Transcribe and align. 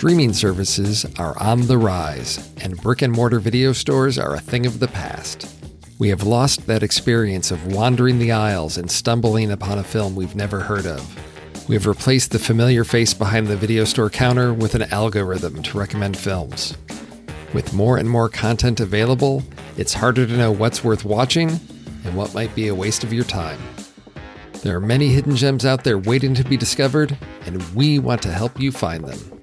Streaming 0.00 0.32
services 0.32 1.04
are 1.18 1.38
on 1.38 1.66
the 1.66 1.76
rise, 1.76 2.50
and 2.62 2.80
brick 2.80 3.02
and 3.02 3.12
mortar 3.12 3.38
video 3.38 3.70
stores 3.74 4.18
are 4.18 4.34
a 4.34 4.40
thing 4.40 4.64
of 4.64 4.80
the 4.80 4.88
past. 4.88 5.46
We 5.98 6.08
have 6.08 6.22
lost 6.22 6.66
that 6.66 6.82
experience 6.82 7.50
of 7.50 7.74
wandering 7.74 8.18
the 8.18 8.32
aisles 8.32 8.78
and 8.78 8.90
stumbling 8.90 9.50
upon 9.50 9.76
a 9.76 9.84
film 9.84 10.16
we've 10.16 10.34
never 10.34 10.60
heard 10.60 10.86
of. 10.86 11.68
We 11.68 11.74
have 11.74 11.86
replaced 11.86 12.30
the 12.30 12.38
familiar 12.38 12.82
face 12.82 13.12
behind 13.12 13.46
the 13.46 13.58
video 13.58 13.84
store 13.84 14.08
counter 14.08 14.54
with 14.54 14.74
an 14.74 14.84
algorithm 14.84 15.62
to 15.64 15.78
recommend 15.78 16.16
films. 16.16 16.78
With 17.52 17.74
more 17.74 17.98
and 17.98 18.08
more 18.08 18.30
content 18.30 18.80
available, 18.80 19.42
it's 19.76 19.92
harder 19.92 20.26
to 20.26 20.34
know 20.34 20.50
what's 20.50 20.82
worth 20.82 21.04
watching 21.04 21.50
and 22.04 22.16
what 22.16 22.32
might 22.32 22.54
be 22.54 22.68
a 22.68 22.74
waste 22.74 23.04
of 23.04 23.12
your 23.12 23.24
time. 23.24 23.60
There 24.62 24.74
are 24.74 24.80
many 24.80 25.08
hidden 25.08 25.36
gems 25.36 25.66
out 25.66 25.84
there 25.84 25.98
waiting 25.98 26.34
to 26.36 26.44
be 26.44 26.56
discovered, 26.56 27.18
and 27.44 27.62
we 27.74 27.98
want 27.98 28.22
to 28.22 28.32
help 28.32 28.58
you 28.58 28.72
find 28.72 29.04
them. 29.04 29.39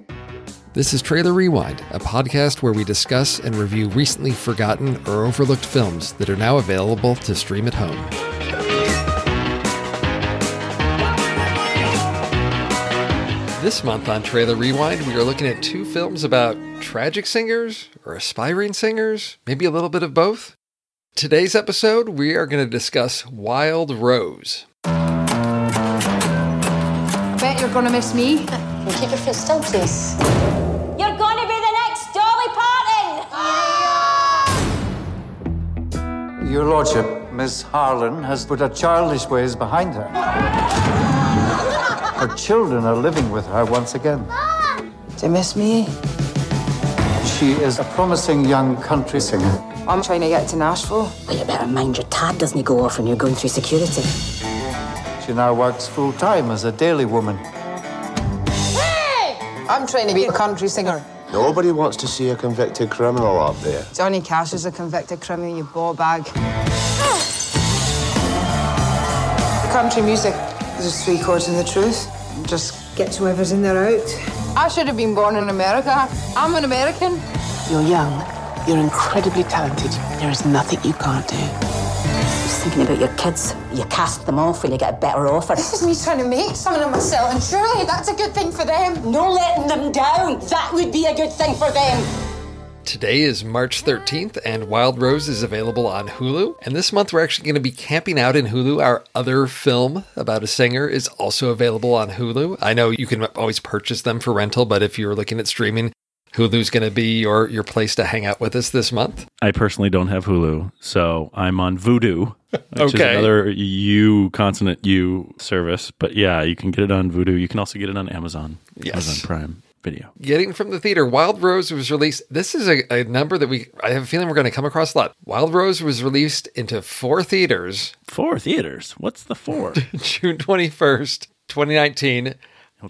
This 0.78 0.94
is 0.94 1.02
Trailer 1.02 1.32
Rewind, 1.32 1.80
a 1.90 1.98
podcast 1.98 2.62
where 2.62 2.72
we 2.72 2.84
discuss 2.84 3.40
and 3.40 3.56
review 3.56 3.88
recently 3.88 4.30
forgotten 4.30 4.94
or 5.08 5.24
overlooked 5.24 5.66
films 5.66 6.12
that 6.12 6.30
are 6.30 6.36
now 6.36 6.58
available 6.58 7.16
to 7.16 7.34
stream 7.34 7.66
at 7.66 7.74
home. 7.74 7.96
This 13.60 13.82
month 13.82 14.08
on 14.08 14.22
Trailer 14.22 14.54
Rewind, 14.54 15.04
we 15.04 15.14
are 15.14 15.24
looking 15.24 15.48
at 15.48 15.64
two 15.64 15.84
films 15.84 16.22
about 16.22 16.56
tragic 16.80 17.26
singers 17.26 17.88
or 18.06 18.14
aspiring 18.14 18.72
singers, 18.72 19.38
maybe 19.48 19.64
a 19.64 19.72
little 19.72 19.88
bit 19.88 20.04
of 20.04 20.14
both. 20.14 20.56
Today's 21.16 21.56
episode, 21.56 22.10
we 22.10 22.36
are 22.36 22.46
going 22.46 22.64
to 22.64 22.70
discuss 22.70 23.26
Wild 23.26 23.90
Rose. 23.90 24.66
Bet 27.40 27.60
you're 27.60 27.72
gonna 27.72 27.90
miss 27.90 28.14
me. 28.14 28.46
Keep 29.00 29.10
your 29.10 29.18
foot 29.18 29.34
still, 29.34 29.60
please. 29.60 30.67
Your 36.48 36.64
Lordship, 36.64 37.30
Miss 37.30 37.60
Harlan 37.60 38.22
has 38.24 38.46
put 38.46 38.60
her 38.60 38.70
childish 38.70 39.26
ways 39.26 39.54
behind 39.54 39.92
her. 39.92 40.08
Her 42.16 42.34
children 42.36 42.84
are 42.84 42.96
living 42.96 43.30
with 43.30 43.46
her 43.48 43.66
once 43.66 43.94
again. 43.94 44.26
Do 45.18 45.26
you 45.26 45.30
miss 45.30 45.54
me? 45.56 45.84
She 47.26 47.52
is 47.52 47.78
a 47.78 47.84
promising 47.94 48.46
young 48.46 48.80
country 48.80 49.20
singer. 49.20 49.62
I'm 49.86 50.02
trying 50.02 50.22
to 50.22 50.28
get 50.28 50.48
to 50.48 50.56
Nashville. 50.56 51.12
Well, 51.26 51.36
you 51.36 51.44
better 51.44 51.66
mind 51.66 51.98
your 51.98 52.06
tab 52.06 52.38
doesn't 52.38 52.62
go 52.62 52.80
off 52.82 52.96
when 52.96 53.06
you're 53.06 53.16
going 53.16 53.34
through 53.34 53.50
security. 53.50 54.00
She 55.26 55.34
now 55.34 55.52
works 55.52 55.86
full 55.86 56.14
time 56.14 56.50
as 56.50 56.64
a 56.64 56.72
daily 56.72 57.04
woman. 57.04 57.36
Hey! 58.46 59.36
I'm 59.68 59.86
trying 59.86 60.08
to 60.08 60.14
be 60.14 60.24
a 60.24 60.32
country 60.32 60.68
singer. 60.68 61.04
Nobody 61.32 61.72
wants 61.72 61.96
to 61.98 62.08
see 62.08 62.30
a 62.30 62.36
convicted 62.36 62.90
criminal 62.90 63.38
up 63.38 63.58
there. 63.60 63.84
Johnny 63.94 64.20
Cash 64.20 64.52
is 64.54 64.64
a 64.66 64.72
convicted 64.72 65.20
criminal, 65.20 65.56
you 65.56 65.64
ball 65.64 65.94
bag. 65.94 66.24
country 69.70 70.02
music 70.02 70.34
there's 70.78 71.04
three 71.04 71.18
chords 71.18 71.48
and 71.48 71.58
the 71.58 71.64
truth. 71.64 72.06
Just 72.46 72.96
get 72.96 73.14
whoever's 73.14 73.50
in 73.50 73.62
there 73.62 73.76
out. 73.76 74.56
I 74.56 74.68
should 74.68 74.86
have 74.86 74.96
been 74.96 75.12
born 75.12 75.34
in 75.34 75.48
America. 75.48 76.08
I'm 76.36 76.54
an 76.54 76.64
American. 76.64 77.20
You're 77.68 77.82
young. 77.82 78.24
You're 78.68 78.78
incredibly 78.78 79.42
talented. 79.42 79.90
There 80.20 80.30
is 80.30 80.46
nothing 80.46 80.78
you 80.84 80.92
can't 80.92 81.26
do. 81.26 81.67
Just 82.58 82.74
thinking 82.74 82.92
about 82.92 82.98
your 82.98 83.16
kids. 83.16 83.54
You 83.72 83.84
cast 83.84 84.26
them 84.26 84.40
off 84.40 84.64
when 84.64 84.72
you 84.72 84.78
get 84.78 84.94
a 84.94 84.96
better 84.96 85.28
offer. 85.28 85.54
This 85.54 85.72
is 85.72 85.86
me 85.86 85.94
trying 85.94 86.18
to 86.18 86.28
make 86.28 86.56
something 86.56 86.82
of 86.82 86.90
myself, 86.90 87.32
and 87.32 87.40
surely 87.40 87.86
that's 87.86 88.08
a 88.08 88.14
good 88.14 88.34
thing 88.34 88.50
for 88.50 88.64
them. 88.64 89.12
No 89.12 89.30
letting 89.30 89.68
them 89.68 89.92
down. 89.92 90.40
That 90.48 90.72
would 90.72 90.90
be 90.90 91.06
a 91.06 91.14
good 91.14 91.32
thing 91.32 91.54
for 91.54 91.70
them. 91.70 92.04
Today 92.84 93.20
is 93.20 93.44
March 93.44 93.84
13th, 93.84 94.38
and 94.44 94.68
Wild 94.68 95.00
Rose 95.00 95.28
is 95.28 95.44
available 95.44 95.86
on 95.86 96.08
Hulu. 96.08 96.56
And 96.62 96.74
this 96.74 96.92
month, 96.92 97.12
we're 97.12 97.22
actually 97.22 97.44
going 97.44 97.54
to 97.54 97.60
be 97.60 97.70
camping 97.70 98.18
out 98.18 98.34
in 98.34 98.46
Hulu. 98.46 98.82
Our 98.82 99.04
other 99.14 99.46
film 99.46 100.04
about 100.16 100.42
a 100.42 100.48
singer 100.48 100.88
is 100.88 101.06
also 101.06 101.50
available 101.50 101.94
on 101.94 102.10
Hulu. 102.10 102.58
I 102.60 102.74
know 102.74 102.90
you 102.90 103.06
can 103.06 103.26
always 103.36 103.60
purchase 103.60 104.02
them 104.02 104.18
for 104.18 104.32
rental, 104.32 104.64
but 104.64 104.82
if 104.82 104.98
you're 104.98 105.14
looking 105.14 105.38
at 105.38 105.46
streaming, 105.46 105.92
Hulu's 106.32 106.70
going 106.70 106.82
to 106.82 106.90
be 106.90 107.20
your, 107.20 107.48
your 107.48 107.62
place 107.62 107.94
to 107.94 108.04
hang 108.04 108.26
out 108.26 108.40
with 108.40 108.56
us 108.56 108.70
this 108.70 108.90
month. 108.90 109.26
I 109.40 109.52
personally 109.52 109.90
don't 109.90 110.08
have 110.08 110.26
Hulu, 110.26 110.72
so 110.80 111.30
I'm 111.34 111.60
on 111.60 111.78
Vudu, 111.78 112.34
which 112.50 112.60
is 112.80 112.94
Okay. 112.94 113.12
another 113.14 113.50
U 113.50 114.30
consonant 114.30 114.84
U 114.86 115.34
service. 115.38 115.90
But 115.90 116.14
yeah, 116.16 116.42
you 116.42 116.56
can 116.56 116.70
get 116.70 116.84
it 116.84 116.90
on 116.90 117.10
Vudu. 117.10 117.38
You 117.38 117.48
can 117.48 117.58
also 117.58 117.78
get 117.78 117.88
it 117.88 117.96
on 117.96 118.08
Amazon, 118.08 118.58
Yes. 118.76 118.94
Amazon 118.94 119.26
Prime 119.26 119.62
Video. 119.84 120.10
Getting 120.20 120.52
from 120.52 120.70
the 120.70 120.80
theater, 120.80 121.06
Wild 121.06 121.40
Rose 121.42 121.70
was 121.70 121.90
released. 121.90 122.22
This 122.30 122.54
is 122.54 122.66
a, 122.68 122.82
a 122.92 123.04
number 123.04 123.38
that 123.38 123.48
we, 123.48 123.66
I 123.82 123.90
have 123.90 124.02
a 124.02 124.06
feeling 124.06 124.26
we're 124.28 124.34
going 124.34 124.44
to 124.44 124.50
come 124.50 124.64
across 124.64 124.94
a 124.94 124.98
lot. 124.98 125.14
Wild 125.24 125.54
Rose 125.54 125.82
was 125.82 126.02
released 126.02 126.46
into 126.48 126.82
four 126.82 127.22
theaters 127.22 127.94
Four 128.06 128.38
theaters. 128.38 128.92
What's 128.92 129.22
the 129.22 129.34
four? 129.36 129.72
June 129.96 130.36
21st, 130.38 131.28
2019. 131.48 132.34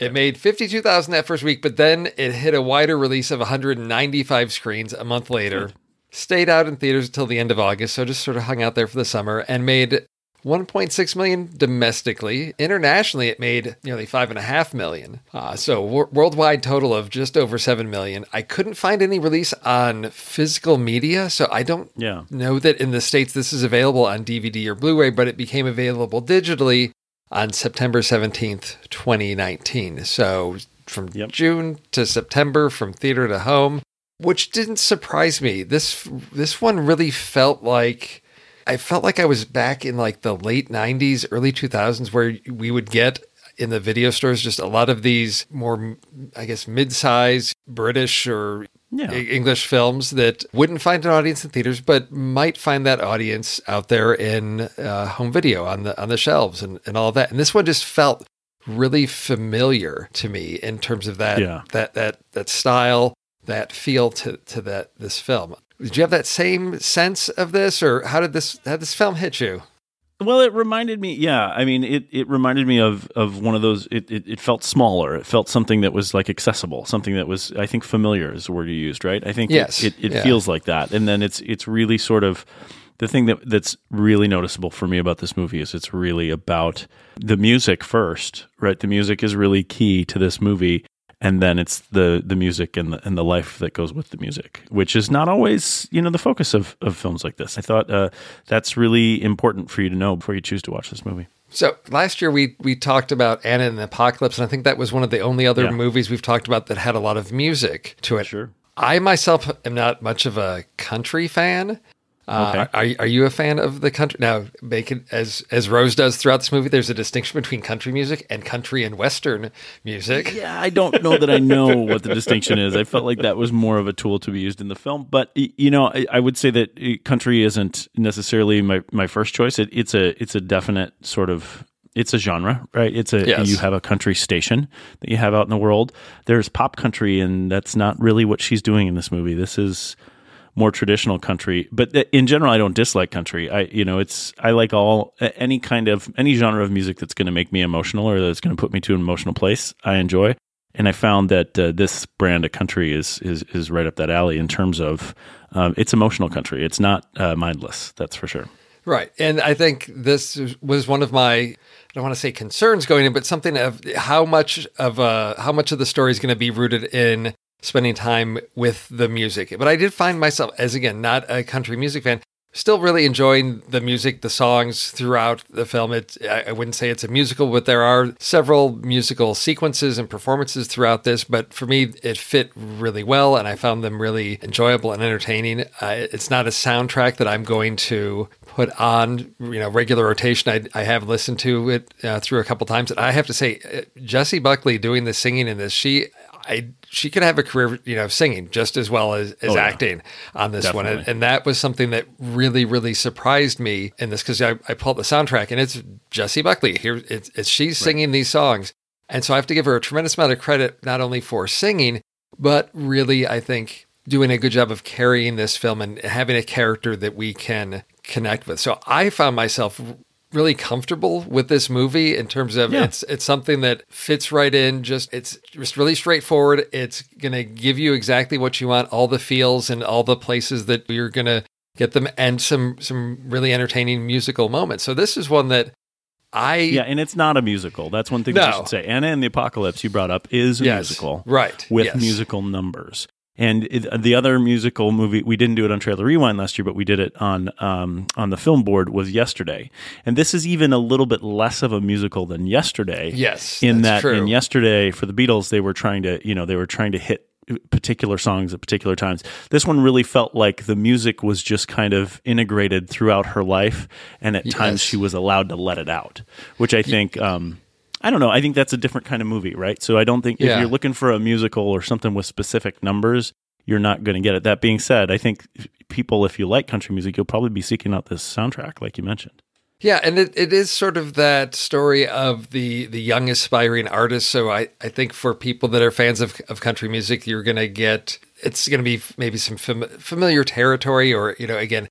It 0.00 0.12
made 0.12 0.36
52,000 0.38 1.12
that 1.12 1.26
first 1.26 1.42
week, 1.42 1.62
but 1.62 1.76
then 1.78 2.08
it 2.18 2.32
hit 2.32 2.54
a 2.54 2.60
wider 2.62 2.96
release 2.98 3.30
of 3.30 3.38
195 3.40 4.52
screens 4.52 4.92
a 4.92 5.02
month 5.04 5.30
later. 5.30 5.70
Stayed 6.10 6.48
out 6.48 6.66
in 6.66 6.76
theaters 6.76 7.06
until 7.08 7.26
the 7.26 7.38
end 7.38 7.50
of 7.50 7.58
August, 7.60 7.94
so 7.94 8.04
just 8.04 8.22
sort 8.24 8.36
of 8.36 8.44
hung 8.44 8.62
out 8.62 8.74
there 8.74 8.86
for 8.86 8.96
the 8.96 9.04
summer 9.04 9.40
and 9.48 9.66
made 9.66 10.06
1.6 10.44 11.16
million 11.16 11.50
domestically. 11.56 12.54
Internationally, 12.58 13.28
it 13.28 13.40
made 13.40 13.76
nearly 13.84 14.06
5.5 14.06 14.72
million. 14.72 15.20
Uh, 15.34 15.56
so, 15.56 15.82
wor- 15.82 16.08
worldwide 16.12 16.62
total 16.62 16.94
of 16.94 17.10
just 17.10 17.36
over 17.36 17.58
7 17.58 17.90
million. 17.90 18.24
I 18.32 18.42
couldn't 18.42 18.74
find 18.74 19.02
any 19.02 19.18
release 19.18 19.52
on 19.64 20.10
physical 20.10 20.78
media, 20.78 21.28
so 21.28 21.48
I 21.52 21.62
don't 21.62 21.90
Yeah. 21.96 22.22
know 22.30 22.58
that 22.58 22.80
in 22.80 22.92
the 22.92 23.00
States 23.00 23.32
this 23.32 23.52
is 23.52 23.62
available 23.62 24.06
on 24.06 24.24
DVD 24.24 24.66
or 24.68 24.74
Blu 24.74 24.98
ray, 24.98 25.10
but 25.10 25.28
it 25.28 25.36
became 25.36 25.66
available 25.66 26.22
digitally 26.22 26.92
on 27.30 27.52
September 27.52 28.00
17th, 28.00 28.76
2019. 28.88 30.04
So 30.04 30.56
from 30.86 31.10
Yep. 31.12 31.32
June 31.32 31.78
to 31.92 32.06
September, 32.06 32.70
from 32.70 32.92
theater 32.94 33.28
to 33.28 33.40
home, 33.40 33.82
which 34.18 34.50
didn't 34.50 34.78
surprise 34.78 35.40
me. 35.40 35.62
This 35.62 36.08
this 36.32 36.60
one 36.60 36.80
really 36.86 37.10
felt 37.10 37.62
like 37.62 38.22
I 38.66 38.76
felt 38.76 39.02
like 39.04 39.18
I 39.18 39.24
was 39.24 39.44
back 39.44 39.84
in 39.84 39.96
like 39.96 40.20
the 40.22 40.36
late 40.36 40.68
90s, 40.68 41.26
early 41.30 41.52
2000s 41.52 42.12
where 42.12 42.36
we 42.50 42.70
would 42.70 42.90
get 42.90 43.20
in 43.56 43.70
the 43.70 43.80
video 43.80 44.10
stores 44.10 44.42
just 44.42 44.58
a 44.60 44.66
lot 44.66 44.88
of 44.88 45.02
these 45.02 45.46
more 45.50 45.96
I 46.36 46.44
guess 46.44 46.68
mid-size 46.68 47.54
British 47.66 48.26
or 48.26 48.66
Yeah. 48.90 49.10
English 49.12 49.66
films 49.66 50.10
that 50.10 50.44
wouldn't 50.52 50.80
find 50.80 51.04
an 51.04 51.10
audience 51.10 51.44
in 51.44 51.50
theaters, 51.50 51.80
but 51.80 52.10
might 52.12 52.56
find 52.56 52.86
that 52.86 53.00
audience 53.02 53.60
out 53.68 53.88
there 53.88 54.14
in 54.14 54.62
uh, 54.78 55.06
home 55.06 55.30
video 55.32 55.64
on 55.64 55.82
the 55.82 56.00
on 56.00 56.08
the 56.08 56.16
shelves 56.16 56.62
and, 56.62 56.80
and 56.86 56.96
all 56.96 57.12
that. 57.12 57.30
And 57.30 57.38
this 57.38 57.52
one 57.54 57.64
just 57.66 57.84
felt 57.84 58.26
really 58.66 59.06
familiar 59.06 60.08
to 60.14 60.28
me 60.28 60.54
in 60.62 60.78
terms 60.78 61.06
of 61.06 61.18
that 61.18 61.38
Yeah. 61.40 61.62
that 61.72 61.94
that 61.94 62.18
that 62.32 62.48
style, 62.48 63.14
that 63.48 63.72
feel 63.72 64.10
to 64.12 64.36
to 64.36 64.62
that 64.62 64.92
this 64.96 65.18
film. 65.18 65.56
Did 65.80 65.96
you 65.96 66.02
have 66.02 66.10
that 66.10 66.26
same 66.26 66.78
sense 66.78 67.28
of 67.28 67.52
this, 67.52 67.82
or 67.82 68.06
how 68.06 68.20
did 68.20 68.32
this 68.32 68.60
how 68.64 68.72
did 68.72 68.80
this 68.80 68.94
film 68.94 69.16
hit 69.16 69.40
you? 69.40 69.62
Well, 70.20 70.40
it 70.40 70.52
reminded 70.52 71.00
me. 71.00 71.14
Yeah, 71.14 71.46
I 71.46 71.64
mean, 71.64 71.84
it, 71.84 72.06
it 72.10 72.28
reminded 72.28 72.66
me 72.66 72.80
of 72.80 73.08
of 73.14 73.40
one 73.40 73.54
of 73.54 73.62
those. 73.62 73.86
It, 73.90 74.10
it 74.10 74.26
it 74.26 74.40
felt 74.40 74.64
smaller. 74.64 75.14
It 75.14 75.26
felt 75.26 75.48
something 75.48 75.80
that 75.82 75.92
was 75.92 76.12
like 76.12 76.28
accessible. 76.28 76.84
Something 76.84 77.14
that 77.14 77.28
was, 77.28 77.52
I 77.52 77.66
think, 77.66 77.84
familiar 77.84 78.32
is 78.32 78.46
the 78.46 78.52
word 78.52 78.68
you 78.68 78.74
used, 78.74 79.04
right? 79.04 79.24
I 79.24 79.32
think 79.32 79.50
Yes, 79.52 79.82
it, 79.84 79.94
it, 79.98 80.06
it 80.06 80.12
yeah. 80.12 80.22
feels 80.22 80.48
like 80.48 80.64
that. 80.64 80.90
And 80.92 81.06
then 81.06 81.22
it's 81.22 81.40
it's 81.40 81.68
really 81.68 81.98
sort 81.98 82.24
of 82.24 82.44
the 82.98 83.06
thing 83.06 83.26
that 83.26 83.48
that's 83.48 83.76
really 83.92 84.26
noticeable 84.26 84.70
for 84.70 84.88
me 84.88 84.98
about 84.98 85.18
this 85.18 85.36
movie 85.36 85.60
is 85.60 85.72
it's 85.72 85.94
really 85.94 86.30
about 86.30 86.88
the 87.20 87.36
music 87.36 87.84
first, 87.84 88.46
right? 88.58 88.80
The 88.80 88.88
music 88.88 89.22
is 89.22 89.36
really 89.36 89.62
key 89.62 90.04
to 90.06 90.18
this 90.18 90.40
movie. 90.40 90.84
And 91.20 91.42
then 91.42 91.58
it's 91.58 91.80
the 91.90 92.22
the 92.24 92.36
music 92.36 92.76
and 92.76 92.92
the 92.92 93.04
and 93.06 93.18
the 93.18 93.24
life 93.24 93.58
that 93.58 93.72
goes 93.72 93.92
with 93.92 94.10
the 94.10 94.18
music, 94.18 94.62
which 94.68 94.94
is 94.94 95.10
not 95.10 95.28
always 95.28 95.88
you 95.90 96.00
know 96.00 96.10
the 96.10 96.18
focus 96.18 96.54
of, 96.54 96.76
of 96.80 96.96
films 96.96 97.24
like 97.24 97.36
this. 97.38 97.58
I 97.58 97.60
thought 97.60 97.90
uh, 97.90 98.10
that's 98.46 98.76
really 98.76 99.20
important 99.22 99.68
for 99.70 99.82
you 99.82 99.88
to 99.88 99.96
know 99.96 100.14
before 100.16 100.34
you 100.36 100.40
choose 100.40 100.62
to 100.62 100.70
watch 100.70 100.90
this 100.90 101.04
movie. 101.04 101.26
So 101.50 101.76
last 101.90 102.20
year 102.22 102.30
we 102.30 102.54
we 102.60 102.76
talked 102.76 103.10
about 103.10 103.44
Anna 103.44 103.64
and 103.64 103.78
the 103.78 103.84
Apocalypse, 103.84 104.38
and 104.38 104.46
I 104.46 104.48
think 104.48 104.62
that 104.64 104.78
was 104.78 104.92
one 104.92 105.02
of 105.02 105.10
the 105.10 105.18
only 105.20 105.44
other 105.46 105.64
Yeah. 105.64 105.70
movies 105.72 106.08
we've 106.08 106.22
talked 106.22 106.46
about 106.46 106.66
that 106.66 106.78
had 106.78 106.94
a 106.94 107.00
lot 107.00 107.16
of 107.16 107.32
music 107.32 107.96
to 108.02 108.18
it. 108.18 108.26
Sure. 108.26 108.50
I 108.76 109.00
myself 109.00 109.50
am 109.64 109.74
not 109.74 110.02
much 110.02 110.24
of 110.24 110.38
a 110.38 110.64
country 110.76 111.26
fan. 111.26 111.80
Uh, 112.28 112.66
Okay. 112.68 112.94
are, 112.98 113.02
are 113.04 113.06
you 113.06 113.24
a 113.24 113.30
fan 113.30 113.58
of 113.58 113.80
the 113.80 113.90
country? 113.90 114.18
Now, 114.20 114.44
it 114.70 115.02
as 115.10 115.42
as 115.50 115.68
Rose 115.68 115.94
does 115.94 116.16
throughout 116.16 116.38
this 116.38 116.52
movie. 116.52 116.68
There's 116.68 116.90
a 116.90 116.94
distinction 116.94 117.38
between 117.40 117.62
country 117.62 117.92
music 117.92 118.26
and 118.30 118.44
country 118.44 118.84
and 118.84 118.96
western 118.98 119.50
music. 119.84 120.34
Yeah, 120.34 120.60
I 120.60 120.68
don't 120.70 121.02
know 121.02 121.16
that 121.18 121.30
I 121.30 121.38
know 121.38 121.76
what 121.78 122.02
the 122.02 122.14
distinction 122.14 122.58
is. 122.58 122.76
I 122.76 122.84
felt 122.84 123.04
like 123.04 123.18
that 123.22 123.36
was 123.36 123.52
more 123.52 123.78
of 123.78 123.86
a 123.88 123.92
tool 123.92 124.18
to 124.20 124.30
be 124.30 124.40
used 124.40 124.60
in 124.60 124.68
the 124.68 124.76
film. 124.76 125.06
But 125.10 125.30
you 125.34 125.70
know, 125.70 125.86
I, 125.88 126.06
I 126.12 126.20
would 126.20 126.36
say 126.36 126.50
that 126.50 126.70
uh, 126.80 126.96
country 127.04 127.42
isn't 127.42 127.88
necessarily 127.96 128.62
my, 128.62 128.82
my 128.92 129.06
first 129.06 129.34
choice. 129.34 129.58
It, 129.58 129.68
it's 129.72 129.94
a 129.94 130.20
it's 130.22 130.34
a 130.34 130.40
definite 130.40 130.92
sort 131.04 131.30
of 131.30 131.64
it's 131.94 132.14
a 132.14 132.18
genre, 132.18 132.66
right? 132.74 132.94
It's 132.94 133.12
a 133.12 133.26
Yes. 133.26 133.48
you 133.48 133.56
have 133.56 133.72
a 133.72 133.80
country 133.80 134.14
station 134.14 134.68
that 135.00 135.08
you 135.10 135.16
have 135.16 135.34
out 135.34 135.44
in 135.46 135.50
the 135.50 135.56
world. 135.56 135.92
There's 136.26 136.48
pop 136.48 136.76
country, 136.76 137.18
and 137.20 137.50
that's 137.50 137.74
not 137.74 137.98
really 137.98 138.24
what 138.24 138.40
she's 138.40 138.62
doing 138.62 138.86
in 138.86 138.94
this 138.94 139.10
movie. 139.10 139.34
This 139.34 139.58
is 139.58 139.96
more 140.58 140.70
traditional 140.70 141.18
country 141.18 141.68
but 141.72 141.94
in 142.12 142.26
general 142.26 142.52
i 142.52 142.58
don't 142.58 142.74
dislike 142.74 143.10
country. 143.10 143.48
I 143.50 143.60
you 143.62 143.84
know 143.84 143.98
it's 143.98 144.32
i 144.38 144.50
like 144.50 144.72
all 144.72 145.14
any 145.20 145.58
kind 145.58 145.88
of 145.88 146.12
any 146.18 146.34
genre 146.34 146.62
of 146.62 146.70
music 146.70 146.98
that's 146.98 147.14
going 147.14 147.26
to 147.26 147.32
make 147.32 147.52
me 147.52 147.62
emotional 147.62 148.06
or 148.06 148.20
that's 148.20 148.40
going 148.40 148.54
to 148.56 148.60
put 148.60 148.72
me 148.72 148.80
to 148.80 148.94
an 148.94 149.00
emotional 149.00 149.34
place 149.34 149.74
i 149.84 149.96
enjoy. 149.96 150.34
And 150.74 150.88
i 150.88 150.92
found 150.92 151.28
that 151.30 151.58
uh, 151.58 151.72
this 151.72 152.06
brand 152.06 152.44
of 152.44 152.52
country 152.52 152.92
is 152.92 153.18
is 153.20 153.42
is 153.54 153.70
right 153.70 153.86
up 153.86 153.96
that 153.96 154.10
alley 154.10 154.38
in 154.38 154.48
terms 154.48 154.80
of 154.80 155.14
um, 155.52 155.74
it's 155.76 155.92
emotional 155.92 156.28
country. 156.28 156.64
It's 156.64 156.80
not 156.80 157.06
uh, 157.16 157.34
mindless 157.34 157.92
that's 157.92 158.16
for 158.16 158.26
sure. 158.26 158.46
Right. 158.84 159.12
And 159.18 159.40
I 159.40 159.54
think 159.54 159.90
this 159.94 160.40
was 160.62 160.88
one 160.88 161.02
of 161.02 161.12
my 161.12 161.34
I 161.34 161.56
don't 161.94 162.02
want 162.02 162.14
to 162.14 162.20
say 162.20 162.32
concerns 162.32 162.86
going 162.86 163.04
in, 163.06 163.12
but 163.12 163.26
something 163.26 163.56
of 163.56 163.82
how 163.96 164.24
much 164.24 164.66
of 164.78 164.98
uh 164.98 165.34
how 165.38 165.52
much 165.52 165.72
of 165.72 165.78
the 165.78 165.86
story 165.86 166.10
is 166.10 166.18
going 166.18 166.32
to 166.32 166.38
be 166.38 166.50
rooted 166.50 166.84
in 166.84 167.34
spending 167.60 167.94
time 167.94 168.38
with 168.54 168.88
the 168.90 169.08
music. 169.08 169.54
But 169.58 169.68
I 169.68 169.76
did 169.76 169.92
find 169.92 170.20
myself 170.20 170.50
as 170.58 170.74
again 170.74 171.00
not 171.00 171.24
a 171.28 171.42
country 171.42 171.76
music 171.76 172.04
fan, 172.04 172.20
still 172.52 172.80
really 172.80 173.04
enjoying 173.04 173.62
the 173.68 173.80
music, 173.80 174.22
the 174.22 174.30
songs 174.30 174.90
throughout 174.90 175.44
the 175.50 175.66
film. 175.66 175.92
It 175.92 176.16
I 176.26 176.52
wouldn't 176.52 176.74
say 176.74 176.90
it's 176.90 177.04
a 177.04 177.08
musical, 177.08 177.50
but 177.50 177.66
there 177.66 177.82
are 177.82 178.14
several 178.18 178.76
musical 178.76 179.34
sequences 179.34 179.98
and 179.98 180.08
performances 180.08 180.66
throughout 180.66 181.04
this. 181.04 181.24
But 181.24 181.52
for 181.52 181.66
me, 181.66 181.92
it 182.02 182.18
fit 182.18 182.50
really 182.54 183.02
well, 183.02 183.36
and 183.36 183.46
I 183.46 183.56
found 183.56 183.84
them 183.84 184.00
really 184.00 184.38
enjoyable 184.42 184.92
and 184.92 185.02
entertaining. 185.02 185.62
Uh, 185.80 186.06
it's 186.12 186.30
not 186.30 186.46
a 186.46 186.50
soundtrack 186.50 187.16
that 187.16 187.28
I'm 187.28 187.44
going 187.44 187.76
to 187.76 188.28
put 188.46 188.70
on 188.80 189.34
you 189.38 189.58
know 189.58 189.68
regular 189.68 190.06
rotation. 190.06 190.50
I, 190.50 190.80
I 190.80 190.82
have 190.84 191.08
listened 191.08 191.38
to 191.40 191.70
it 191.70 191.94
uh, 192.02 192.20
through 192.20 192.40
a 192.40 192.44
couple 192.44 192.66
times, 192.66 192.90
and 192.90 192.98
I 192.98 193.12
have 193.12 193.26
to 193.26 193.34
say, 193.34 193.86
Jessie 194.02 194.38
Buckley 194.40 194.78
doing 194.78 195.04
the 195.04 195.14
singing 195.14 195.48
in 195.48 195.58
this, 195.58 195.72
she. 195.72 196.06
I 196.48 196.68
she 196.88 197.10
could 197.10 197.22
have 197.22 197.38
a 197.38 197.42
career, 197.42 197.78
you 197.84 197.94
know, 197.94 198.08
singing 198.08 198.48
just 198.50 198.76
as 198.76 198.88
well 198.90 199.14
as, 199.14 199.32
as 199.42 199.50
Oh, 199.50 199.54
yeah. 199.54 199.62
acting 199.64 200.02
on 200.34 200.52
this 200.52 200.72
one, 200.72 200.86
and, 200.86 201.06
and 201.06 201.22
that 201.22 201.44
was 201.44 201.58
something 201.58 201.90
that 201.90 202.06
really, 202.18 202.64
really 202.64 202.94
surprised 202.94 203.60
me 203.60 203.92
in 203.98 204.10
this 204.10 204.22
because 204.22 204.40
I, 204.40 204.52
I 204.68 204.74
pulled 204.74 204.96
the 204.96 205.02
soundtrack 205.02 205.50
and 205.50 205.60
it's 205.60 205.82
Jessie 206.10 206.42
Buckley 206.42 206.78
here. 206.78 207.02
It's, 207.08 207.30
it's 207.34 207.48
she's 207.48 207.76
singing 207.78 208.10
these 208.12 208.28
songs, 208.28 208.72
and 209.08 209.22
so 209.24 209.34
I 209.34 209.36
have 209.36 209.46
to 209.48 209.54
give 209.54 209.66
her 209.66 209.76
a 209.76 209.80
tremendous 209.80 210.16
amount 210.16 210.32
of 210.32 210.38
credit 210.38 210.84
not 210.84 211.00
only 211.00 211.20
for 211.20 211.46
singing, 211.46 212.00
but 212.38 212.70
really 212.72 213.26
I 213.26 213.40
think 213.40 213.86
doing 214.08 214.30
a 214.30 214.38
good 214.38 214.52
job 214.52 214.70
of 214.70 214.84
carrying 214.84 215.36
this 215.36 215.56
film 215.56 215.82
and 215.82 215.98
having 215.98 216.34
a 216.36 216.42
character 216.42 216.96
that 216.96 217.14
we 217.14 217.34
can 217.34 217.84
connect 218.02 218.46
with. 218.46 218.58
So 218.58 218.80
I 218.86 219.10
found 219.10 219.36
myself 219.36 219.78
really 220.32 220.54
comfortable 220.54 221.22
with 221.22 221.48
this 221.48 221.70
movie 221.70 222.16
in 222.16 222.26
terms 222.26 222.56
of 222.56 222.72
Yeah. 222.72 222.84
it's 222.84 223.02
it's 223.04 223.24
something 223.24 223.60
that 223.62 223.82
fits 223.88 224.30
right 224.30 224.54
in 224.54 224.82
just 224.82 225.12
it's 225.12 225.38
just 225.50 225.76
really 225.76 225.94
straightforward 225.94 226.66
it's 226.72 227.02
going 227.18 227.32
to 227.32 227.44
give 227.44 227.78
you 227.78 227.94
exactly 227.94 228.36
what 228.36 228.60
you 228.60 228.68
want 228.68 228.88
all 228.92 229.08
the 229.08 229.18
feels 229.18 229.70
and 229.70 229.82
all 229.82 230.04
the 230.04 230.16
places 230.16 230.66
that 230.66 230.88
you're 230.90 231.08
going 231.08 231.24
to 231.26 231.44
get 231.76 231.92
them 231.92 232.08
and 232.18 232.42
some 232.42 232.76
some 232.80 233.18
really 233.24 233.54
entertaining 233.54 234.06
musical 234.06 234.48
moments 234.50 234.84
so 234.84 234.92
this 234.92 235.16
is 235.16 235.30
one 235.30 235.48
that 235.48 235.70
i 236.32 236.56
Yeah, 236.56 236.82
and 236.82 237.00
it's 237.00 237.16
not 237.16 237.38
a 237.38 237.42
musical. 237.42 237.88
That's 237.88 238.10
one 238.10 238.22
thing 238.22 238.34
that 238.34 238.40
No. 238.42 238.46
you 238.48 238.52
should 238.62 238.68
say. 238.68 238.84
Anna 238.84 239.06
and 239.06 239.22
the 239.22 239.28
Apocalypse 239.28 239.82
you 239.82 239.88
brought 239.88 240.10
up 240.10 240.28
is 240.30 240.60
a 240.60 240.64
Yes, 240.64 240.90
musical, 240.90 241.22
right, 241.24 241.66
With 241.70 241.86
yes. 241.86 241.96
musical 241.96 242.42
numbers. 242.42 243.08
And 243.38 243.64
it, 243.70 244.02
the 244.02 244.14
other 244.14 244.38
musical 244.38 244.90
movie 244.90 245.22
we 245.22 245.36
didn't 245.36 245.54
do 245.54 245.64
it 245.64 245.70
on 245.70 245.78
Trailer 245.80 246.04
Rewind 246.04 246.36
last 246.36 246.58
year, 246.58 246.64
but 246.64 246.74
we 246.74 246.84
did 246.84 246.98
it 246.98 247.16
on 247.20 247.50
um, 247.58 248.06
on 248.16 248.30
the 248.30 248.36
film 248.36 248.64
board 248.64 248.88
was 248.88 249.12
Yesterday. 249.12 249.70
And 250.04 250.16
this 250.16 250.34
is 250.34 250.46
even 250.46 250.72
a 250.72 250.78
little 250.78 251.06
bit 251.06 251.22
less 251.22 251.62
of 251.62 251.72
a 251.72 251.80
musical 251.80 252.26
than 252.26 252.46
Yesterday. 252.46 253.12
Yes, 253.14 253.62
in 253.62 253.82
that 253.82 254.00
true. 254.00 254.14
in 254.14 254.26
Yesterday 254.26 254.90
for 254.90 255.06
the 255.06 255.12
Beatles, 255.12 255.50
they 255.50 255.60
were 255.60 255.72
trying 255.72 256.02
to 256.02 256.20
you 256.26 256.34
know 256.34 256.44
they 256.44 256.56
were 256.56 256.66
trying 256.66 256.92
to 256.92 256.98
hit 256.98 257.28
particular 257.70 258.18
songs 258.18 258.52
at 258.52 258.60
particular 258.60 258.96
times. 258.96 259.22
This 259.50 259.66
one 259.66 259.80
really 259.80 260.02
felt 260.02 260.34
like 260.34 260.66
the 260.66 260.76
music 260.76 261.22
was 261.22 261.42
just 261.42 261.68
kind 261.68 261.94
of 261.94 262.20
integrated 262.24 262.88
throughout 262.88 263.26
her 263.26 263.44
life, 263.44 263.88
and 264.20 264.36
at 264.36 264.50
times 264.50 264.80
she 264.80 264.96
was 264.96 265.14
allowed 265.14 265.48
to 265.50 265.56
let 265.56 265.78
it 265.78 265.88
out, 265.88 266.22
which 266.56 266.74
I 266.74 266.82
think. 266.82 267.16
Um, 267.16 267.60
I 268.00 268.10
don't 268.10 268.20
know. 268.20 268.30
I 268.30 268.40
think 268.40 268.54
that's 268.54 268.72
a 268.72 268.76
different 268.76 269.06
kind 269.06 269.20
of 269.22 269.28
movie, 269.28 269.54
right? 269.54 269.82
So 269.82 269.98
I 269.98 270.04
don't 270.04 270.22
think 270.22 270.40
Yeah. 270.40 270.54
if 270.54 270.60
you're 270.60 270.68
looking 270.68 270.92
for 270.92 271.10
a 271.10 271.18
musical 271.18 271.64
or 271.68 271.82
something 271.82 272.14
with 272.14 272.26
specific 272.26 272.82
numbers, 272.82 273.32
you're 273.66 273.78
not 273.78 274.04
going 274.04 274.14
to 274.14 274.26
get 274.26 274.34
it. 274.34 274.44
That 274.44 274.60
being 274.60 274.78
said, 274.78 275.10
I 275.10 275.18
think 275.18 275.46
people, 275.88 276.24
if 276.24 276.38
you 276.38 276.48
like 276.48 276.66
country 276.66 276.94
music, 276.94 277.16
you'll 277.16 277.26
probably 277.26 277.50
be 277.50 277.60
seeking 277.60 277.92
out 277.92 278.06
this 278.06 278.22
soundtrack, 278.22 278.80
like 278.80 278.96
you 278.98 279.04
mentioned. 279.04 279.42
Yeah, 279.80 280.00
and 280.02 280.18
it, 280.18 280.32
it 280.36 280.52
is 280.52 280.70
sort 280.72 280.96
of 280.96 281.14
that 281.14 281.54
story 281.54 282.04
of 282.04 282.50
the 282.50 282.86
the 282.86 283.00
young 283.00 283.30
aspiring 283.30 283.86
artist. 283.86 284.28
So 284.28 284.50
I, 284.50 284.68
I 284.80 284.88
think 284.88 285.12
for 285.12 285.34
people 285.34 285.68
that 285.68 285.82
are 285.82 285.92
fans 285.92 286.20
of, 286.20 286.40
of 286.48 286.60
country 286.60 286.88
music, 286.88 287.28
you're 287.28 287.44
going 287.44 287.58
to 287.58 287.68
get 287.68 288.18
it's 288.42 288.66
going 288.66 288.80
to 288.80 288.84
be 288.84 289.00
maybe 289.16 289.38
some 289.38 289.56
fam- 289.56 289.88
familiar 290.00 290.42
territory, 290.42 291.14
or 291.14 291.36
you 291.38 291.46
know, 291.46 291.56
again, 291.56 291.86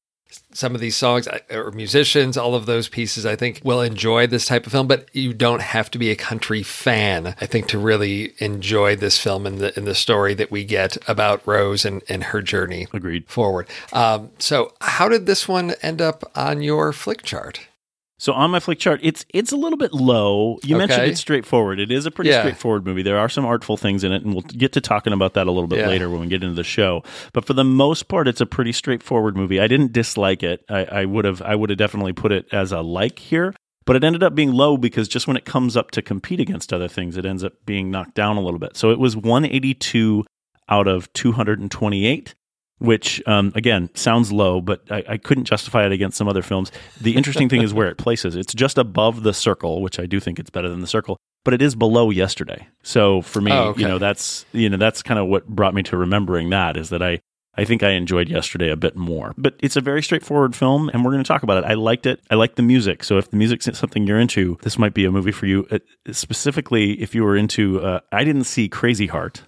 some 0.57 0.73
of 0.73 0.81
these 0.81 0.95
songs 0.95 1.27
or 1.51 1.71
musicians, 1.71 2.35
all 2.35 2.55
of 2.55 2.65
those 2.65 2.89
pieces, 2.89 3.27
I 3.27 3.35
think 3.35 3.61
will 3.63 3.81
enjoy 3.81 4.25
this 4.25 4.47
type 4.47 4.65
of 4.65 4.71
film. 4.71 4.87
But 4.87 5.07
you 5.13 5.31
don't 5.31 5.61
have 5.61 5.91
to 5.91 5.99
be 5.99 6.09
a 6.09 6.15
country 6.15 6.63
fan, 6.63 7.35
I 7.39 7.45
think, 7.45 7.67
to 7.67 7.77
really 7.77 8.33
enjoy 8.39 8.95
this 8.95 9.19
film 9.19 9.45
and 9.45 9.59
the 9.59 9.77
and 9.77 9.85
the 9.85 9.93
story 9.93 10.33
that 10.33 10.49
we 10.49 10.63
get 10.63 10.97
about 11.07 11.45
Rose 11.45 11.85
and 11.85 12.01
and 12.09 12.23
her 12.23 12.41
journey. 12.41 12.87
Agreed. 12.91 13.27
Forward. 13.27 13.67
Um, 13.93 14.31
so, 14.39 14.73
how 14.81 15.07
did 15.07 15.27
this 15.27 15.47
one 15.47 15.75
end 15.83 16.01
up 16.01 16.23
on 16.35 16.61
your 16.61 16.91
Flickchart? 16.91 17.59
So 18.19 18.33
on 18.33 18.49
my 18.49 18.59
Flickchart, 18.59 18.99
it's 19.03 19.25
it's 19.31 19.51
a 19.51 19.55
little 19.55 19.77
bit 19.77 19.93
low. 19.93 20.57
You 20.63 20.75
mentioned 20.77 21.03
it's 21.03 21.19
straightforward. 21.19 21.79
It 21.79 21.91
is 21.91 22.05
a 22.07 22.11
pretty 22.11 22.31
Yeah. 22.31 22.39
straightforward 22.41 22.83
movie. 22.85 23.03
There 23.03 23.17
are 23.19 23.29
some 23.29 23.45
artful 23.45 23.77
things 23.77 24.03
in 24.03 24.11
it, 24.11 24.23
and 24.23 24.33
we'll 24.33 24.41
get 24.41 24.73
to 24.73 24.81
talking 24.81 25.13
about 25.13 25.35
that 25.35 25.45
a 25.45 25.51
little 25.51 25.67
bit 25.67 25.79
Yeah. 25.79 25.87
later 25.87 26.09
when 26.09 26.21
we 26.21 26.27
get 26.27 26.41
into 26.43 26.55
the 26.55 26.63
show. 26.63 27.03
But 27.31 27.45
for 27.45 27.53
the 27.53 27.63
most 27.63 28.07
part, 28.07 28.27
it's 28.27 28.41
a 28.41 28.47
pretty 28.47 28.71
straightforward 28.71 29.37
movie. 29.37 29.59
I 29.59 29.67
didn't 29.67 29.93
dislike 29.93 30.41
it. 30.41 30.63
I, 30.67 30.85
I 30.85 31.05
would 31.05 31.25
have 31.25 31.41
I 31.43 31.53
would 31.55 31.69
have 31.69 31.77
definitely 31.77 32.13
put 32.13 32.31
it 32.31 32.47
as 32.51 32.71
a 32.71 32.81
like 32.81 33.19
here. 33.19 33.53
But 33.85 33.95
it 33.95 34.03
ended 34.03 34.23
up 34.23 34.33
being 34.35 34.51
low 34.51 34.75
because 34.77 35.07
just 35.07 35.27
when 35.27 35.37
it 35.37 35.45
comes 35.45 35.77
up 35.77 35.91
to 35.91 36.01
compete 36.01 36.39
against 36.41 36.73
other 36.73 36.87
things, 36.89 37.15
it 37.17 37.25
ends 37.25 37.43
up 37.43 37.53
being 37.65 37.89
knocked 37.91 38.15
down 38.15 38.35
a 38.35 38.41
little 38.41 38.59
bit. 38.59 38.75
So 38.75 38.89
it 38.89 38.99
was 38.99 39.15
182 39.15 40.25
out 40.69 40.87
of 40.87 41.11
228 41.13 42.35
which 42.79 43.21
um, 43.27 43.51
again 43.55 43.89
sounds 43.95 44.31
low, 44.31 44.61
but 44.61 44.81
I, 44.91 45.03
I 45.09 45.17
couldn't 45.17 45.45
justify 45.45 45.85
it 45.85 45.91
against 45.91 46.17
some 46.17 46.27
other 46.27 46.41
films. 46.43 46.71
The 47.01 47.15
interesting 47.15 47.49
thing 47.49 47.61
is 47.63 47.73
where 47.73 47.87
it 47.89 47.97
places. 47.97 48.35
It's 48.35 48.53
just 48.53 48.77
above 48.77 49.23
the 49.23 49.33
circle, 49.33 49.81
which 49.81 49.99
I 49.99 50.05
do 50.05 50.19
think 50.19 50.39
it's 50.39 50.49
better 50.49 50.69
than 50.69 50.81
the 50.81 50.87
circle, 50.87 51.17
but 51.43 51.53
it 51.53 51.61
is 51.61 51.75
below 51.75 52.09
yesterday. 52.09 52.67
So 52.83 53.21
for 53.21 53.41
me, 53.41 53.51
Oh, 53.51 53.69
okay. 53.69 53.81
you 53.81 53.87
know, 53.87 53.97
that's 53.97 54.45
you 54.53 54.69
know 54.69 54.77
that's 54.77 55.01
kind 55.01 55.19
of 55.19 55.27
what 55.27 55.47
brought 55.47 55.73
me 55.73 55.83
to 55.83 55.97
remembering 55.97 56.49
that 56.51 56.77
is 56.77 56.89
that 56.89 57.01
I. 57.01 57.19
I 57.59 57.65
think 57.65 57.81
I 57.81 57.93
enjoyed 57.93 58.29
yesterday 58.29 58.69
a 58.69 58.75
bit 58.75 58.95
more, 58.95 59.33
but 59.35 59.55
it's 59.57 59.75
a 59.75 59.81
very 59.81 60.03
straightforward 60.03 60.55
film, 60.55 60.89
and 60.89 61.03
we're 61.03 61.09
going 61.09 61.23
to 61.23 61.27
talk 61.27 61.41
about 61.41 61.57
it. 61.57 61.67
I 61.67 61.73
liked 61.73 62.05
it. 62.05 62.21
I 62.29 62.35
like 62.35 62.53
the 62.53 62.61
music. 62.61 63.03
So 63.03 63.17
if 63.17 63.31
the 63.31 63.35
music's 63.35 63.65
something 63.79 64.05
you're 64.05 64.19
into, 64.19 64.59
this 64.61 64.77
might 64.77 64.93
be 64.93 65.05
a 65.05 65.11
movie 65.11 65.31
for 65.31 65.47
you. 65.47 65.65
Uh, 65.71 65.79
specifically, 66.11 67.01
if 67.01 67.15
you 67.15 67.23
were 67.23 67.35
into, 67.35 67.81
uh, 67.81 68.01
I 68.11 68.23
didn't 68.23 68.43
see 68.43 68.69
Crazy 68.69 69.07
Heart. 69.07 69.41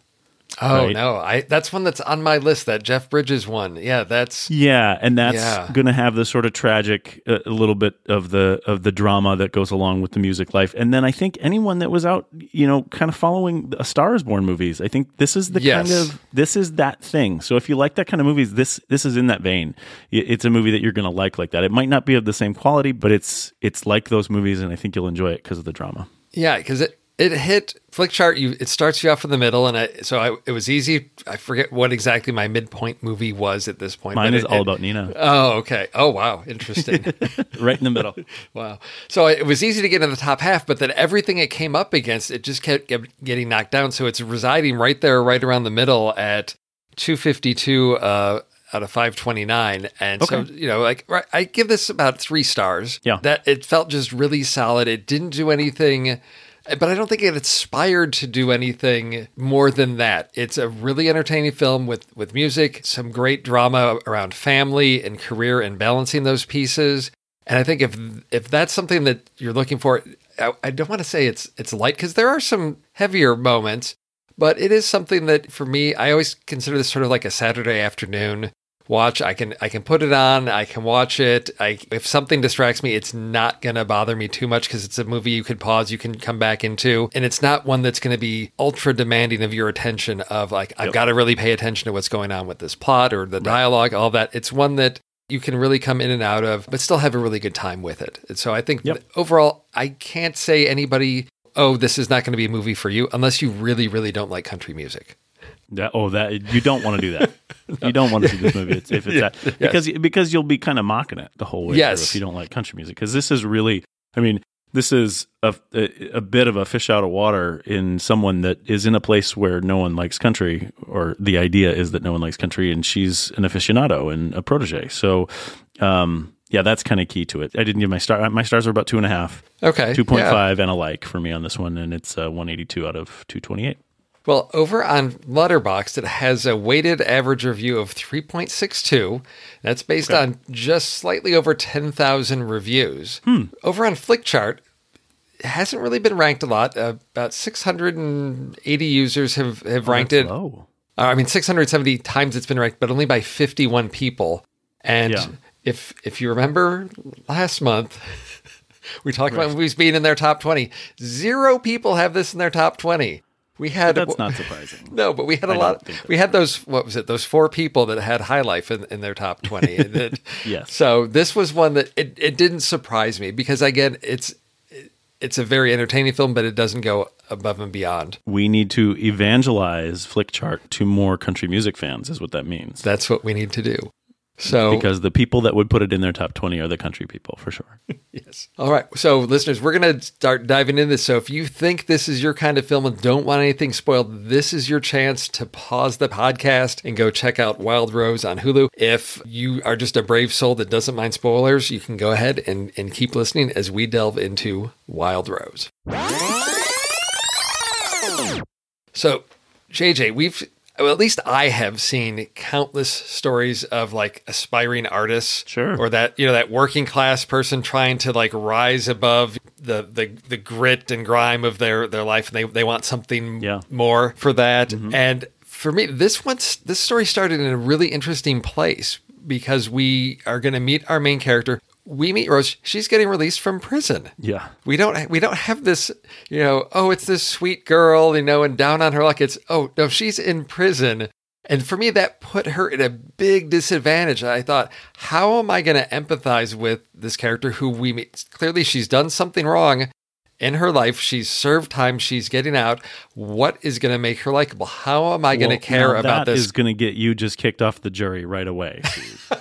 Oh 0.62 0.86
Right. 0.88 0.94
no, 0.94 1.16
I 1.18 1.42
that's 1.42 1.72
one 1.72 1.84
that's 1.84 2.02
on 2.02 2.24
my 2.24 2.38
list. 2.38 2.66
That 2.66 2.82
Jeff 2.84 3.10
Bridges 3.10 3.48
one. 3.48 3.76
Yeah, 3.76 4.04
that's 4.04 4.50
Yeah, 4.50 4.98
and 5.00 5.18
that's 5.18 5.36
Yeah. 5.38 5.70
going 5.72 5.86
to 5.86 5.94
have 5.94 6.16
the 6.16 6.26
sort 6.26 6.46
of 6.46 6.54
tragic, 6.54 7.22
uh, 7.28 7.38
a 7.46 7.52
little 7.52 7.76
bit 7.76 7.94
of 8.08 8.32
the 8.32 8.60
of 8.66 8.82
the 8.84 8.92
drama 8.92 9.36
that 9.38 9.52
goes 9.52 9.70
along 9.70 10.02
with 10.02 10.14
the 10.14 10.20
music 10.20 10.54
life. 10.56 10.74
And 10.76 10.92
then 10.94 11.06
I 11.06 11.12
think 11.12 11.38
anyone 11.40 11.80
that 11.80 11.92
was 11.92 12.04
out, 12.06 12.28
you 12.52 12.66
know, 12.66 12.82
kind 12.84 13.10
of 13.10 13.16
following 13.16 13.74
a 13.80 13.84
Star 13.86 14.16
is 14.16 14.24
Born 14.24 14.44
movies, 14.44 14.82
I 14.82 14.88
think 14.88 15.18
this 15.18 15.36
is 15.38 15.52
the 15.52 15.62
Yes. 15.62 15.88
kind 15.88 16.02
of 16.02 16.20
this 16.34 16.56
is 16.58 16.74
that 16.74 17.02
thing. 17.04 17.42
So 17.42 17.56
if 17.56 17.70
you 17.70 17.76
like 17.76 17.96
that 17.96 18.08
kind 18.08 18.20
of 18.20 18.26
movies, 18.26 18.56
this 18.56 18.80
this 18.90 19.06
is 19.06 19.18
in 19.18 19.28
that 19.28 19.42
vein. 19.42 19.76
It's 20.12 20.46
a 20.46 20.50
movie 20.50 20.72
that 20.72 20.82
you're 20.82 20.92
going 20.94 21.10
to 21.10 21.16
like 21.16 21.38
like 21.38 21.52
that. 21.52 21.64
It 21.64 21.72
might 21.72 21.90
not 21.90 22.06
be 22.08 22.16
of 22.16 22.26
the 22.26 22.34
same 22.34 22.54
quality, 22.56 22.92
but 22.92 23.12
it's 23.12 23.54
it's 23.62 23.86
like 23.86 24.10
those 24.10 24.30
movies, 24.32 24.62
and 24.62 24.74
I 24.74 24.76
think 24.76 24.96
you'll 24.96 25.08
enjoy 25.08 25.32
it 25.32 25.44
because 25.44 25.60
of 25.60 25.66
the 25.66 25.74
drama. 25.74 26.08
yeah, 26.34 26.58
because 26.58 26.82
it 26.82 26.99
it 27.20 27.34
hit 27.34 27.76
Flickchart. 27.92 28.38
You 28.38 28.56
it 28.60 28.68
starts 28.70 29.04
you 29.04 29.12
off 29.12 29.24
in 29.24 29.30
the 29.30 29.38
middle, 29.38 29.68
and 29.68 29.78
I 29.78 29.90
so 30.02 30.18
I 30.20 30.38
it 30.48 30.52
was 30.54 30.70
easy. 30.70 31.12
I 31.28 31.36
forget 31.38 31.72
what 31.72 31.92
exactly 31.94 32.34
my 32.34 32.48
midpoint 32.48 33.04
movie 33.04 33.34
was 33.34 33.68
at 33.68 33.78
this 33.78 33.96
point. 33.96 34.16
Mine 34.16 34.34
is 34.34 34.44
it- 34.46 34.50
all 34.50 34.58
it- 34.60 34.62
about 34.62 34.80
Nina, 34.80 35.12
Oh, 35.16 35.52
okay. 35.58 35.88
Oh, 35.94 36.10
wow, 36.10 36.44
interesting. 36.48 37.04
right 37.60 37.78
in 37.78 37.84
the 37.84 37.92
middle. 37.92 38.16
wow. 38.54 38.80
So 39.10 39.28
it 39.28 39.46
was 39.46 39.62
easy 39.64 39.82
to 39.82 39.90
get 39.90 40.02
in 40.02 40.10
the 40.10 40.16
top 40.16 40.40
half, 40.42 40.66
but 40.66 40.80
then 40.80 40.92
everything 40.96 41.38
it 41.38 41.52
came 41.52 41.76
up 41.76 41.94
against, 41.94 42.32
it 42.32 42.42
just 42.42 42.64
kept 42.64 42.88
get- 42.88 43.24
getting 43.24 43.50
knocked 43.50 43.72
down. 43.72 43.92
So 43.92 44.06
it's 44.08 44.22
residing 44.22 44.78
right 44.78 45.00
there, 45.02 45.22
right 45.22 45.44
around 45.44 45.64
the 45.66 45.70
middle 45.70 46.14
at 46.18 46.56
252 46.96 47.98
uh, 47.98 48.42
out 48.72 48.84
of 48.84 48.92
529. 48.92 49.90
And 50.00 50.24
so, 50.24 50.42
you 50.42 50.68
know, 50.68 50.80
like 50.82 51.04
right, 51.08 51.26
I 51.34 51.44
give 51.44 51.68
this 51.68 51.90
about 51.90 52.20
three 52.20 52.44
stars. 52.44 53.00
Yeah. 53.04 53.20
That 53.24 53.48
it 53.48 53.66
felt 53.66 53.90
just 53.90 54.12
really 54.12 54.44
solid. 54.44 54.88
It 54.88 55.06
didn't 55.08 55.32
do 55.32 55.50
anything. 55.52 56.22
But 56.78 56.90
I 56.90 56.96
don't 56.96 57.08
think 57.08 57.24
it 57.24 57.36
aspired 57.36 58.14
to 58.14 58.28
do 58.28 58.52
anything 58.52 59.28
more 59.36 59.72
than 59.72 59.98
that. 59.98 60.30
It's 60.34 60.58
a 60.58 60.70
really 60.70 61.10
entertaining 61.10 61.52
film 61.52 61.88
with, 61.88 62.06
with 62.16 62.34
music, 62.34 62.82
some 62.84 63.12
great 63.12 63.44
drama 63.44 64.00
around 64.06 64.34
family 64.34 65.04
and 65.04 65.18
career 65.20 65.62
and 65.62 65.80
balancing 65.80 66.24
those 66.24 66.46
pieces. 66.46 67.12
And 67.48 67.58
I 67.58 67.64
think 67.64 67.82
if 67.82 67.98
if 68.32 68.48
that's 68.48 68.72
something 68.72 69.06
that 69.06 69.30
you're 69.38 69.54
looking 69.54 69.80
for, 69.80 70.04
I, 70.38 70.54
I 70.64 70.70
don't 70.70 70.90
want 70.90 71.00
to 71.00 71.08
say 71.08 71.26
it's 71.26 71.50
it's 71.58 71.74
light 71.74 71.96
because 71.96 72.14
there 72.14 72.30
are 72.30 72.40
some 72.40 72.78
heavier 72.94 73.36
moments, 73.36 73.96
but 74.38 74.60
it 74.60 74.72
is 74.72 74.86
something 74.86 75.26
that 75.26 75.52
for 75.52 75.66
me, 75.66 75.96
I 75.96 76.12
always 76.12 76.36
consider 76.46 76.78
this 76.78 76.90
sort 76.90 77.04
of 77.04 77.10
like 77.10 77.26
a 77.26 77.32
Saturday 77.32 77.80
afternoon 77.80 78.52
watch. 78.90 79.22
I 79.22 79.34
can 79.34 79.54
I 79.62 79.70
can 79.70 79.84
put 79.84 80.04
it 80.04 80.12
on, 80.12 80.50
I 80.50 80.66
can 80.66 80.84
watch 80.84 81.22
it. 81.22 81.50
I 81.60 81.80
if 81.92 82.06
something 82.06 82.42
distracts 82.42 82.84
me, 82.84 82.96
it's 82.96 83.14
not 83.14 83.62
gonna 83.62 83.86
bother 83.86 84.18
me 84.18 84.28
too 84.28 84.48
much 84.48 84.68
because 84.68 84.84
it's 84.84 85.00
a 85.00 85.06
movie 85.06 85.32
you 85.32 85.44
could 85.46 85.62
pause, 85.62 85.92
you 85.92 85.98
can 85.98 86.16
come 86.20 86.38
back 86.40 86.66
into, 86.66 87.10
and 87.16 87.24
it's 87.24 87.42
not 87.42 87.66
one 87.66 87.82
that's 87.82 88.02
gonna 88.02 88.18
be 88.18 88.52
ultra 88.60 88.94
demanding 88.94 89.42
of 89.44 89.54
your 89.54 89.70
attention. 89.70 90.20
Of 90.22 90.52
like 90.52 90.74
I've 90.78 90.88
Yep. 90.88 90.94
got 90.94 91.06
to 91.06 91.14
really 91.14 91.36
pay 91.38 91.52
attention 91.54 91.86
to 91.86 91.94
what's 91.94 92.10
going 92.10 92.32
on 92.32 92.48
with 92.48 92.60
this 92.60 92.76
plot 92.76 93.14
or 93.14 93.26
the 93.26 93.40
dialogue, 93.40 93.94
all 93.94 94.10
that. 94.10 94.32
It's 94.34 94.52
one 94.52 94.76
that 94.76 95.00
you 95.30 95.40
can 95.40 95.56
really 95.56 95.78
come 95.78 96.02
in 96.02 96.10
and 96.10 96.24
out 96.24 96.44
of, 96.44 96.66
but 96.72 96.80
still 96.82 96.98
have 96.98 97.14
a 97.14 97.20
really 97.20 97.40
good 97.40 97.54
time 97.54 97.84
with 97.84 98.02
it. 98.02 98.20
And 98.28 98.38
so 98.38 98.52
I 98.54 98.62
think 98.62 98.82
Yep. 98.84 99.04
overall, 99.16 99.66
I 99.76 99.90
can't 99.90 100.36
say 100.36 100.66
anybody, 100.68 101.28
oh, 101.56 101.78
this 101.78 102.00
is 102.00 102.10
not 102.10 102.24
going 102.24 102.34
to 102.34 102.38
be 102.38 102.46
a 102.46 102.50
movie 102.50 102.74
for 102.74 102.90
you 102.90 103.08
unless 103.14 103.40
you 103.40 103.52
really, 103.52 103.88
really 103.88 104.12
don't 104.12 104.32
like 104.32 104.44
country 104.46 104.74
music. 104.74 105.18
That, 105.72 105.92
oh, 105.94 106.10
that 106.10 106.54
you 106.54 106.62
don't 106.62 106.84
want 106.84 107.00
to 107.00 107.02
do 107.02 107.18
that. 107.18 107.32
You 107.84 107.92
don't 107.92 108.10
want 108.10 108.24
to 108.24 108.30
see 108.32 108.38
this 108.38 108.56
movie 108.56 108.78
if 108.78 108.92
if 108.92 109.06
it's 109.06 109.16
Yeah. 109.16 109.30
that 109.30 109.60
because 109.60 109.88
because 109.92 110.34
you'll 110.34 110.42
be 110.42 110.58
kind 110.58 110.80
of 110.80 110.86
mocking 110.86 111.20
it 111.20 111.30
the 111.38 111.46
whole 111.46 111.68
way 111.68 111.78
Yes. 111.78 112.00
through 112.00 112.04
if 112.06 112.16
you 112.16 112.22
don't 112.22 112.34
like 112.34 112.50
country 112.50 112.76
music. 112.78 112.96
Because 112.96 113.14
this 113.14 113.30
is 113.30 113.46
really, 113.46 113.84
I 114.16 114.22
mean, 114.22 114.42
this 114.74 114.92
is 114.92 115.28
a, 115.44 115.54
a 115.76 116.10
a 116.16 116.22
bit 116.22 116.48
of 116.48 116.56
a 116.56 116.66
fish 116.66 116.90
out 116.90 117.04
of 117.04 117.12
water 117.12 117.62
in 117.68 118.00
someone 118.00 118.42
that 118.42 118.58
is 118.68 118.88
in 118.88 118.96
a 118.96 119.00
place 119.00 119.38
where 119.38 119.62
no 119.62 119.78
one 119.78 119.96
likes 119.96 120.18
country, 120.18 120.72
or 120.88 121.16
the 121.20 121.38
idea 121.38 121.72
is 121.72 121.92
that 121.92 122.02
no 122.02 122.12
one 122.12 122.22
likes 122.22 122.38
country, 122.38 122.72
and 122.72 122.84
she's 122.84 123.30
an 123.38 123.44
aficionado 123.44 124.12
and 124.12 124.34
a 124.34 124.42
protege. 124.42 124.88
So, 124.88 125.28
um, 125.80 126.34
yeah, 126.50 126.64
that's 126.64 126.82
kind 126.82 127.00
of 127.00 127.08
key 127.08 127.26
to 127.26 127.44
it. 127.44 127.52
I 127.56 127.64
didn't 127.64 127.82
give 127.82 127.90
my 127.92 128.00
star. 128.00 128.28
My 128.32 128.42
stars 128.44 128.66
are 128.66 128.72
about 128.72 128.88
two 128.88 128.98
and 128.98 129.06
a 129.06 129.10
half. 129.10 129.44
Okay. 129.62 129.94
Two 129.94 130.06
point 130.06 130.22
yeah. 130.22 130.32
five 130.32 130.58
and 130.60 130.72
a 130.72 130.74
like 130.74 131.06
for 131.06 131.20
me 131.20 131.32
on 131.32 131.44
this 131.44 131.60
one, 131.60 131.78
and 131.78 131.94
it's 131.94 132.18
uh, 132.18 132.32
one 132.32 132.50
eighty 132.50 132.66
two 132.66 132.88
out 132.88 132.96
of 132.96 133.26
two 133.28 133.40
twenty 133.40 133.68
eight. 133.68 133.78
Well, 134.26 134.50
over 134.54 134.84
on 134.84 135.14
Letterboxd, 135.14 135.98
it 135.98 136.04
has 136.06 136.46
a 136.46 136.56
weighted 136.56 137.02
average 137.02 137.46
review 137.46 137.80
of 137.80 137.94
3.62. 137.96 139.24
That's 139.64 139.82
based 139.84 140.12
Okay. 140.12 140.22
on 140.22 140.40
just 140.52 140.90
slightly 140.96 141.34
over 141.34 141.54
10,000 141.54 142.44
reviews. 142.44 143.22
Hmm. 143.24 143.44
Over 143.64 143.86
on 143.86 143.94
Flickchart, 143.96 144.60
it 145.40 145.46
hasn't 145.46 145.82
really 145.82 146.00
been 146.00 146.18
ranked 146.18 146.44
a 146.44 146.48
lot. 146.48 146.76
Uh, 146.78 146.96
about 147.16 147.34
680 147.34 148.86
users 148.86 149.36
have, 149.36 149.62
have 149.62 149.88
ranked 149.88 150.14
it. 150.14 150.28
Oh, 150.28 150.66
Uh, 150.98 151.04
I 151.04 151.16
mean, 151.16 151.28
670 151.28 151.98
times 152.00 152.36
it's 152.36 152.46
been 152.46 152.60
ranked, 152.60 152.80
but 152.82 152.92
only 152.92 153.06
by 153.06 153.22
51 153.22 153.88
people. 153.90 154.46
And 154.82 155.14
Yeah. 155.14 155.28
if 155.64 155.94
if 156.04 156.20
you 156.20 156.28
remember 156.30 156.90
last 157.30 157.62
month, 157.62 157.98
we 159.06 159.14
talked 159.14 159.34
Right. 159.34 159.46
about 159.46 159.56
movies 159.56 159.76
being 159.76 159.96
in 159.96 160.04
their 160.04 160.16
top 160.16 160.42
20. 160.42 160.70
Zero 161.02 161.58
people 161.58 161.96
have 161.96 162.14
this 162.14 162.34
in 162.34 162.40
their 162.40 162.50
top 162.50 162.76
20. 162.78 163.22
We 163.60 163.70
had 163.70 163.96
That's 163.96 164.18
not 164.18 164.34
surprising. 164.34 164.88
no, 164.92 165.14
but 165.14 165.28
we 165.28 165.36
had 165.36 165.50
a 165.50 165.54
I 165.54 165.58
lot. 165.58 165.88
We 166.08 166.18
had 166.18 166.32
those. 166.32 166.66
What 166.66 166.86
was 166.86 166.96
it? 166.96 167.08
Those 167.08 167.26
four 167.26 167.50
people 167.50 167.86
that 167.88 168.00
had 168.00 168.22
High 168.22 168.42
Life 168.42 168.72
in, 168.72 168.86
in 168.86 169.02
their 169.02 169.14
top 169.14 169.42
twenty. 169.44 169.74
It- 169.74 170.20
Yes. 170.46 170.74
So 170.74 171.06
this 171.06 171.36
was 171.36 171.54
one 171.54 171.74
that 171.74 171.92
it, 171.96 172.18
it 172.18 172.38
didn't 172.38 172.62
surprise 172.62 173.20
me 173.20 173.32
because 173.32 173.62
again, 173.62 173.98
it's 174.02 174.34
it's 175.22 175.38
a 175.38 175.44
very 175.44 175.74
entertaining 175.74 176.14
film, 176.14 176.34
but 176.34 176.46
it 176.46 176.56
doesn't 176.56 176.82
go 176.82 177.10
above 177.30 177.60
and 177.60 177.72
beyond. 177.72 178.20
We 178.26 178.48
need 178.48 178.72
to 178.72 178.96
evangelize 178.98 180.08
Flickchart 180.08 180.60
to 180.72 180.86
more 180.86 181.18
country 181.18 181.48
music 181.48 181.76
fans, 181.78 182.10
is 182.10 182.22
what 182.22 182.32
that 182.32 182.46
means. 182.46 182.82
That's 182.82 183.10
what 183.10 183.24
we 183.24 183.34
need 183.34 183.52
to 183.54 183.62
do. 183.62 183.92
So 184.40 184.72
because 184.72 185.02
the 185.02 185.12
people 185.12 185.42
that 185.42 185.54
would 185.54 185.70
put 185.70 185.82
it 185.82 185.92
in 185.92 186.02
their 186.02 186.14
top 186.14 186.34
20 186.34 186.60
are 186.60 186.68
the 186.68 186.78
country 186.78 187.06
people 187.06 187.38
for 187.38 187.52
sure. 187.52 187.80
Yes. 188.12 188.50
All 188.58 188.72
right. 188.72 188.86
So, 188.98 189.20
listeners, 189.20 189.62
we're 189.62 189.78
going 189.78 190.00
to 190.00 190.02
start 190.04 190.48
diving 190.48 190.80
into 190.80 190.90
this. 190.90 191.04
So, 191.04 191.18
if 191.18 191.30
you 191.30 191.46
think 191.46 191.86
this 191.86 192.10
is 192.10 192.24
your 192.24 192.34
kind 192.34 192.58
of 192.58 192.66
film 192.66 192.88
and 192.88 193.00
don't 193.00 193.24
want 193.24 193.42
anything 193.42 193.72
spoiled, 193.72 194.26
this 194.26 194.52
is 194.52 194.68
your 194.68 194.80
chance 194.80 195.28
to 195.28 195.46
pause 195.46 195.98
the 195.98 196.10
podcast 196.10 196.84
and 196.84 196.98
go 196.98 197.12
check 197.12 197.38
out 197.38 197.60
Wild 197.60 197.94
Rose 197.94 198.26
on 198.26 198.40
Hulu. 198.40 198.70
If 198.76 199.22
you 199.26 199.62
are 199.64 199.76
just 199.76 199.96
a 199.96 200.02
brave 200.02 200.34
soul 200.34 200.56
that 200.56 200.72
doesn't 200.72 200.96
mind 200.96 201.14
spoilers, 201.14 201.70
you 201.70 201.80
can 201.80 201.98
go 201.98 202.10
ahead 202.12 202.42
and, 202.48 202.72
and 202.76 202.92
keep 202.92 203.14
listening 203.14 203.52
as 203.52 203.70
we 203.70 203.86
delve 203.86 204.18
into 204.18 204.72
Wild 204.88 205.30
Rose. 205.30 205.70
So, 208.94 209.24
JJ, 209.72 210.16
we've 210.16 210.50
well, 210.80 210.92
at 210.92 210.98
least 210.98 211.20
I 211.26 211.50
have 211.50 211.82
seen 211.82 212.26
countless 212.36 212.90
stories 212.90 213.64
of 213.66 213.94
like 213.94 214.24
aspiring 214.28 214.86
artists, 214.88 215.44
Sure. 215.48 215.78
or 215.78 215.90
that 215.90 216.18
you 216.18 216.26
know 216.26 216.34
that 216.34 216.50
working 216.50 216.86
class 216.86 217.26
person 217.26 217.62
trying 217.62 217.98
to 218.00 218.12
like 218.12 218.32
rise 218.34 218.88
above 218.88 219.38
the 219.62 219.84
the, 219.84 220.08
the 220.28 220.38
grit 220.38 220.90
and 220.92 221.06
grime 221.06 221.44
of 221.44 221.58
their 221.58 221.88
their 221.88 222.04
life, 222.04 222.30
and 222.30 222.36
they 222.36 222.44
they 222.44 222.64
want 222.64 222.86
something 222.86 223.42
Yeah. 223.42 223.62
more 223.70 224.14
for 224.18 224.34
that. 224.34 224.70
Mm-hmm. 224.70 224.94
And 224.96 225.26
for 225.42 225.72
me, 225.72 225.86
this 225.86 226.24
one's 226.24 226.58
this 226.58 226.80
story 226.80 227.06
started 227.06 227.40
in 227.40 227.48
a 227.48 227.58
really 227.58 227.88
interesting 227.90 228.42
place 228.42 229.00
because 229.28 229.70
we 229.70 230.20
are 230.26 230.40
going 230.40 230.54
to 230.54 230.60
meet 230.60 230.90
our 230.90 231.00
main 231.00 231.20
character. 231.20 231.62
We 231.90 232.14
meet 232.14 232.30
Rose. 232.30 232.56
She's 232.62 232.88
getting 232.88 233.10
released 233.10 233.42
from 233.42 233.60
prison. 233.60 234.12
Yeah. 234.20 234.50
We 234.64 234.78
don't 234.78 235.10
we 235.10 235.20
don't 235.20 235.36
have 235.36 235.64
this, 235.64 235.90
you 236.30 236.40
know, 236.40 236.68
oh, 236.72 236.92
it's 236.92 237.06
this 237.06 237.26
sweet 237.26 237.66
girl, 237.66 238.16
you 238.16 238.22
know, 238.22 238.44
and 238.44 238.56
down 238.56 238.82
on 238.84 238.94
her 238.94 239.04
luck. 239.04 239.20
It's 239.20 239.40
oh 239.50 239.72
no, 239.76 239.88
she's 239.88 240.20
in 240.20 240.46
prison. 240.46 241.10
And 241.46 241.66
for 241.66 241.78
me, 241.78 241.90
that 241.90 242.22
put 242.22 242.46
her 242.46 242.72
at 242.72 242.80
a 242.80 242.92
big 242.92 243.50
disadvantage. 243.50 244.24
I 244.24 244.44
thought, 244.44 244.72
how 244.98 245.40
am 245.40 245.50
I 245.50 245.64
going 245.64 245.78
to 245.78 245.90
empathize 245.90 246.54
with 246.54 246.82
this 246.94 247.18
character 247.18 247.54
who 247.54 247.70
we 247.70 247.92
meet? 247.92 248.26
Clearly, 248.30 248.64
she's 248.64 248.88
done 248.88 249.10
something 249.10 249.48
wrong 249.48 249.90
in 250.40 250.56
her 250.56 250.72
life. 250.72 251.00
She's 251.00 251.30
served 251.30 251.72
time. 251.72 252.00
She's 252.00 252.30
getting 252.30 252.56
out. 252.56 252.82
What 253.14 253.58
is 253.62 253.80
going 253.80 253.94
to 253.94 254.00
make 254.00 254.20
her 254.20 254.32
likable? 254.32 254.66
How 254.66 255.14
am 255.14 255.26
I 255.26 255.36
going 255.36 255.50
to 255.50 255.56
Well, 255.56 255.62
care 255.62 255.96
about 255.96 256.26
that 256.26 256.32
this? 256.32 256.40
is 256.40 256.52
going 256.52 256.68
to 256.68 256.74
get 256.74 256.94
you 256.96 257.14
just 257.16 257.38
kicked 257.38 257.62
off 257.62 257.82
the 257.82 257.90
jury 257.90 258.26
right 258.26 258.48
away. 258.48 258.82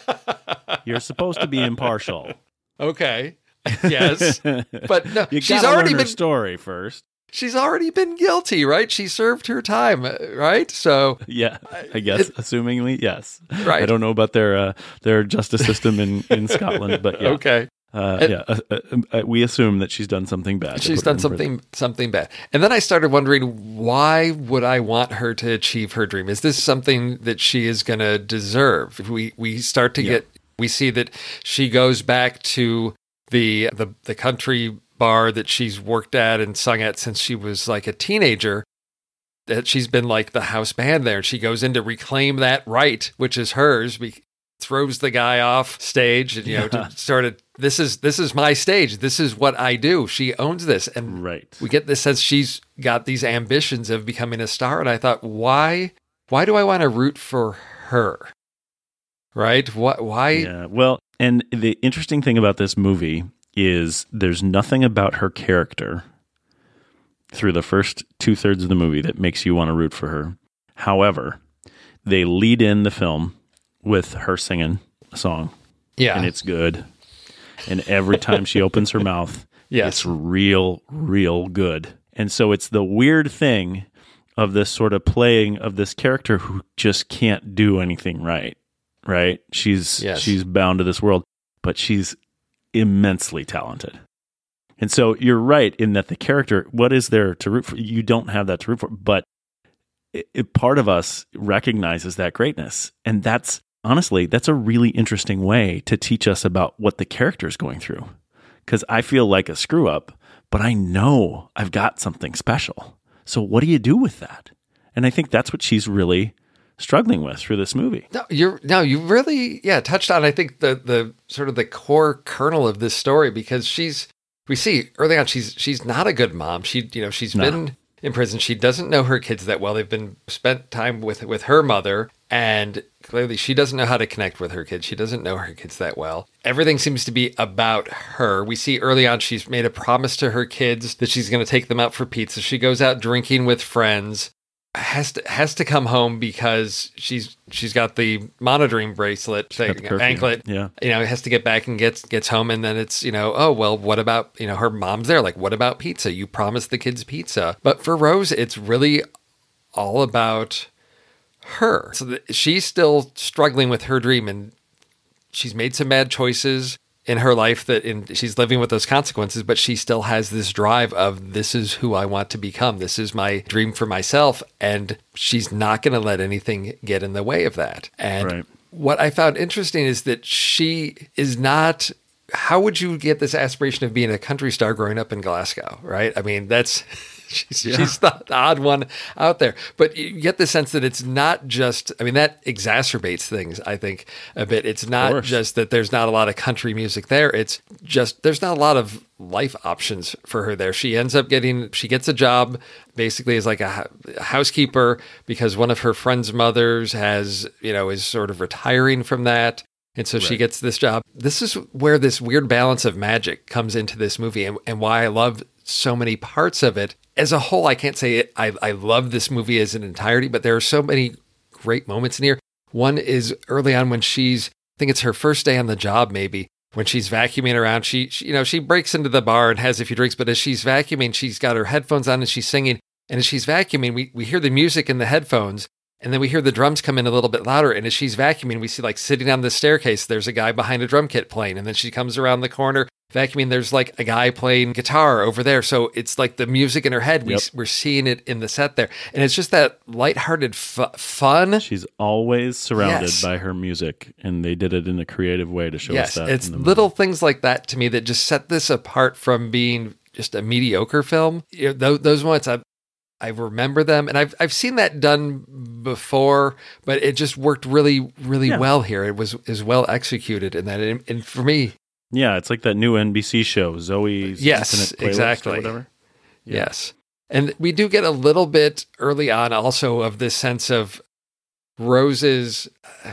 You're 0.85 1.01
supposed 1.01 1.41
to 1.41 1.47
be 1.47 1.63
impartial. 1.63 2.33
okay. 2.81 3.37
Yes. 3.83 4.39
But 4.41 5.07
no, 5.13 5.27
you 5.31 5.41
she's 5.41 5.65
already 5.65 5.95
been 5.95 6.07
story 6.07 6.57
first. 6.57 7.05
she's 7.31 7.55
already 7.55 7.91
been 7.91 8.17
guilty, 8.17 8.65
right? 8.65 8.91
She 8.91 9.09
served 9.09 9.47
her 9.49 9.61
time, 9.61 10.05
uh, 10.07 10.15
right? 10.35 10.71
So 10.71 11.19
Yeah, 11.27 11.59
I 11.93 12.01
guess, 12.01 12.31
assumingly, 12.31 13.01
yes. 13.03 13.43
Right. 13.65 13.83
I 13.83 13.87
don't 13.87 14.01
know 14.01 14.11
about 14.11 14.33
their 14.33 14.57
uh, 14.57 14.73
their 15.03 15.25
justice 15.25 15.67
system 15.67 16.01
in, 16.01 16.25
in 16.31 16.49
Scotland, 16.49 17.03
but 17.03 17.21
yeah. 17.21 17.29
okay. 17.31 17.69
Uh, 17.95 18.19
And- 18.21 18.31
yeah, 18.31 18.43
uh, 18.49 18.59
uh, 18.71 18.79
uh, 19.13 19.23
we 19.25 19.43
assume 19.43 19.79
that 19.79 19.91
she's 19.91 20.07
done 20.07 20.27
something 20.27 20.59
bad. 20.59 20.83
She's 20.83 21.01
done 21.03 21.17
in 21.17 21.21
prison. 21.21 21.31
something 21.39 21.61
something 21.73 22.11
bad. 22.11 22.29
And 22.53 22.63
then 22.63 22.71
I 22.71 22.81
started 22.81 23.11
wondering 23.11 23.77
why 23.77 24.31
would 24.33 24.63
I 24.65 24.79
want 24.81 25.13
her 25.13 25.33
to 25.35 25.53
achieve 25.53 25.93
her 25.93 26.07
dream? 26.07 26.29
Is 26.29 26.43
this 26.43 26.63
something 26.63 27.17
that 27.19 27.41
she 27.41 27.67
is 27.67 27.83
going 27.83 28.01
to 28.01 28.19
deserve? 28.19 29.09
We 29.09 29.33
we 29.39 29.59
start 29.59 29.95
to 29.95 30.03
Yeah. 30.03 30.11
get 30.11 30.29
we 30.59 30.69
see 30.69 30.91
that 30.91 31.11
she 31.45 31.69
goes 31.71 32.03
back 32.03 32.43
to 32.43 32.95
the 33.31 33.71
the 33.75 33.95
the 34.05 34.15
country 34.15 34.77
bar 34.99 35.33
that 35.33 35.49
she's 35.49 35.81
worked 35.81 36.15
at 36.15 36.41
and 36.41 36.57
sung 36.57 36.83
at 36.83 36.99
since 36.99 37.19
she 37.21 37.35
was 37.35 37.69
like 37.69 37.87
a 37.87 37.93
teenager. 37.93 38.65
That 39.47 39.67
she's 39.67 39.89
been 39.89 40.05
like 40.05 40.33
the 40.33 40.43
house 40.43 40.75
band 40.75 41.05
there, 41.05 41.23
she 41.23 41.39
goes 41.39 41.63
in 41.63 41.73
to 41.73 41.81
reclaim 41.81 42.37
that 42.37 42.63
right, 42.67 43.11
which 43.17 43.39
is 43.39 43.53
hers. 43.53 43.97
Be- 43.97 44.23
throws 44.61 44.99
the 44.99 45.11
guy 45.11 45.41
off 45.41 45.81
stage, 45.81 46.37
and 46.37 46.47
you 46.47 46.59
know, 46.59 46.69
Yeah. 46.73 46.89
to 46.89 46.91
started. 46.97 47.43
This 47.59 47.79
is 47.81 47.99
this 47.99 48.19
is 48.19 48.35
my 48.35 48.53
stage. 48.53 48.99
This 48.99 49.19
is 49.21 49.37
what 49.37 49.59
I 49.59 49.77
do. 49.77 50.07
She 50.07 50.35
owns 50.35 50.67
this, 50.67 50.89
and 50.89 51.23
Right. 51.23 51.57
we 51.61 51.69
get 51.69 51.87
this 51.87 52.01
sense 52.01 52.21
she's 52.21 52.61
got 52.81 53.05
these 53.05 53.23
ambitions 53.25 53.91
of 53.91 54.05
becoming 54.07 54.41
a 54.41 54.47
star. 54.47 54.81
And 54.81 54.89
I 54.89 54.97
thought, 54.99 55.23
why 55.25 55.93
why 56.29 56.45
do 56.45 56.57
I 56.57 56.65
want 56.65 56.83
to 56.83 56.89
root 56.89 57.19
for 57.19 57.53
her? 57.87 58.29
Right? 59.35 59.75
What? 59.75 60.03
Why? 60.03 60.31
Yeah. 60.31 60.67
Well, 60.67 60.99
and 61.21 61.45
the 61.53 61.73
interesting 61.83 62.23
thing 62.23 62.37
about 62.39 62.57
this 62.57 62.77
movie 62.77 63.25
is 63.57 64.07
there's 64.13 64.43
nothing 64.43 64.85
about 64.85 65.15
her 65.17 65.31
character 65.31 66.05
through 67.31 67.53
the 67.53 67.63
first 67.63 68.05
two 68.19 68.35
thirds 68.37 68.63
of 68.63 68.69
the 68.69 68.75
movie 68.75 69.03
that 69.03 69.19
makes 69.19 69.45
you 69.45 69.55
want 69.55 69.69
to 69.69 69.73
root 69.75 69.93
for 69.93 70.09
her. 70.09 70.37
However, 70.77 71.41
they 72.05 72.25
lead 72.25 72.63
in 72.63 72.85
the 72.85 72.91
film 72.91 73.35
with 73.83 74.15
her 74.15 74.37
singing 74.37 74.79
a 75.13 75.17
song, 75.17 75.51
Yeah. 75.97 76.17
and 76.17 76.27
it's 76.27 76.43
good. 76.43 76.85
And 77.69 77.81
every 77.89 78.19
time 78.19 78.45
she 78.45 78.61
opens 78.63 78.91
her 78.91 79.01
mouth, 79.01 79.47
Yes. 79.69 79.89
it's 79.89 80.07
real, 80.07 80.83
real 80.91 81.49
good. 81.49 81.89
And 82.13 82.33
so 82.33 82.53
it's 82.53 82.69
the 82.69 82.85
weird 82.85 83.31
thing 83.31 83.85
of 84.37 84.53
this 84.53 84.71
sort 84.71 84.93
of 84.93 85.05
playing 85.05 85.59
of 85.59 85.77
this 85.77 85.95
character 85.95 86.39
who 86.39 86.63
just 86.77 87.09
can't 87.09 87.55
do 87.55 87.81
anything 87.81 88.23
right. 88.23 88.57
Right? 89.07 89.41
She's 89.53 90.03
Yes. 90.03 90.21
she's 90.21 90.45
bound 90.45 90.79
to 90.79 90.85
this 90.85 91.03
world, 91.03 91.25
but 91.63 91.77
she's 91.77 92.15
immensely 92.73 93.45
talented. 93.45 93.99
And 94.79 94.91
so 94.93 95.17
you're 95.17 95.39
right 95.41 95.75
in 95.77 95.93
that 95.95 96.07
the 96.09 96.17
character, 96.17 96.67
what 96.71 96.93
is 96.93 97.09
there 97.09 97.35
to 97.37 97.51
root 97.51 97.65
for? 97.65 97.77
You 97.77 98.03
don't 98.03 98.29
have 98.29 98.47
that 98.47 98.61
to 98.61 98.71
root 98.71 98.81
for, 98.81 98.89
but 98.89 99.25
it, 100.13 100.29
it- 100.35 100.53
part 100.55 100.79
of 100.79 100.89
us 100.89 101.27
recognizes 101.35 102.17
that 102.17 102.33
greatness. 102.33 102.93
And 103.05 103.23
that's 103.23 103.61
honestly, 103.85 104.27
that's 104.27 104.49
a 104.49 104.55
really 104.55 104.91
interesting 104.91 105.43
way 105.43 105.81
to 105.87 105.97
teach 105.97 106.27
us 106.29 106.45
about 106.45 106.75
what 106.79 106.99
the 106.99 107.05
character 107.05 107.47
is 107.47 107.57
going 107.57 107.81
through. 107.81 108.05
Because 108.65 108.85
I 108.89 109.01
feel 109.03 109.27
like 109.27 109.49
a 109.49 109.57
screw 109.57 109.89
up, 109.89 110.13
but 110.51 110.61
I 110.61 110.75
know 110.75 111.51
I've 111.57 111.71
got 111.71 111.99
something 112.01 112.35
special. 112.35 112.99
So 113.25 113.41
what 113.43 113.61
do 113.63 113.67
you 113.67 113.79
do 113.79 113.97
with 113.97 114.21
that? 114.21 114.51
And 114.95 115.07
I 115.07 115.11
think 115.11 115.31
that's 115.31 115.53
what 115.53 115.63
she's 115.63 115.89
really 115.89 116.35
struggling 116.77 117.23
with 117.23 117.39
through 117.39 117.57
this 117.57 117.75
movie. 117.75 118.07
No, 118.13 118.23
you're 118.31 118.61
no, 118.63 118.81
you 118.83 119.01
really 119.01 119.61
yeah 119.65 119.81
touched 119.81 120.11
on 120.11 120.25
I 120.25 120.31
think 120.31 120.61
the 120.61 120.75
the 120.83 121.15
sort 121.27 121.49
of 121.49 121.55
the 121.57 121.65
core 121.65 122.23
kernel 122.25 122.69
of 122.69 122.79
this 122.79 122.95
story 122.95 123.31
because 123.31 123.67
she's 123.67 124.07
we 124.49 124.55
see 124.57 124.91
early 124.99 125.17
on 125.19 125.27
she's 125.27 125.55
she's 125.57 125.85
not 125.85 126.07
a 126.07 126.13
good 126.13 126.35
mom. 126.35 126.63
She 126.63 126.89
you 126.93 127.03
know 127.03 127.11
she's 127.11 127.35
No. 127.35 127.51
been 127.51 127.77
in 128.03 128.13
prison. 128.13 128.39
She 128.39 128.55
doesn't 128.55 128.89
know 128.91 129.03
her 129.03 129.19
kids 129.19 129.45
that 129.47 129.61
well. 129.61 129.75
They've 129.75 129.89
been 129.89 130.17
spent 130.29 130.71
time 130.71 131.01
with 131.01 131.23
with 131.25 131.43
her 131.45 131.63
mother 131.63 132.11
and 132.31 132.83
clearly 133.09 133.37
she 133.37 133.55
doesn't 133.55 133.77
know 133.77 133.87
how 133.87 133.97
to 133.97 134.07
connect 134.07 134.39
with 134.39 134.53
her 134.53 134.65
kids. 134.65 134.85
She 134.85 134.95
doesn't 134.95 135.23
know 135.23 135.37
her 135.37 135.55
kids 135.55 135.79
that 135.79 135.99
well. 135.99 136.29
Everything 136.45 136.79
seems 136.79 137.05
to 137.07 137.11
be 137.11 137.35
about 137.39 137.89
her. 137.89 138.45
We 138.45 138.55
see 138.55 138.79
early 138.79 139.07
on 139.07 139.21
she's 139.21 139.49
made 139.49 139.65
a 139.65 139.71
promise 139.71 140.17
to 140.19 140.31
her 140.31 140.45
kids 140.45 140.95
that 140.97 141.09
she's 141.09 141.31
going 141.31 141.45
to 141.45 141.51
take 141.51 141.69
them 141.69 141.81
out 141.81 141.95
for 141.95 142.07
pizza. 142.07 142.41
She 142.41 142.59
goes 142.59 142.81
out 142.81 143.01
drinking 143.01 143.47
with 143.47 143.63
friends 143.63 144.31
has 144.75 145.13
to 145.13 145.23
has 145.27 145.55
to 145.55 145.65
come 145.65 145.87
home 145.87 146.19
because 146.19 146.93
she's 146.97 147.37
she's 147.51 147.73
got 147.73 147.97
the 147.97 148.29
monitoring 148.39 148.95
bracelet 148.95 149.49
anklet. 149.61 150.43
Yeah. 150.47 150.69
You 150.83 150.91
know, 150.91 151.05
has 151.05 151.23
to 151.23 151.31
get 151.31 151.43
back 151.43 151.67
and 151.67 151.79
gets 151.79 152.05
gets 152.05 152.29
home 152.29 152.51
and 152.51 152.63
then 152.63 152.77
it's, 152.77 153.03
you 153.03 153.11
know, 153.11 153.33
oh 153.35 153.51
well, 153.53 153.77
what 153.77 153.99
about 153.99 154.37
you 154.39 154.47
know, 154.47 154.57
her 154.57 154.71
mom's 154.71 155.09
there. 155.09 155.23
Like, 155.23 155.37
what 155.37 155.53
about 155.53 155.79
pizza? 155.79 156.13
You 156.13 156.27
promised 156.27 156.71
the 156.71 156.79
kids 156.79 157.03
pizza. 157.03 157.57
But 157.63 157.83
for 157.83 157.97
Rose, 157.97 158.31
it's 158.31 158.59
really 158.59 159.03
all 159.73 160.03
about 160.03 160.69
her. 161.57 161.91
So 161.95 162.05
that 162.07 162.35
she's 162.35 162.65
still 162.65 163.11
struggling 163.15 163.69
with 163.69 163.85
her 163.85 164.01
dream 164.01 164.29
and 164.29 164.53
she's 165.31 165.55
made 165.55 165.75
some 165.75 165.89
bad 165.89 166.11
choices 166.11 166.79
in 167.07 167.19
her 167.19 167.35
life 167.35 167.65
that 167.65 167.85
in, 167.85 168.05
she's 168.15 168.37
living 168.37 168.61
with 168.61 168.69
those 168.69 168.85
consequences, 168.85 169.43
but 169.43 169.57
she 169.57 169.75
still 169.77 170.03
has 170.03 170.29
this 170.29 170.53
drive 170.53 170.93
of 170.93 171.33
this 171.33 171.55
is 171.55 171.75
who 171.75 171.95
I 171.95 172.05
want 172.05 172.29
to 172.31 172.39
become. 172.39 172.79
This 172.79 172.99
is 172.99 173.15
my 173.15 173.39
dream 173.49 173.73
for 173.73 173.87
myself. 173.87 174.43
And 174.61 174.99
she's 175.15 175.51
not 175.51 175.81
going 175.81 175.95
to 175.95 176.01
let 176.01 176.21
anything 176.21 176.75
get 176.85 177.03
in 177.03 177.15
the 177.15 177.23
way 177.23 177.45
of 177.45 177.55
that. 177.55 177.89
And 177.99 178.31
Right. 178.31 178.45
what 178.71 179.01
I 179.01 179.09
found 179.09 179.39
interesting 179.39 179.87
is 179.87 180.03
that 180.03 180.27
she 180.27 180.97
is 181.17 181.39
not. 181.39 181.91
How 182.35 182.61
would 182.61 182.79
you 182.79 182.99
get 182.99 183.21
this 183.21 183.35
aspiration 183.35 183.87
of 183.87 183.95
being 183.95 184.11
a 184.11 184.19
country 184.19 184.53
star 184.53 184.75
growing 184.75 184.99
up 184.99 185.11
in 185.11 185.23
Glasgow, 185.23 185.79
right? 185.83 186.13
I 186.15 186.21
mean, 186.21 186.47
that's 186.47 186.85
she's, 187.29 187.65
yeah. 187.65 187.77
she's 187.77 187.99
the 187.99 188.23
odd 188.35 188.59
one 188.59 188.87
out 189.17 189.39
there. 189.39 189.55
But 189.77 189.97
you 189.97 190.21
get 190.21 190.39
the 190.39 190.47
sense 190.47 190.73
that 190.73 190.85
it's 190.85 191.03
not 191.03 191.47
just, 191.47 191.93
I 192.01 192.05
mean, 192.05 192.15
that 192.15 192.45
exacerbates 192.45 193.29
things, 193.29 193.61
I 193.61 193.77
think, 193.77 194.07
a 194.35 194.47
bit. 194.47 194.67
It's 194.67 194.89
not 194.89 195.23
just 195.23 195.55
that 195.55 195.71
there's 195.71 195.93
not 195.93 196.09
a 196.09 196.11
lot 196.11 196.29
of 196.29 196.37
country 196.37 196.75
music 196.75 197.09
there. 197.09 197.31
It's 197.31 197.63
just, 197.83 198.23
there's 198.23 198.43
not 198.43 198.57
a 198.57 198.61
lot 198.61 198.77
of 198.77 199.05
life 199.19 199.55
options 199.65 200.17
for 200.27 200.45
her 200.45 200.57
there. 200.57 200.73
She 200.73 200.97
ends 200.97 201.15
up 201.15 201.29
getting, 201.29 201.71
she 201.73 201.89
gets 201.89 202.09
a 202.09 202.13
job 202.13 202.61
basically 202.97 203.37
as 203.37 203.47
like 203.47 203.61
a, 203.61 203.89
a 204.17 204.23
housekeeper 204.23 204.99
because 205.27 205.57
one 205.57 205.71
of 205.71 205.81
her 205.81 205.95
friend's 205.95 206.33
mothers 206.33 206.93
has, 206.93 207.49
you 207.61 207.73
know, 207.73 207.89
is 207.91 208.05
sort 208.05 208.31
of 208.31 208.41
retiring 208.41 209.03
from 209.03 209.25
that. 209.25 209.63
And 209.97 210.07
so 210.07 210.19
right. 210.19 210.27
she 210.27 210.37
gets 210.37 210.61
this 210.61 210.79
job. 210.79 211.03
This 211.13 211.43
is 211.43 211.55
where 211.73 211.99
this 211.99 212.21
weird 212.21 212.47
balance 212.47 212.85
of 212.85 212.97
magic 212.97 213.49
comes 213.49 213.75
into 213.75 213.99
this 213.99 214.17
movie 214.17 214.45
and, 214.45 214.57
and 214.65 214.79
why 214.79 215.03
I 215.03 215.09
love 215.09 215.43
so 215.65 215.97
many 215.97 216.15
parts 216.15 216.63
of 216.63 216.77
it. 216.77 216.95
As 217.19 217.33
a 217.33 217.39
whole, 217.39 217.67
I 217.67 217.75
can't 217.75 217.97
say 217.97 218.19
it, 218.19 218.33
I, 218.37 218.53
I 218.63 218.71
love 218.71 219.11
this 219.11 219.31
movie 219.31 219.61
as 219.61 219.75
an 219.75 219.83
entirety, 219.83 220.29
but 220.29 220.43
there 220.43 220.57
are 220.57 220.61
so 220.61 220.83
many 220.83 221.17
great 221.53 221.89
moments 221.89 222.19
in 222.19 222.25
here. 222.25 222.39
One 222.71 222.97
is 222.97 223.35
early 223.49 223.75
on 223.75 223.91
when 223.91 224.01
she's, 224.01 224.49
I 224.49 224.79
think 224.79 224.91
it's 224.91 225.01
her 225.01 225.13
first 225.13 225.45
day 225.45 225.59
on 225.59 225.67
the 225.67 225.75
job, 225.75 226.13
maybe, 226.13 226.47
when 226.75 226.87
she's 226.87 227.11
vacuuming 227.11 227.55
around. 227.55 227.85
She, 227.85 228.09
she, 228.09 228.27
you 228.27 228.33
know, 228.33 228.45
she 228.45 228.61
breaks 228.61 228.95
into 228.95 229.09
the 229.09 229.21
bar 229.21 229.51
and 229.51 229.59
has 229.59 229.81
a 229.81 229.85
few 229.85 229.97
drinks, 229.97 230.15
but 230.15 230.29
as 230.29 230.39
she's 230.39 230.65
vacuuming, 230.65 231.13
she's 231.13 231.39
got 231.41 231.57
her 231.57 231.65
headphones 231.65 232.07
on 232.07 232.21
and 232.21 232.29
she's 232.29 232.47
singing. 232.47 232.79
And 233.11 233.19
as 233.19 233.27
she's 233.27 233.47
vacuuming, 233.47 233.95
we, 233.95 234.13
we 234.15 234.25
hear 234.25 234.41
the 234.41 234.51
music 234.51 234.89
in 234.89 234.99
the 234.99 235.07
headphones 235.07 235.67
and 236.01 236.13
then 236.13 236.21
we 236.21 236.29
hear 236.29 236.41
the 236.41 236.53
drums 236.53 236.81
come 236.81 236.99
in 236.99 237.07
a 237.07 237.11
little 237.11 237.31
bit 237.31 237.45
louder. 237.45 237.73
And 237.73 237.87
as 237.87 237.93
she's 237.93 238.17
vacuuming, 238.17 238.61
we 238.61 238.69
see 238.69 238.83
like 238.83 238.99
sitting 238.99 239.31
on 239.31 239.41
the 239.41 239.51
staircase, 239.51 240.07
there's 240.07 240.29
a 240.29 240.33
guy 240.33 240.53
behind 240.53 240.83
a 240.83 240.87
drum 240.87 241.09
kit 241.09 241.29
playing. 241.29 241.59
And 241.59 241.67
then 241.67 241.75
she 241.75 241.91
comes 241.91 242.17
around 242.17 242.41
the 242.41 242.49
corner 242.49 242.87
vacuuming. 243.13 243.49
There's 243.51 243.73
like 243.73 243.99
a 243.99 244.05
guy 244.05 244.31
playing 244.31 244.73
guitar 244.73 245.23
over 245.23 245.43
there. 245.43 245.63
So 245.63 245.91
it's 245.95 246.19
like 246.19 246.37
the 246.37 246.47
music 246.47 246.85
in 246.85 246.93
her 246.93 247.01
head. 247.01 247.25
We, 247.25 247.39
we're 247.55 247.67
seeing 247.67 248.07
it 248.07 248.23
in 248.27 248.41
the 248.41 248.49
set 248.49 248.77
there. 248.77 248.89
And 249.15 249.23
it's 249.23 249.35
just 249.35 249.51
that 249.51 249.79
lighthearted 249.87 250.53
f- 250.53 250.99
fun. 251.01 251.61
She's 251.61 251.87
always 251.99 252.59
surrounded 252.59 253.09
yes. 253.09 253.23
by 253.23 253.39
her 253.39 253.55
music. 253.55 254.13
And 254.19 254.45
they 254.45 254.55
did 254.55 254.73
it 254.73 254.87
in 254.87 254.99
a 254.99 255.07
creative 255.07 255.51
way 255.51 255.71
to 255.71 255.79
show 255.79 255.93
yes, 255.93 256.11
us 256.11 256.15
that. 256.15 256.29
It's 256.29 256.51
little 256.51 256.91
things 256.91 257.23
like 257.23 257.41
that 257.43 257.67
to 257.69 257.79
me 257.79 257.89
that 257.89 258.03
just 258.03 258.25
set 258.25 258.49
this 258.49 258.71
apart 258.71 259.17
from 259.17 259.51
being 259.51 259.95
just 260.13 260.35
a 260.35 260.43
mediocre 260.43 261.03
film. 261.03 261.45
You 261.51 261.69
know, 261.69 261.73
those, 261.73 262.01
those 262.01 262.25
moments, 262.25 262.49
I, 262.49 262.61
I 263.21 263.29
remember 263.29 263.83
them, 263.83 264.07
and 264.09 264.17
I've 264.17 264.33
I've 264.39 264.53
seen 264.53 264.77
that 264.77 265.01
done 265.01 265.81
before, 265.83 266.55
but 266.85 267.03
it 267.03 267.17
just 267.17 267.37
worked 267.37 267.67
really 267.67 268.13
really 268.21 268.51
yeah. 268.51 268.59
well 268.59 268.83
here. 268.83 269.03
It 269.03 269.17
was 269.17 269.35
is 269.47 269.65
well 269.65 269.85
executed, 269.89 270.55
and 270.55 270.69
that 270.69 270.79
and 270.79 271.27
for 271.27 271.43
me, 271.43 271.73
yeah, 272.11 272.37
it's 272.37 272.51
like 272.51 272.63
that 272.63 272.75
new 272.75 272.95
NBC 272.95 273.45
show, 273.45 273.75
Zoey's 273.75 274.45
yes, 274.45 274.93
exactly, 274.93 275.57
whatever. 275.57 275.87
Yeah. 276.45 276.57
Yes, 276.57 276.95
and 277.29 277.55
we 277.59 277.73
do 277.73 277.89
get 277.89 278.05
a 278.05 278.11
little 278.11 278.47
bit 278.47 278.87
early 278.99 279.31
on 279.31 279.53
also 279.53 280.01
of 280.01 280.19
this 280.19 280.35
sense 280.35 280.71
of 280.71 281.03
Rose's. 281.79 282.69
Uh, 283.05 283.13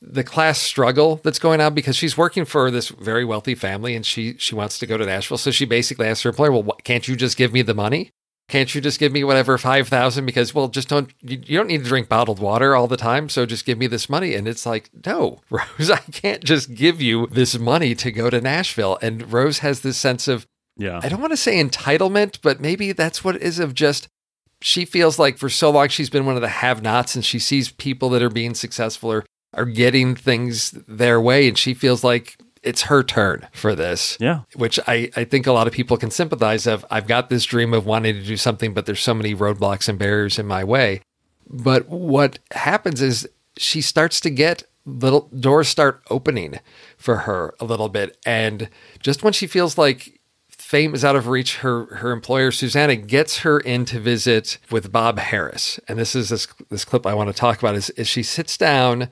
the 0.00 0.22
class 0.22 0.60
struggle 0.60 1.20
that's 1.24 1.40
going 1.40 1.60
on 1.60 1.74
because 1.74 1.96
she's 1.96 2.16
working 2.16 2.44
for 2.44 2.70
this 2.70 2.88
very 2.88 3.24
wealthy 3.24 3.56
family 3.56 3.96
and 3.96 4.06
she 4.06 4.36
she 4.38 4.54
wants 4.54 4.78
to 4.78 4.86
go 4.86 4.96
to 4.96 5.04
Nashville 5.04 5.36
so 5.36 5.50
she 5.50 5.64
basically 5.64 6.06
asks 6.06 6.22
her 6.22 6.30
employer 6.30 6.52
well 6.52 6.62
what, 6.62 6.84
can't 6.84 7.08
you 7.08 7.16
just 7.16 7.36
give 7.36 7.52
me 7.52 7.62
the 7.62 7.74
money 7.74 8.12
can't 8.48 8.74
you 8.74 8.80
just 8.80 8.98
give 8.98 9.12
me 9.12 9.24
whatever 9.24 9.58
5000 9.58 10.24
because 10.24 10.54
well 10.54 10.68
just 10.68 10.88
don't 10.88 11.12
you, 11.22 11.40
you, 11.44 11.58
don't 11.58 11.66
need 11.66 11.82
to 11.82 11.88
drink 11.88 12.08
bottled 12.08 12.38
water 12.38 12.74
all 12.74 12.86
the 12.86 12.96
time 12.96 13.28
so 13.28 13.46
just 13.46 13.64
give 13.64 13.78
me 13.78 13.86
this 13.86 14.08
money. 14.08 14.34
And 14.34 14.48
it's 14.48 14.66
like 14.66 14.90
no 15.06 15.40
rose 15.50 15.90
i 15.90 15.98
can't 15.98 16.42
just 16.42 16.74
give 16.74 17.00
you 17.00 17.26
this 17.28 17.58
money 17.58 17.94
to 17.96 18.10
go 18.10 18.30
to 18.30 18.40
nashville. 18.40 18.98
And 19.02 19.32
rose 19.32 19.58
has 19.60 19.80
this 19.80 19.96
sense 19.96 20.28
of 20.28 20.46
yeah. 20.76 21.00
I 21.02 21.08
don't 21.08 21.20
want 21.20 21.32
to 21.32 21.36
say 21.36 21.62
entitlement 21.62 22.40
but 22.42 22.60
maybe 22.60 22.92
that's 22.92 23.22
what 23.22 23.36
it 23.36 23.42
is 23.42 23.58
of 23.58 23.74
just 23.74 24.08
she 24.60 24.84
feels 24.84 25.18
like 25.18 25.38
for 25.38 25.48
so 25.48 25.70
long 25.70 25.88
she's 25.88 26.10
been 26.10 26.26
one 26.26 26.36
of 26.36 26.42
the 26.42 26.48
have 26.48 26.82
nots 26.82 27.14
and 27.14 27.24
she 27.24 27.38
sees 27.38 27.70
people 27.70 28.08
that 28.10 28.22
are 28.22 28.30
being 28.30 28.54
successful 28.54 29.12
or 29.12 29.24
are 29.54 29.64
getting 29.64 30.14
things 30.14 30.72
their 30.86 31.20
way. 31.20 31.48
And 31.48 31.58
she 31.58 31.74
feels 31.74 32.04
like 32.04 32.36
it's 32.68 32.82
her 32.82 33.02
turn 33.02 33.48
for 33.52 33.74
this. 33.74 34.18
Yeah. 34.20 34.42
Which 34.54 34.78
I, 34.86 35.10
I 35.16 35.24
think 35.24 35.46
a 35.46 35.52
lot 35.52 35.66
of 35.66 35.72
people 35.72 35.96
can 35.96 36.10
sympathize 36.10 36.66
of. 36.66 36.84
I've 36.90 37.06
got 37.06 37.30
this 37.30 37.46
dream 37.46 37.72
of 37.72 37.86
wanting 37.86 38.14
to 38.14 38.22
do 38.22 38.36
something, 38.36 38.74
but 38.74 38.84
there's 38.84 39.00
so 39.00 39.14
many 39.14 39.34
roadblocks 39.34 39.88
and 39.88 39.98
barriers 39.98 40.38
in 40.38 40.46
my 40.46 40.64
way. 40.64 41.00
But 41.48 41.88
what 41.88 42.38
happens 42.52 43.00
is 43.00 43.26
she 43.56 43.80
starts 43.80 44.20
to 44.20 44.28
get 44.28 44.64
little 44.84 45.30
doors 45.40 45.68
start 45.68 46.02
opening 46.10 46.60
for 46.98 47.16
her 47.20 47.54
a 47.58 47.64
little 47.64 47.88
bit. 47.88 48.18
And 48.26 48.68
just 49.00 49.22
when 49.22 49.32
she 49.32 49.46
feels 49.46 49.78
like 49.78 50.20
fame 50.50 50.94
is 50.94 51.06
out 51.06 51.16
of 51.16 51.26
reach, 51.26 51.58
her 51.58 51.86
her 51.96 52.12
employer 52.12 52.50
Susanna 52.52 52.96
gets 52.96 53.38
her 53.38 53.60
in 53.60 53.86
to 53.86 53.98
visit 53.98 54.58
with 54.70 54.92
Bob 54.92 55.18
Harris. 55.18 55.80
And 55.88 55.98
this 55.98 56.14
is 56.14 56.28
this 56.28 56.46
this 56.68 56.84
clip 56.84 57.06
I 57.06 57.14
want 57.14 57.28
to 57.30 57.34
talk 57.34 57.60
about 57.60 57.76
is, 57.76 57.88
is 57.90 58.06
she 58.08 58.22
sits 58.22 58.58
down 58.58 59.08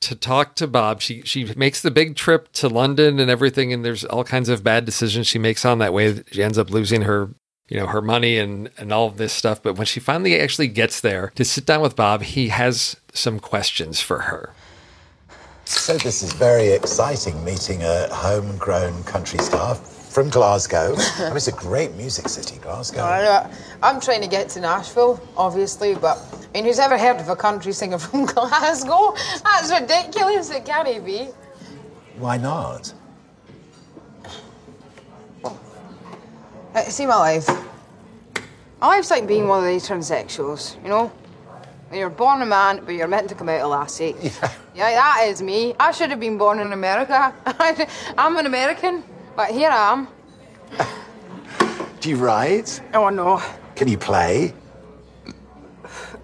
to 0.00 0.14
talk 0.14 0.54
to 0.56 0.66
Bob. 0.66 1.00
She 1.00 1.22
she 1.22 1.52
makes 1.56 1.82
the 1.82 1.90
big 1.90 2.16
trip 2.16 2.52
to 2.52 2.68
London 2.68 3.18
and 3.18 3.30
everything, 3.30 3.72
and 3.72 3.84
there's 3.84 4.04
all 4.04 4.24
kinds 4.24 4.48
of 4.48 4.64
bad 4.64 4.84
decisions 4.84 5.26
she 5.26 5.38
makes 5.38 5.64
on 5.64 5.78
that 5.78 5.92
way. 5.92 6.22
She 6.30 6.42
ends 6.42 6.58
up 6.58 6.70
losing 6.70 7.02
her 7.02 7.34
you 7.68 7.78
know 7.78 7.86
her 7.86 8.02
money 8.02 8.38
and 8.38 8.70
and 8.78 8.92
all 8.92 9.06
of 9.06 9.16
this 9.16 9.32
stuff. 9.32 9.62
But 9.62 9.76
when 9.76 9.86
she 9.86 10.00
finally 10.00 10.38
actually 10.38 10.68
gets 10.68 11.00
there 11.00 11.32
to 11.34 11.44
sit 11.44 11.66
down 11.66 11.80
with 11.80 11.96
Bob, 11.96 12.22
he 12.22 12.48
has 12.48 12.96
some 13.12 13.40
questions 13.40 14.00
for 14.00 14.20
her. 14.20 14.52
So 15.64 15.98
this 15.98 16.22
is 16.22 16.32
very 16.32 16.68
exciting 16.68 17.44
meeting 17.44 17.82
a 17.82 18.08
homegrown 18.14 19.02
country 19.04 19.40
star 19.40 19.76
from 20.16 20.30
Glasgow. 20.30 20.94
I 21.18 21.24
mean, 21.28 21.36
it's 21.36 21.48
a 21.48 21.52
great 21.52 21.92
music 21.92 22.26
city, 22.30 22.56
Glasgow. 22.60 23.02
I 23.02 23.50
I'm 23.82 24.00
trying 24.00 24.22
to 24.22 24.26
get 24.26 24.48
to 24.48 24.60
Nashville, 24.62 25.20
obviously, 25.36 25.94
but 25.94 26.16
I 26.32 26.46
mean, 26.54 26.64
who's 26.64 26.78
ever 26.78 26.96
heard 26.96 27.20
of 27.20 27.28
a 27.28 27.36
country 27.36 27.74
singer 27.74 27.98
from 28.06 28.24
Glasgow? 28.24 29.14
That's 29.44 29.70
ridiculous. 29.70 30.50
It 30.50 30.64
can't 30.64 31.04
be. 31.04 31.28
Why 32.16 32.38
not? 32.38 32.94
Uh, 35.44 35.52
see 36.84 37.04
my 37.04 37.16
life. 37.16 37.48
My 38.80 38.86
life's 38.86 39.10
like 39.10 39.26
being 39.26 39.48
one 39.48 39.62
of 39.62 39.66
these 39.66 39.86
transsexuals, 39.86 40.82
you 40.82 40.88
know? 40.88 41.12
When 41.90 42.00
you're 42.00 42.08
born 42.08 42.40
a 42.40 42.46
man, 42.46 42.82
but 42.86 42.94
you're 42.94 43.06
meant 43.06 43.28
to 43.28 43.34
come 43.34 43.50
out 43.50 43.60
a 43.60 43.66
lassie. 43.66 44.14
Yeah. 44.22 44.52
yeah, 44.74 44.90
that 44.92 45.26
is 45.28 45.42
me. 45.42 45.74
I 45.78 45.90
should 45.92 46.08
have 46.08 46.20
been 46.20 46.38
born 46.38 46.58
in 46.60 46.72
America. 46.72 47.34
I'm 48.16 48.38
an 48.38 48.46
American. 48.46 49.04
But 49.36 49.50
here 49.50 49.68
I 49.68 49.92
am. 49.92 50.08
Do 52.00 52.08
you 52.08 52.16
write? 52.16 52.80
Oh, 52.94 53.10
no. 53.10 53.42
Can 53.74 53.86
you 53.86 53.98
play? 53.98 54.54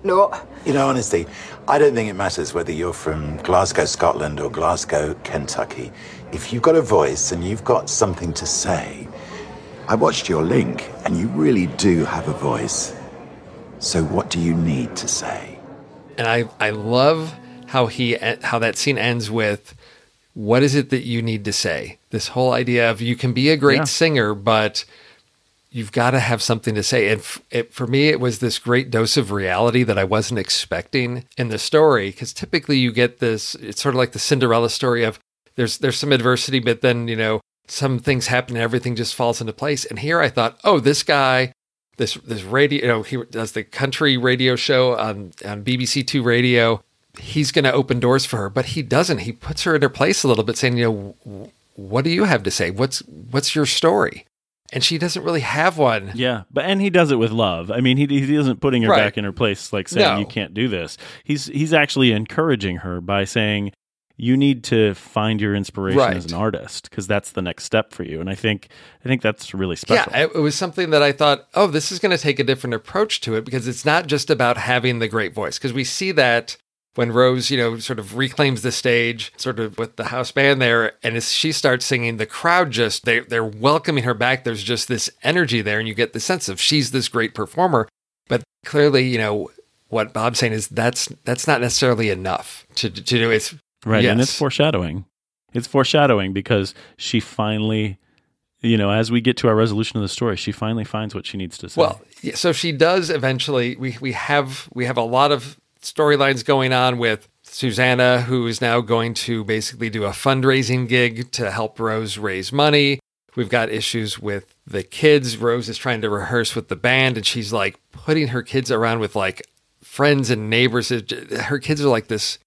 No. 0.03 0.33
You 0.65 0.73
know, 0.73 0.89
honestly, 0.89 1.27
I 1.69 1.79
don't 1.79 1.95
think 1.95 2.09
it 2.09 2.15
matters 2.15 2.55
whether 2.55 2.73
you're 2.73 2.95
from 2.95 3.37
Glasgow, 3.39 3.85
Scotland 3.85 4.41
or 4.41 4.51
Glasgow, 4.51 5.15
Kentucky. 5.25 5.93
If 6.33 6.55
you've 6.55 6.63
got 6.63 6.75
a 6.75 6.81
voice 6.81 7.33
and 7.33 7.45
you've 7.45 7.65
got 7.65 7.91
something 7.91 8.33
to 8.33 8.47
say, 8.47 9.07
I 9.89 9.95
watched 9.95 10.31
your 10.31 10.43
link 10.43 10.91
and 11.05 11.19
you 11.19 11.29
really 11.29 11.67
do 11.67 12.07
have 12.07 12.29
a 12.29 12.33
voice. 12.33 12.97
So 13.79 14.03
what 14.05 14.31
do 14.31 14.41
you 14.41 14.55
need 14.55 14.97
to 14.97 15.07
say? 15.07 15.59
And 16.17 16.27
I, 16.27 16.45
I 16.59 16.71
love 16.71 17.35
how 17.67 17.87
he 17.87 18.17
how 18.43 18.59
that 18.59 18.77
scene 18.77 18.97
ends 18.97 19.31
with 19.31 19.75
what 20.35 20.63
is 20.63 20.75
it 20.75 20.91
that 20.91 21.05
you 21.05 21.23
need 21.23 21.45
to 21.45 21.53
say? 21.53 21.99
This 22.11 22.29
whole 22.29 22.53
idea 22.53 22.91
of 22.91 23.01
you 23.01 23.17
can 23.17 23.33
be 23.33 23.51
a 23.51 23.57
great 23.57 23.77
yeah. 23.77 23.85
singer, 23.85 24.35
but 24.35 24.85
you've 25.71 25.93
got 25.93 26.13
to 26.13 26.21
have 26.21 26.43
something 26.43 26.75
to 26.75 26.83
say. 26.83 27.11
And 27.11 27.21
f- 27.21 27.43
it, 27.51 27.73
for 27.73 27.87
me, 27.87 28.09
it 28.09 28.21
was 28.21 28.39
this 28.39 28.59
great 28.59 28.91
dose 28.91 29.17
of 29.17 29.31
reality 29.31 29.83
that 29.83 29.99
I 29.99 30.05
wasn't 30.05 30.39
expecting 30.39 31.25
in 31.37 31.49
the 31.49 31.59
story. 31.59 32.11
Because 32.11 32.33
typically, 32.33 32.79
you 32.79 32.93
get 32.93 33.19
this. 33.19 33.55
It's 33.57 33.83
sort 33.83 33.95
of 33.95 33.99
like 33.99 34.13
the 34.13 34.19
Cinderella 34.19 34.71
story 34.71 35.05
of 35.05 35.19
there's 35.57 35.79
there's 35.79 35.99
some 35.99 36.13
adversity, 36.13 36.61
but 36.61 36.81
then 36.81 37.09
you 37.09 37.17
know 37.17 37.41
some 37.69 37.99
things 37.99 38.29
happen 38.29 38.57
and 38.57 38.63
everything 38.63 38.97
just 38.97 39.15
falls 39.15 39.41
into 39.41 39.53
place. 39.53 39.85
And 39.85 39.99
here, 39.99 40.21
I 40.21 40.29
thought, 40.29 40.59
oh, 40.65 40.81
this 40.81 41.03
guy. 41.03 41.53
This 41.99 42.15
this 42.15 42.43
radio, 42.43 42.81
you 42.81 42.89
know, 42.89 43.03
he 43.03 43.19
does 43.31 43.53
the 43.53 43.63
country 43.63 44.17
radio 44.17 44.57
show 44.57 44.97
on 44.97 45.33
on 45.45 45.63
BBC 45.63 46.07
Two 46.07 46.23
Radio 46.23 46.83
he's 47.19 47.53
going 47.53 47.65
to 47.65 47.73
open 47.73 48.01
doors 48.01 48.25
for 48.25 48.39
her, 48.39 48.51
but 48.51 48.67
he 48.67 48.83
doesn't. 48.83 49.19
He 49.19 49.33
puts 49.33 49.65
her 49.65 49.75
in 49.75 49.83
her 49.83 49.89
place 49.89 50.25
a 50.25 50.29
little 50.29 50.45
bit, 50.45 50.57
saying, 50.57 50.77
"You 50.77 51.15
know, 51.25 51.51
what 51.75 52.05
do 52.05 52.11
you 52.11 52.25
have 52.25 52.43
to 52.45 52.51
say? 52.51 52.71
What's 52.71 53.01
what's 53.01 53.55
your 53.55 53.67
story?" 53.67 54.27
And 54.73 54.83
she 54.83 54.97
doesn't 54.97 55.23
really 55.23 55.41
have 55.41 55.77
one. 55.77 56.13
Yeah, 56.15 56.45
but 56.51 56.65
and 56.65 56.81
he 56.81 56.89
does 56.89 57.11
it 57.11 57.17
with 57.17 57.31
love. 57.31 57.71
I 57.71 57.81
mean, 57.81 57.97
he 57.97 58.07
he 58.07 58.35
isn't 58.35 58.61
putting 58.61 58.83
her 58.83 58.91
right. 58.91 58.99
back 58.99 59.19
in 59.19 59.25
her 59.25 59.33
place, 59.33 59.73
like 59.73 59.89
saying 59.89 60.15
no. 60.15 60.19
you 60.19 60.27
can't 60.27 60.55
do 60.55 60.69
this. 60.69 60.97
He's 61.25 61.47
he's 61.47 61.73
actually 61.73 62.13
encouraging 62.13 62.79
her 62.79 63.01
by 63.01 63.25
saying 63.25 63.73
you 64.17 64.37
need 64.37 64.63
to 64.63 64.95
find 64.95 65.41
your 65.41 65.55
inspiration 65.55 65.99
right. 65.99 66.17
as 66.17 66.27
an 66.27 66.35
artist 66.35 66.89
because 66.89 67.07
that's 67.07 67.33
the 67.33 67.43
next 67.43 67.65
step 67.65 67.93
for 67.93 68.05
you. 68.05 68.21
And 68.21 68.31
I 68.31 68.35
think 68.35 68.69
I 69.05 69.09
think 69.09 69.21
that's 69.21 69.53
really 69.53 69.77
special. 69.77 70.13
Yeah, 70.13 70.29
it 70.35 70.39
was 70.39 70.55
something 70.55 70.91
that 70.91 71.03
I 71.03 71.13
thought, 71.13 71.49
oh, 71.55 71.67
this 71.67 71.91
is 71.91 71.99
going 71.99 72.17
to 72.17 72.23
take 72.23 72.39
a 72.39 72.45
different 72.45 72.75
approach 72.75 73.21
to 73.23 73.35
it 73.35 73.45
because 73.45 73.67
it's 73.67 73.85
not 73.85 74.07
just 74.07 74.31
about 74.31 74.57
having 74.57 75.01
the 75.01 75.09
great 75.09 75.35
voice 75.35 75.59
because 75.59 75.73
we 75.73 75.85
see 75.85 76.13
that 76.13 76.57
when 76.95 77.13
Rose, 77.13 77.51
you 77.51 77.57
know, 77.57 77.79
sort 77.79 77.99
of 77.99 78.17
reclaims 78.17 78.63
the 78.63 78.73
stage, 78.73 79.33
sort 79.37 79.59
of 79.59 79.79
with 79.79 79.97
the 79.97 80.05
house 80.05 80.31
band 80.31 80.61
there, 80.61 80.93
and 81.03 81.17
as 81.17 81.33
she 81.33 81.53
starts 81.53 81.87
singing, 81.87 82.19
the 82.19 82.27
crowd 82.27 82.71
just 82.71 83.05
they 83.05 83.21
they're 83.21 83.45
welcoming 83.45 84.05
her 84.05 84.15
back. 84.15 84.45
There's 84.45 84.63
just 84.63 84.89
this 84.89 85.11
energy 85.23 85.63
there, 85.63 85.79
and 85.79 85.89
you 85.89 85.95
get 85.95 86.13
the 86.13 86.21
sense 86.21 86.49
of 86.49 86.61
she's 86.61 86.91
this 86.91 87.09
great 87.09 87.35
performer. 87.35 87.89
But 88.29 88.43
clearly, 88.65 89.09
you 89.09 89.19
know, 89.19 89.51
what 89.89 90.13
Bob's 90.13 90.39
saying 90.39 90.53
is 90.53 90.69
that's 90.69 91.07
that's 91.25 91.47
not 91.47 91.61
necessarily 91.61 92.11
enough 92.11 92.67
to 92.77 92.91
to 92.91 93.01
do 93.01 93.31
it. 93.31 93.55
Right, 93.85 94.05
and 94.05 94.21
it's 94.21 94.37
foreshadowing. 94.37 95.07
It's 95.55 95.67
foreshadowing 95.67 96.33
because 96.33 96.75
she 96.97 97.21
finally, 97.21 97.99
you 98.61 98.77
know, 98.77 98.91
as 98.91 99.11
we 99.11 99.21
get 99.21 99.37
to 99.39 99.49
our 99.49 99.55
resolution 99.55 99.97
of 99.97 100.03
the 100.03 100.09
story, 100.09 100.37
she 100.37 100.53
finally 100.53 100.85
finds 100.85 101.15
what 101.15 101.27
she 101.27 101.37
needs 101.37 101.59
to 101.59 101.69
say. 101.69 101.81
Well, 101.81 102.01
so 102.35 102.53
she 102.53 102.73
does 102.73 103.11
eventually. 103.11 103.77
We 103.77 103.97
we 104.01 104.13
have 104.13 104.69
we 104.75 104.85
have 104.85 104.99
a 104.99 105.03
lot 105.03 105.33
of 105.33 105.59
storylines 105.83 106.45
going 106.45 106.73
on 106.73 106.99
with 106.99 107.29
Susanna, 107.43 108.23
who 108.23 108.47
is 108.47 108.61
now 108.61 108.81
going 108.81 109.15
to 109.15 109.45
basically 109.45 109.91
do 109.91 110.05
a 110.05 110.11
fundraising 110.11 110.89
gig 110.89 111.31
to 111.33 111.51
help 111.51 111.79
Rose 111.79 112.17
raise 112.17 112.53
money. 112.53 112.99
We've 113.35 113.49
got 113.49 113.71
issues 113.71 114.19
with 114.19 114.55
the 114.67 114.83
kids. 114.83 115.37
Rose 115.37 115.69
is 115.69 115.79
trying 115.79 116.01
to 116.03 116.11
rehearse 116.11 116.55
with 116.55 116.69
the 116.69 116.77
band, 116.77 117.17
and 117.17 117.27
she's 117.27 117.53
like 117.53 117.79
putting 117.91 118.29
her 118.29 118.43
kids 118.43 118.71
around 118.71 119.01
with 119.01 119.17
like 119.17 119.47
friends 119.83 120.31
and 120.31 120.49
neighbors. 120.49 120.91
Her 120.91 121.59
kids 121.59 121.83
are 121.83 121.89
like 121.89 122.09
this. 122.09 122.39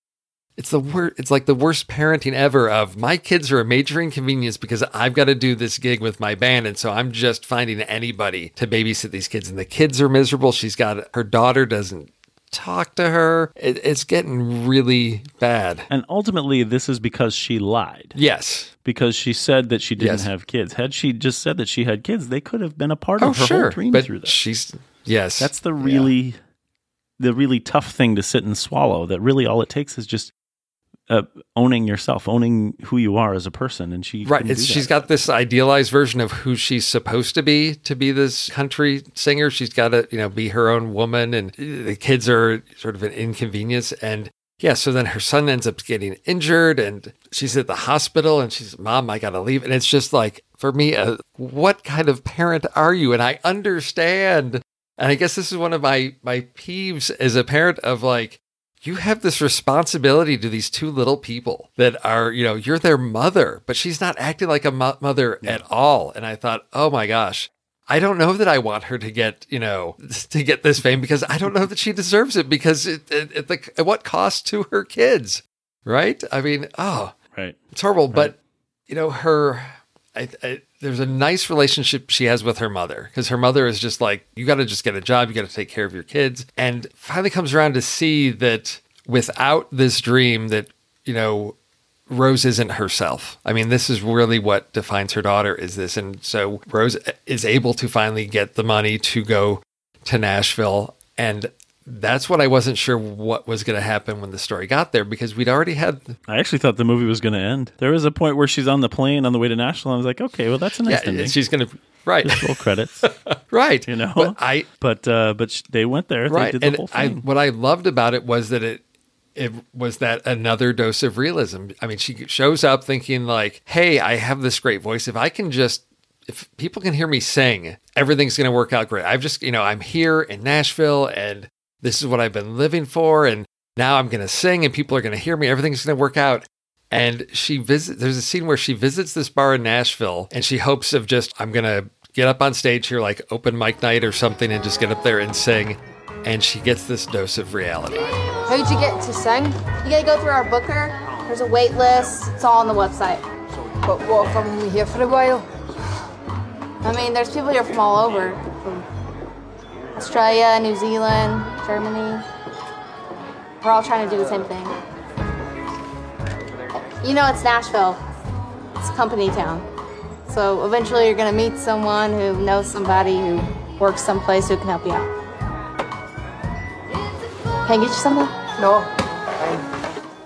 It's 0.57 0.69
the 0.69 0.79
worst. 0.79 1.19
It's 1.19 1.31
like 1.31 1.47
the 1.47 1.55
worst 1.55 1.87
parenting 1.87 2.33
ever. 2.33 2.69
Of 2.69 2.95
my 2.95 3.17
kids 3.17 3.51
are 3.51 3.59
a 3.59 3.65
major 3.65 3.99
inconvenience 4.01 4.57
because 4.57 4.83
I've 4.93 5.13
got 5.13 5.25
to 5.25 5.35
do 5.35 5.55
this 5.55 5.77
gig 5.77 6.01
with 6.01 6.19
my 6.19 6.35
band, 6.35 6.67
and 6.67 6.77
so 6.77 6.91
I'm 6.91 7.11
just 7.11 7.45
finding 7.45 7.81
anybody 7.81 8.49
to 8.55 8.65
babysit 8.65 9.11
these 9.11 9.27
kids, 9.27 9.49
and 9.49 9.57
the 9.59 9.65
kids 9.65 9.99
are 9.99 10.09
miserable. 10.09 10.51
She's 10.51 10.75
got 10.75 11.13
her 11.13 11.23
daughter 11.23 11.65
doesn't 11.65 12.11
talk 12.51 12.95
to 12.95 13.09
her. 13.09 13.51
It, 13.55 13.79
it's 13.83 14.03
getting 14.03 14.65
really 14.67 15.23
bad. 15.39 15.81
and 15.89 16.05
ultimately, 16.09 16.63
this 16.63 16.87
is 16.89 16.99
because 16.99 17.33
she 17.35 17.59
lied. 17.59 18.13
Yes, 18.15 18.75
Because 18.83 19.15
she 19.15 19.33
said 19.33 19.69
that 19.69 19.81
she 19.81 19.95
didn't 19.95 20.19
Yes. 20.19 20.23
have 20.25 20.47
kids. 20.47 20.73
Had 20.73 20.93
she 20.93 21.11
just 21.13 21.39
said 21.39 21.57
that 21.57 21.67
she 21.67 21.83
had 21.85 22.03
kids, 22.03 22.29
they 22.29 22.41
could 22.41 22.61
have 22.61 22.77
been 22.77 22.91
a 22.91 22.95
part 22.95 23.21
oh 23.23 23.29
of 23.29 23.37
her 23.37 23.45
sure, 23.45 23.61
whole 23.63 23.69
dream 23.71 23.91
but 23.91 24.03
through 24.05 24.19
that. 24.19 24.27
she's 24.27 24.73
yes. 25.03 25.39
That's 25.39 25.59
the 25.59 25.73
really, 25.73 26.35
the 27.19 27.33
really 27.33 27.59
tough 27.59 27.91
thing 27.91 28.15
to 28.15 28.23
sit 28.23 28.43
and 28.43 28.57
swallow. 28.57 29.05
That 29.05 29.19
really 29.21 29.45
all 29.45 29.61
it 29.61 29.69
takes 29.69 29.97
is 29.97 30.05
just 30.07 30.31
uh, 31.09 31.21
owning 31.55 31.85
yourself, 31.87 32.27
owning 32.27 32.73
who 32.85 32.97
you 32.97 33.15
are 33.17 33.33
as 33.33 33.45
a 33.45 33.51
person. 33.51 33.93
And 33.93 34.05
she 34.05 34.25
Right. 34.25 34.39
couldn't 34.39 34.51
It's, 34.51 34.65
do 34.65 34.73
she's 34.73 34.87
got 34.87 35.07
this 35.07 35.29
idealized 35.29 35.91
version 35.91 36.19
of 36.19 36.31
who 36.31 36.55
she's 36.55 36.85
supposed 36.87 37.35
to 37.35 37.43
be 37.43 37.75
to 37.75 37.95
be 37.95 38.11
this 38.11 38.49
country 38.49 39.03
singer. 39.13 39.49
She's 39.49 39.69
got 39.69 39.89
to, 39.89 40.07
you 40.11 40.17
know, 40.17 40.29
be 40.29 40.49
her 40.49 40.69
own 40.69 40.93
woman, 40.93 41.33
and 41.33 41.51
the 41.51 41.95
kids 41.95 42.27
are 42.27 42.63
sort 42.77 42.95
of 42.95 43.03
an 43.03 43.11
inconvenience. 43.11 43.91
And 43.93 44.31
yeah, 44.59 44.73
so 44.73 44.91
then 44.91 45.07
her 45.07 45.19
son 45.19 45.49
ends 45.49 45.67
up 45.67 45.83
getting 45.83 46.13
injured, 46.25 46.79
and 46.79 47.11
she's 47.31 47.55
at 47.57 47.67
the 47.67 47.75
hospital, 47.75 48.39
and 48.39 48.51
she's, 48.51 48.79
"Mom, 48.79 49.09
I 49.09 49.19
got 49.19 49.31
to 49.31 49.41
leave." 49.41 49.63
And 49.63 49.73
it's 49.73 49.85
just 49.85 50.13
like, 50.13 50.43
for 50.57 50.71
me, 50.71 50.95
uh, 50.95 51.17
what 51.35 51.83
kind 51.83 52.07
of 52.09 52.23
parent 52.23 52.65
are 52.75 52.93
you? 52.93 53.11
And 53.13 53.21
I 53.21 53.39
understand, 53.43 54.61
and 54.97 55.11
I 55.11 55.15
guess 55.15 55.35
this 55.35 55.51
is 55.51 55.57
one 55.57 55.73
of 55.73 55.81
my 55.81 56.15
my 56.23 56.41
peeves 56.55 57.11
as 57.19 57.35
a 57.35 57.43
parent 57.43 57.79
of 57.79 58.01
like 58.01 58.39
you 58.85 58.95
have 58.95 59.21
this 59.21 59.41
responsibility 59.41 60.37
to 60.37 60.49
these 60.49 60.69
two 60.69 60.89
little 60.89 61.17
people 61.17 61.71
that 61.77 62.03
are, 62.05 62.31
you 62.31 62.43
know, 62.43 62.55
you're 62.55 62.79
their 62.79 62.97
mother, 62.97 63.61
but 63.65 63.75
she's 63.75 64.01
not 64.01 64.17
acting 64.19 64.47
like 64.47 64.65
a 64.65 64.71
mo- 64.71 64.97
mother 64.99 65.39
at 65.45 65.63
all. 65.71 66.11
And 66.11 66.25
I 66.25 66.35
thought, 66.35 66.67
oh 66.73 66.89
my 66.89 67.07
gosh, 67.07 67.49
I 67.87 67.99
don't 67.99 68.17
know 68.17 68.33
that 68.33 68.47
I 68.47 68.57
want 68.57 68.85
her 68.85 68.97
to 68.97 69.11
get, 69.11 69.45
you 69.49 69.59
know, 69.59 69.95
to 70.29 70.43
get 70.43 70.63
this 70.63 70.79
fame 70.79 71.01
because 71.01 71.23
I 71.29 71.37
don't 71.37 71.53
know 71.53 71.65
that 71.65 71.79
she 71.79 71.93
deserves 71.93 72.35
it 72.35 72.49
because 72.49 72.87
it, 72.87 73.11
it, 73.11 73.31
it 73.35 73.47
the, 73.47 73.69
at 73.77 73.85
what 73.85 74.03
cost 74.03 74.47
to 74.47 74.63
her 74.71 74.83
kids, 74.83 75.43
right? 75.83 76.23
I 76.31 76.41
mean, 76.41 76.67
oh, 76.77 77.13
right. 77.37 77.55
it's 77.71 77.81
horrible. 77.81 78.07
But 78.07 78.39
you 78.87 78.95
know, 78.95 79.09
her, 79.09 79.61
I, 80.15 80.29
I, 80.41 80.61
there's 80.81 80.99
a 80.99 81.05
nice 81.05 81.49
relationship 81.49 82.09
she 82.09 82.25
has 82.25 82.43
with 82.43 82.59
her 82.59 82.69
mother 82.69 83.09
because 83.09 83.29
her 83.29 83.37
mother 83.37 83.67
is 83.67 83.79
just 83.79 84.01
like, 84.01 84.27
you 84.35 84.45
got 84.45 84.55
to 84.55 84.65
just 84.65 84.83
get 84.83 84.95
a 84.95 85.01
job, 85.01 85.27
you 85.29 85.35
got 85.35 85.47
to 85.47 85.53
take 85.53 85.69
care 85.69 85.85
of 85.85 85.93
your 85.93 86.03
kids, 86.03 86.45
and 86.57 86.87
finally 86.93 87.29
comes 87.29 87.53
around 87.53 87.73
to 87.73 87.81
see 87.81 88.31
that 88.31 88.79
without 89.07 89.67
this 89.71 89.99
dream, 90.01 90.49
that 90.49 90.67
you 91.03 91.13
know. 91.13 91.55
Rose 92.07 92.45
isn't 92.45 92.73
herself. 92.73 93.39
I 93.43 93.51
mean, 93.51 93.69
this 93.69 93.89
is 93.89 94.03
really 94.03 94.37
what 94.37 94.71
defines 94.73 95.13
her 95.13 95.23
daughter 95.23 95.55
is 95.55 95.75
this. 95.75 95.97
And 95.97 96.23
so 96.23 96.61
Rose 96.67 96.95
is 97.25 97.43
able 97.43 97.73
to 97.73 97.87
finally 97.87 98.27
get 98.27 98.53
the 98.53 98.63
money 98.63 98.99
to 98.99 99.25
go 99.25 99.63
to 100.03 100.19
Nashville. 100.19 100.93
And 101.17 101.49
that's 101.85 102.29
what 102.29 102.41
I 102.41 102.47
wasn't 102.47 102.77
sure 102.77 102.97
what 102.97 103.47
was 103.47 103.63
going 103.63 103.75
to 103.75 103.81
happen 103.81 104.19
when 104.19 104.31
the 104.31 104.39
story 104.39 104.65
got 104.65 104.91
there 104.91 105.03
because 105.03 105.35
we'd 105.35 105.47
already 105.49 105.75
had 105.75 106.17
I 106.27 106.39
actually 106.39 106.59
thought 106.59 106.77
the 106.77 106.83
movie 106.83 107.05
was 107.05 107.21
going 107.21 107.33
to 107.33 107.39
end. 107.39 107.71
There 107.77 107.91
was 107.91 108.05
a 108.05 108.11
point 108.11 108.37
where 108.37 108.47
she's 108.47 108.67
on 108.67 108.81
the 108.81 108.89
plane 108.89 109.25
on 109.25 109.33
the 109.33 109.39
way 109.39 109.47
to 109.47 109.55
Nashville. 109.55 109.91
And 109.91 109.95
I 109.95 109.97
was 109.97 110.05
like, 110.05 110.21
okay, 110.21 110.49
well, 110.49 110.57
that's 110.57 110.79
a 110.79 110.83
nice 110.83 111.03
yeah, 111.03 111.09
ending. 111.09 111.27
she's 111.27 111.47
going 111.47 111.67
to 111.67 111.77
right 112.05 112.25
Just 112.25 112.43
roll 112.43 112.55
credits, 112.55 113.03
right 113.51 113.87
you 113.87 113.95
know. 113.95 114.13
But 114.15 114.35
I 114.39 114.65
but 114.79 115.07
uh, 115.07 115.33
but 115.33 115.61
they 115.69 115.85
went 115.85 116.07
there. 116.07 116.29
right 116.29 116.51
They 116.53 116.59
did 116.59 116.61
the 116.61 116.67
and 116.67 116.75
whole 116.75 116.89
I 116.93 117.07
what 117.09 117.37
I 117.37 117.49
loved 117.49 117.87
about 117.87 118.13
it 118.13 118.25
was 118.25 118.49
that 118.49 118.63
it 118.63 118.83
it 119.35 119.51
was 119.73 119.97
that 119.97 120.25
another 120.25 120.73
dose 120.73 121.03
of 121.03 121.17
realism. 121.17 121.67
I 121.81 121.87
mean, 121.87 121.97
she 121.97 122.25
shows 122.27 122.63
up 122.63 122.83
thinking 122.83 123.25
like, 123.25 123.61
"Hey, 123.65 123.99
I 123.99 124.15
have 124.15 124.41
this 124.41 124.59
great 124.59 124.81
voice. 124.81 125.07
If 125.07 125.15
I 125.15 125.29
can 125.29 125.51
just 125.51 125.85
if 126.27 126.49
people 126.57 126.81
can 126.81 126.93
hear 126.93 127.07
me 127.07 127.19
sing, 127.19 127.77
everything's 127.95 128.37
going 128.37 128.45
to 128.45 128.51
work 128.51 128.73
out 128.73 128.89
great. 128.89 129.05
I've 129.05 129.21
just, 129.21 129.43
you 129.43 129.51
know, 129.51 129.61
I'm 129.61 129.79
here 129.79 130.21
in 130.21 130.41
Nashville 130.41 131.05
and 131.07 131.49
this 131.85 132.01
is 132.01 132.07
what 132.07 132.19
I've 132.19 132.33
been 132.33 132.57
living 132.57 132.85
for 132.85 133.25
and 133.25 133.45
now 133.77 133.97
I'm 133.97 134.07
going 134.07 134.21
to 134.21 134.27
sing 134.27 134.65
and 134.65 134.73
people 134.73 134.97
are 134.97 135.01
going 135.01 135.15
to 135.15 135.21
hear 135.21 135.37
me. 135.37 135.47
Everything's 135.47 135.85
going 135.85 135.95
to 135.95 136.01
work 136.01 136.17
out." 136.17 136.45
And 136.91 137.25
she 137.33 137.57
visits 137.57 137.99
there's 137.99 138.17
a 138.17 138.21
scene 138.21 138.45
where 138.45 138.57
she 138.57 138.73
visits 138.73 139.13
this 139.13 139.29
bar 139.29 139.55
in 139.55 139.63
Nashville 139.63 140.27
and 140.31 140.45
she 140.45 140.57
hopes 140.57 140.93
of 140.93 141.07
just 141.07 141.33
I'm 141.39 141.51
going 141.51 141.65
to 141.65 141.89
get 142.13 142.27
up 142.27 142.41
on 142.41 142.53
stage 142.53 142.87
here 142.87 143.01
like 143.01 143.21
open 143.31 143.57
mic 143.57 143.81
night 143.81 144.03
or 144.03 144.11
something 144.11 144.51
and 144.51 144.63
just 144.63 144.79
get 144.79 144.91
up 144.91 145.03
there 145.03 145.19
and 145.19 145.35
sing 145.35 145.77
and 146.25 146.43
she 146.43 146.59
gets 146.59 146.85
this 146.85 147.05
dose 147.05 147.37
of 147.37 147.53
reality. 147.53 147.97
How'd 147.99 148.69
you 148.69 148.79
get 148.79 149.01
to 149.03 149.13
sing? 149.13 149.45
You 149.45 149.91
gotta 149.91 150.05
go 150.05 150.19
through 150.19 150.31
our 150.31 150.49
booker. 150.49 150.87
There's 151.27 151.41
a 151.41 151.45
wait 151.45 151.73
list. 151.75 152.29
It's 152.33 152.43
all 152.43 152.59
on 152.59 152.67
the 152.67 152.73
website. 152.73 153.21
But 153.85 153.99
what 154.07 154.27
if 154.27 154.35
I'm 154.35 154.47
only 154.47 154.69
here 154.69 154.85
for 154.85 155.03
a 155.03 155.07
while? 155.07 155.45
I 156.81 156.93
mean, 156.95 157.13
there's 157.13 157.33
people 157.33 157.49
here 157.49 157.63
from 157.63 157.79
all 157.79 158.05
over, 158.05 158.31
from 158.31 158.54
Australia, 159.95 160.59
New 160.61 160.75
Zealand, 160.75 161.41
Germany. 161.65 162.21
We're 163.63 163.71
all 163.71 163.81
trying 163.81 164.07
to 164.07 164.15
do 164.15 164.21
the 164.21 164.27
same 164.27 164.43
thing. 164.43 164.65
You 167.07 167.13
know, 167.13 167.25
it's 167.27 167.43
Nashville. 167.43 167.97
It's 168.75 168.89
company 168.91 169.29
town. 169.29 169.65
So 170.27 170.65
eventually, 170.65 171.05
you're 171.05 171.15
gonna 171.15 171.31
meet 171.31 171.57
someone 171.57 172.11
who 172.11 172.43
knows 172.43 172.67
somebody 172.67 173.17
who 173.17 173.41
works 173.79 174.01
someplace 174.01 174.49
who 174.49 174.57
can 174.57 174.67
help 174.67 174.85
you 174.85 174.91
out. 174.91 175.25
Can 177.67 177.79
I 177.79 177.83
get 177.83 177.87
you 177.87 177.93
something? 177.93 178.27
No. 178.59 178.81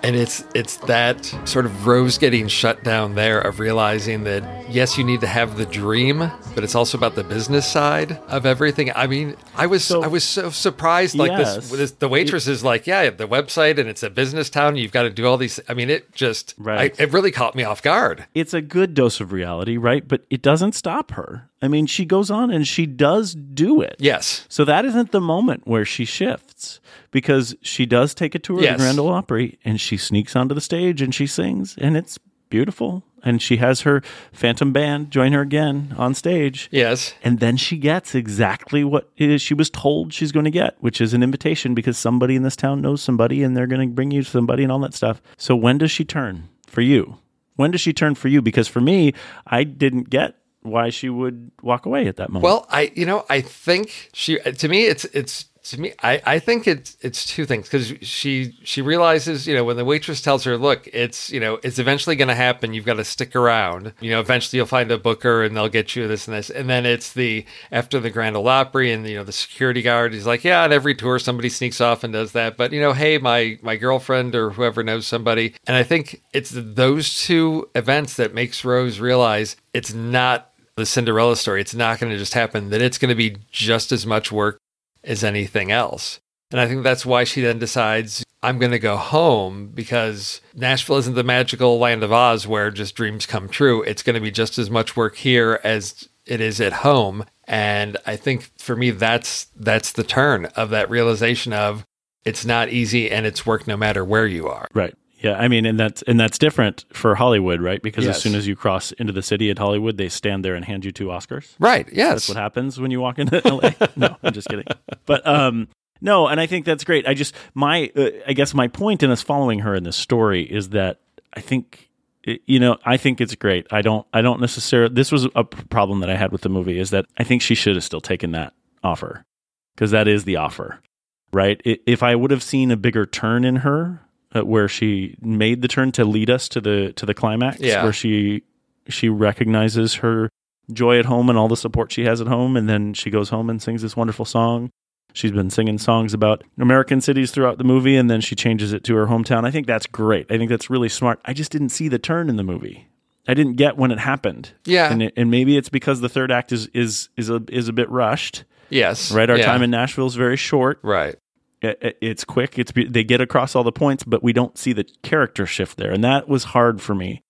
And 0.02 0.16
it's 0.16 0.44
it's 0.52 0.78
that 0.78 1.24
sort 1.44 1.64
of 1.64 1.86
Rose 1.86 2.18
getting 2.18 2.48
shut 2.48 2.82
down 2.82 3.14
there 3.14 3.40
of 3.40 3.60
realizing 3.60 4.24
that 4.24 4.59
yes, 4.70 4.96
you 4.98 5.04
need 5.04 5.20
to 5.20 5.26
have 5.26 5.56
the 5.56 5.66
dream, 5.66 6.18
but 6.54 6.64
it's 6.64 6.74
also 6.74 6.96
about 6.96 7.14
the 7.14 7.24
business 7.24 7.66
side 7.66 8.12
of 8.28 8.46
everything. 8.46 8.90
I 8.94 9.06
mean, 9.06 9.36
I 9.56 9.66
was 9.66 9.90
I 9.90 10.06
was 10.06 10.24
so 10.24 10.50
surprised. 10.50 11.14
Like 11.16 11.30
Yes. 11.32 11.56
this, 11.56 11.70
this, 11.70 11.90
the 11.92 12.08
waitress 12.08 12.46
is 12.46 12.62
like, 12.64 12.86
yeah, 12.86 13.10
the 13.10 13.26
website, 13.28 13.78
and 13.78 13.88
it's 13.88 14.02
a 14.02 14.10
business 14.10 14.50
town. 14.50 14.76
You've 14.76 14.92
got 14.92 15.02
to 15.02 15.10
do 15.10 15.26
all 15.26 15.36
these. 15.36 15.60
I 15.68 15.74
mean, 15.74 15.90
it 15.90 16.12
just 16.14 16.54
Right. 16.58 16.94
I, 16.98 17.02
it 17.02 17.12
really 17.12 17.30
caught 17.30 17.54
me 17.54 17.64
off 17.64 17.82
guard. 17.82 18.26
it's 18.34 18.54
a 18.54 18.60
good 18.62 18.94
dose 18.94 19.20
of 19.20 19.32
reality, 19.32 19.76
right? 19.76 20.06
But 20.06 20.24
it 20.30 20.42
doesn't 20.42 20.72
stop 20.74 21.12
her. 21.12 21.48
I 21.62 21.68
mean, 21.68 21.84
she 21.86 22.06
goes 22.06 22.30
on 22.30 22.50
and 22.50 22.66
she 22.66 22.86
does 22.86 23.34
do 23.34 23.82
it. 23.82 23.96
Yes, 23.98 24.46
So 24.48 24.64
that 24.64 24.86
isn't 24.86 25.12
the 25.12 25.20
moment 25.20 25.66
where 25.66 25.84
she 25.84 26.06
shifts 26.06 26.80
because 27.10 27.54
she 27.60 27.84
does 27.84 28.14
take 28.14 28.34
a 28.34 28.38
tour 28.38 28.56
of 28.58 28.62
the 28.62 28.76
Grand 28.76 28.98
Ole 28.98 29.10
Opry 29.10 29.58
and 29.62 29.78
she 29.78 29.98
sneaks 29.98 30.34
onto 30.34 30.54
the 30.54 30.60
stage 30.62 31.02
and 31.02 31.14
she 31.14 31.26
sings 31.26 31.74
and 31.76 31.98
it's 31.98 32.18
beautiful. 32.50 33.04
And 33.22 33.42
she 33.42 33.58
has 33.58 33.82
her 33.82 34.02
Phantom 34.32 34.72
Band 34.72 35.10
join 35.10 35.32
her 35.32 35.42
again 35.42 35.94
on 35.98 36.14
stage. 36.14 36.68
yes, 36.72 37.14
And 37.22 37.38
then 37.38 37.58
she 37.58 37.76
gets 37.76 38.14
exactly 38.14 38.82
what 38.82 39.10
it 39.18 39.28
is 39.28 39.42
she 39.42 39.52
was 39.52 39.68
told 39.68 40.14
she's 40.14 40.32
going 40.32 40.46
to 40.46 40.50
get, 40.50 40.76
which 40.80 41.00
is 41.02 41.12
an 41.12 41.22
invitation 41.22 41.74
because 41.74 41.98
somebody 41.98 42.34
in 42.34 42.42
this 42.42 42.56
town 42.56 42.80
knows 42.80 43.02
somebody 43.02 43.42
and 43.42 43.54
they're 43.54 43.66
going 43.66 43.88
to 43.88 43.94
bring 43.94 44.10
you 44.10 44.22
somebody 44.22 44.62
and 44.62 44.72
all 44.72 44.78
that 44.80 44.94
stuff. 44.94 45.20
So 45.36 45.54
when 45.54 45.76
does 45.78 45.90
she 45.90 46.04
turn 46.04 46.48
for 46.66 46.80
you? 46.80 47.18
When 47.56 47.70
does 47.72 47.82
she 47.82 47.92
turn 47.92 48.14
for 48.14 48.28
you? 48.28 48.40
Because 48.40 48.68
for 48.68 48.80
me, 48.80 49.12
I 49.46 49.64
didn't 49.64 50.08
get 50.08 50.36
why 50.62 50.88
she 50.88 51.10
would 51.10 51.50
walk 51.62 51.84
away 51.84 52.06
at 52.06 52.16
that 52.16 52.30
moment. 52.30 52.44
Well, 52.44 52.66
I 52.70 52.90
you 52.94 53.04
know 53.04 53.26
I 53.28 53.42
think 53.42 54.10
she 54.12 54.38
to 54.38 54.68
me 54.68 54.84
it's 54.86 55.04
it's 55.06 55.46
To 55.64 55.80
me, 55.80 55.92
I, 56.02 56.22
I 56.24 56.38
think 56.38 56.66
it's 56.66 56.96
it's 57.02 57.26
two 57.26 57.44
things 57.44 57.66
because 57.66 57.92
she 58.00 58.56
she 58.62 58.80
realizes 58.80 59.46
you 59.46 59.54
know 59.54 59.62
when 59.62 59.76
the 59.76 59.84
waitress 59.84 60.22
tells 60.22 60.44
her 60.44 60.56
look 60.56 60.88
it's 60.90 61.30
you 61.30 61.38
know 61.38 61.60
it's 61.62 61.78
eventually 61.78 62.16
going 62.16 62.28
to 62.28 62.34
happen. 62.34 62.72
You've 62.72 62.86
got 62.86 62.94
to 62.94 63.04
stick 63.04 63.36
around. 63.36 63.92
You 64.00 64.10
know 64.10 64.20
eventually 64.20 64.56
you'll 64.56 64.66
find 64.66 64.90
a 64.90 64.96
booker 64.96 65.42
and 65.42 65.54
they'll 65.54 65.68
get 65.68 65.94
you 65.94 66.08
this 66.08 66.26
and 66.26 66.36
this. 66.36 66.48
And 66.48 66.68
then 66.70 66.86
it's 66.86 67.12
the 67.12 67.44
after 67.70 68.00
the 68.00 68.10
Grand 68.10 68.36
Ole 68.36 68.48
Opry 68.48 68.90
and 68.90 69.06
you 69.06 69.16
know 69.16 69.24
the 69.24 69.32
security 69.32 69.82
guard 69.82 70.14
is 70.14 70.26
like 70.26 70.44
yeah 70.44 70.64
on 70.64 70.72
every 70.72 70.94
tour 70.94 71.18
somebody 71.18 71.50
sneaks 71.50 71.80
off 71.80 72.04
and 72.04 72.12
does 72.12 72.32
that. 72.32 72.56
But 72.56 72.72
you 72.72 72.80
know 72.80 72.94
hey 72.94 73.18
my 73.18 73.58
my 73.60 73.76
girlfriend 73.76 74.34
or 74.34 74.50
whoever 74.50 74.82
knows 74.82 75.06
somebody. 75.06 75.54
And 75.66 75.76
I 75.76 75.82
think 75.82 76.22
it's 76.32 76.52
those 76.54 77.22
two 77.22 77.68
events 77.74 78.14
that 78.14 78.32
makes 78.32 78.64
Rose 78.64 78.98
realize 78.98 79.56
it's 79.74 79.92
not 79.92 80.50
the 80.76 80.86
Cinderella 80.86 81.36
story. 81.36 81.60
It's 81.60 81.74
not 81.74 82.00
going 82.00 82.12
to 82.12 82.18
just 82.18 82.34
happen 82.34 82.70
that 82.70 82.80
it's 82.80 82.98
going 82.98 83.10
to 83.10 83.14
be 83.14 83.36
just 83.50 83.92
as 83.92 84.06
much 84.06 84.32
work 84.32 84.58
as 85.04 85.24
anything 85.24 85.70
else. 85.70 86.20
And 86.50 86.60
I 86.60 86.66
think 86.66 86.82
that's 86.82 87.06
why 87.06 87.24
she 87.24 87.40
then 87.40 87.58
decides, 87.58 88.24
I'm 88.42 88.58
going 88.58 88.72
to 88.72 88.78
go 88.78 88.96
home 88.96 89.68
because 89.68 90.40
Nashville 90.54 90.96
isn't 90.96 91.14
the 91.14 91.22
magical 91.22 91.78
land 91.78 92.02
of 92.02 92.12
Oz 92.12 92.46
where 92.46 92.70
just 92.70 92.96
dreams 92.96 93.26
come 93.26 93.48
true. 93.48 93.82
It's 93.82 94.02
going 94.02 94.14
to 94.14 94.20
be 94.20 94.32
just 94.32 94.58
as 94.58 94.68
much 94.68 94.96
work 94.96 95.16
here 95.16 95.60
as 95.62 96.08
it 96.26 96.40
is 96.40 96.60
at 96.60 96.72
home. 96.72 97.24
And 97.44 97.96
I 98.06 98.16
think 98.16 98.50
for 98.58 98.76
me, 98.76 98.90
that's 98.90 99.46
that's 99.56 99.92
the 99.92 100.04
turn 100.04 100.46
of 100.56 100.70
that 100.70 100.90
realization 100.90 101.52
of 101.52 101.84
it's 102.24 102.44
not 102.44 102.68
easy 102.68 103.10
and 103.10 103.26
it's 103.26 103.46
work 103.46 103.66
no 103.66 103.76
matter 103.76 104.04
where 104.04 104.26
you 104.26 104.48
are. 104.48 104.68
Right. 104.74 104.94
Yeah, 105.22 105.38
I 105.38 105.48
mean, 105.48 105.66
and 105.66 105.78
that's 105.78 106.00
and 106.02 106.18
that's 106.18 106.38
different 106.38 106.86
for 106.94 107.14
Hollywood, 107.14 107.60
right? 107.60 107.82
Because 107.82 108.04
Yes. 108.06 108.16
as 108.16 108.22
soon 108.22 108.34
as 108.34 108.46
you 108.48 108.56
cross 108.56 108.90
into 108.92 109.12
the 109.12 109.22
city 109.22 109.50
at 109.50 109.58
Hollywood, 109.58 109.98
they 109.98 110.08
stand 110.08 110.44
there 110.44 110.54
and 110.54 110.64
hand 110.64 110.84
you 110.84 110.92
two 110.92 111.06
Oscars. 111.08 111.54
Right. 111.58 111.86
Yes. 111.92 112.12
That's 112.26 112.28
what 112.30 112.38
happens 112.38 112.80
when 112.80 112.90
you 112.90 113.00
walk 113.00 113.18
into 113.18 113.40
LA. 113.44 113.72
no, 113.96 114.16
I'm 114.22 114.32
just 114.32 114.48
kidding. 114.48 114.64
But 115.04 115.26
um, 115.26 115.68
no, 116.00 116.26
and 116.26 116.40
I 116.40 116.46
think 116.46 116.64
that's 116.64 116.84
great. 116.84 117.06
I 117.06 117.12
just 117.12 117.34
my 117.54 117.90
uh, 117.94 118.08
I 118.26 118.32
guess 118.32 118.54
my 118.54 118.68
point 118.68 119.02
in 119.02 119.10
us 119.10 119.20
following 119.20 119.58
her 119.58 119.74
in 119.74 119.84
this 119.84 119.96
story 119.96 120.42
is 120.42 120.70
that 120.70 121.00
I 121.34 121.40
think 121.40 121.90
you 122.46 122.58
know 122.58 122.78
I 122.86 122.96
think 122.96 123.20
it's 123.20 123.34
great. 123.34 123.66
I 123.70 123.82
don't 123.82 124.06
I 124.14 124.22
don't 124.22 124.40
necessarily. 124.40 124.94
This 124.94 125.12
was 125.12 125.26
a 125.34 125.44
problem 125.44 126.00
that 126.00 126.08
I 126.08 126.16
had 126.16 126.32
with 126.32 126.40
the 126.40 126.48
movie 126.48 126.78
is 126.78 126.88
that 126.90 127.04
I 127.18 127.24
think 127.24 127.42
she 127.42 127.54
should 127.54 127.74
have 127.74 127.84
still 127.84 128.00
taken 128.00 128.32
that 128.32 128.54
offer 128.82 129.22
because 129.74 129.90
that 129.90 130.08
is 130.08 130.24
the 130.24 130.36
offer, 130.36 130.80
right? 131.30 131.60
If 131.64 132.02
I 132.02 132.14
would 132.14 132.30
have 132.30 132.42
seen 132.42 132.70
a 132.70 132.76
bigger 132.78 133.04
turn 133.04 133.44
in 133.44 133.56
her, 133.56 134.00
uh, 134.34 134.44
where 134.44 134.68
she 134.68 135.16
made 135.20 135.62
the 135.62 135.68
turn 135.68 135.92
to 135.92 136.04
lead 136.04 136.30
us 136.30 136.48
to 136.50 136.60
the 136.60 136.92
to 136.96 137.06
the 137.06 137.14
climax, 137.14 137.58
Yeah. 137.60 137.82
where 137.82 137.92
she 137.92 138.42
she 138.88 139.08
recognizes 139.08 139.94
her 139.96 140.30
joy 140.72 140.98
at 140.98 141.04
home 141.06 141.28
and 141.28 141.38
all 141.38 141.48
the 141.48 141.56
support 141.56 141.92
she 141.92 142.04
has 142.04 142.20
at 142.20 142.26
home, 142.26 142.56
and 142.56 142.68
then 142.68 142.94
she 142.94 143.10
goes 143.10 143.28
home 143.30 143.50
and 143.50 143.60
sings 143.62 143.82
this 143.82 143.96
wonderful 143.96 144.24
song. 144.24 144.70
She's 145.12 145.32
been 145.32 145.50
singing 145.50 145.78
songs 145.78 146.14
about 146.14 146.44
American 146.58 147.00
cities 147.00 147.32
throughout 147.32 147.58
the 147.58 147.64
movie, 147.64 147.96
and 147.96 148.08
then 148.08 148.20
she 148.20 148.36
changes 148.36 148.72
it 148.72 148.84
to 148.84 148.94
her 148.94 149.06
hometown. 149.06 149.44
I 149.44 149.50
think 149.50 149.66
that's 149.66 149.86
great. 149.86 150.30
I 150.30 150.38
think 150.38 150.48
that's 150.50 150.70
really 150.70 150.88
smart. 150.88 151.20
I 151.24 151.32
just 151.32 151.50
didn't 151.50 151.70
see 151.70 151.88
the 151.88 151.98
turn 151.98 152.28
in 152.28 152.36
the 152.36 152.44
movie. 152.44 152.86
I 153.26 153.34
didn't 153.34 153.54
get 153.54 153.76
when 153.76 153.90
it 153.90 153.98
happened. 153.98 154.52
Yeah. 154.64 154.90
and, 154.92 155.02
it, 155.02 155.14
and 155.16 155.30
maybe 155.30 155.56
it's 155.56 155.68
because 155.68 156.00
the 156.00 156.08
third 156.08 156.30
act 156.30 156.52
is 156.52 156.68
is 156.68 157.08
is 157.16 157.28
a 157.28 157.42
is 157.48 157.68
a 157.68 157.72
bit 157.72 157.90
rushed. 157.90 158.44
Yes. 158.70 159.10
Right. 159.10 159.28
Our 159.28 159.38
Yeah. 159.38 159.46
time 159.46 159.62
in 159.62 159.70
Nashville 159.70 160.06
is 160.06 160.14
very 160.14 160.36
short. 160.36 160.78
Right. 160.82 161.16
It, 161.62 161.78
it- 161.82 161.98
it's 162.00 162.24
quick. 162.24 162.58
It's 162.58 162.72
they 162.72 163.04
get 163.04 163.20
across 163.20 163.54
all 163.54 163.64
the 163.64 163.72
points, 163.72 164.04
but 164.04 164.22
we 164.22 164.32
don't 164.32 164.56
see 164.56 164.72
the 164.72 164.84
character 165.02 165.46
shift 165.46 165.76
there, 165.76 165.90
and 165.92 166.02
that 166.04 166.28
was 166.28 166.44
hard 166.44 166.80
for 166.80 166.94
me. 166.94 167.22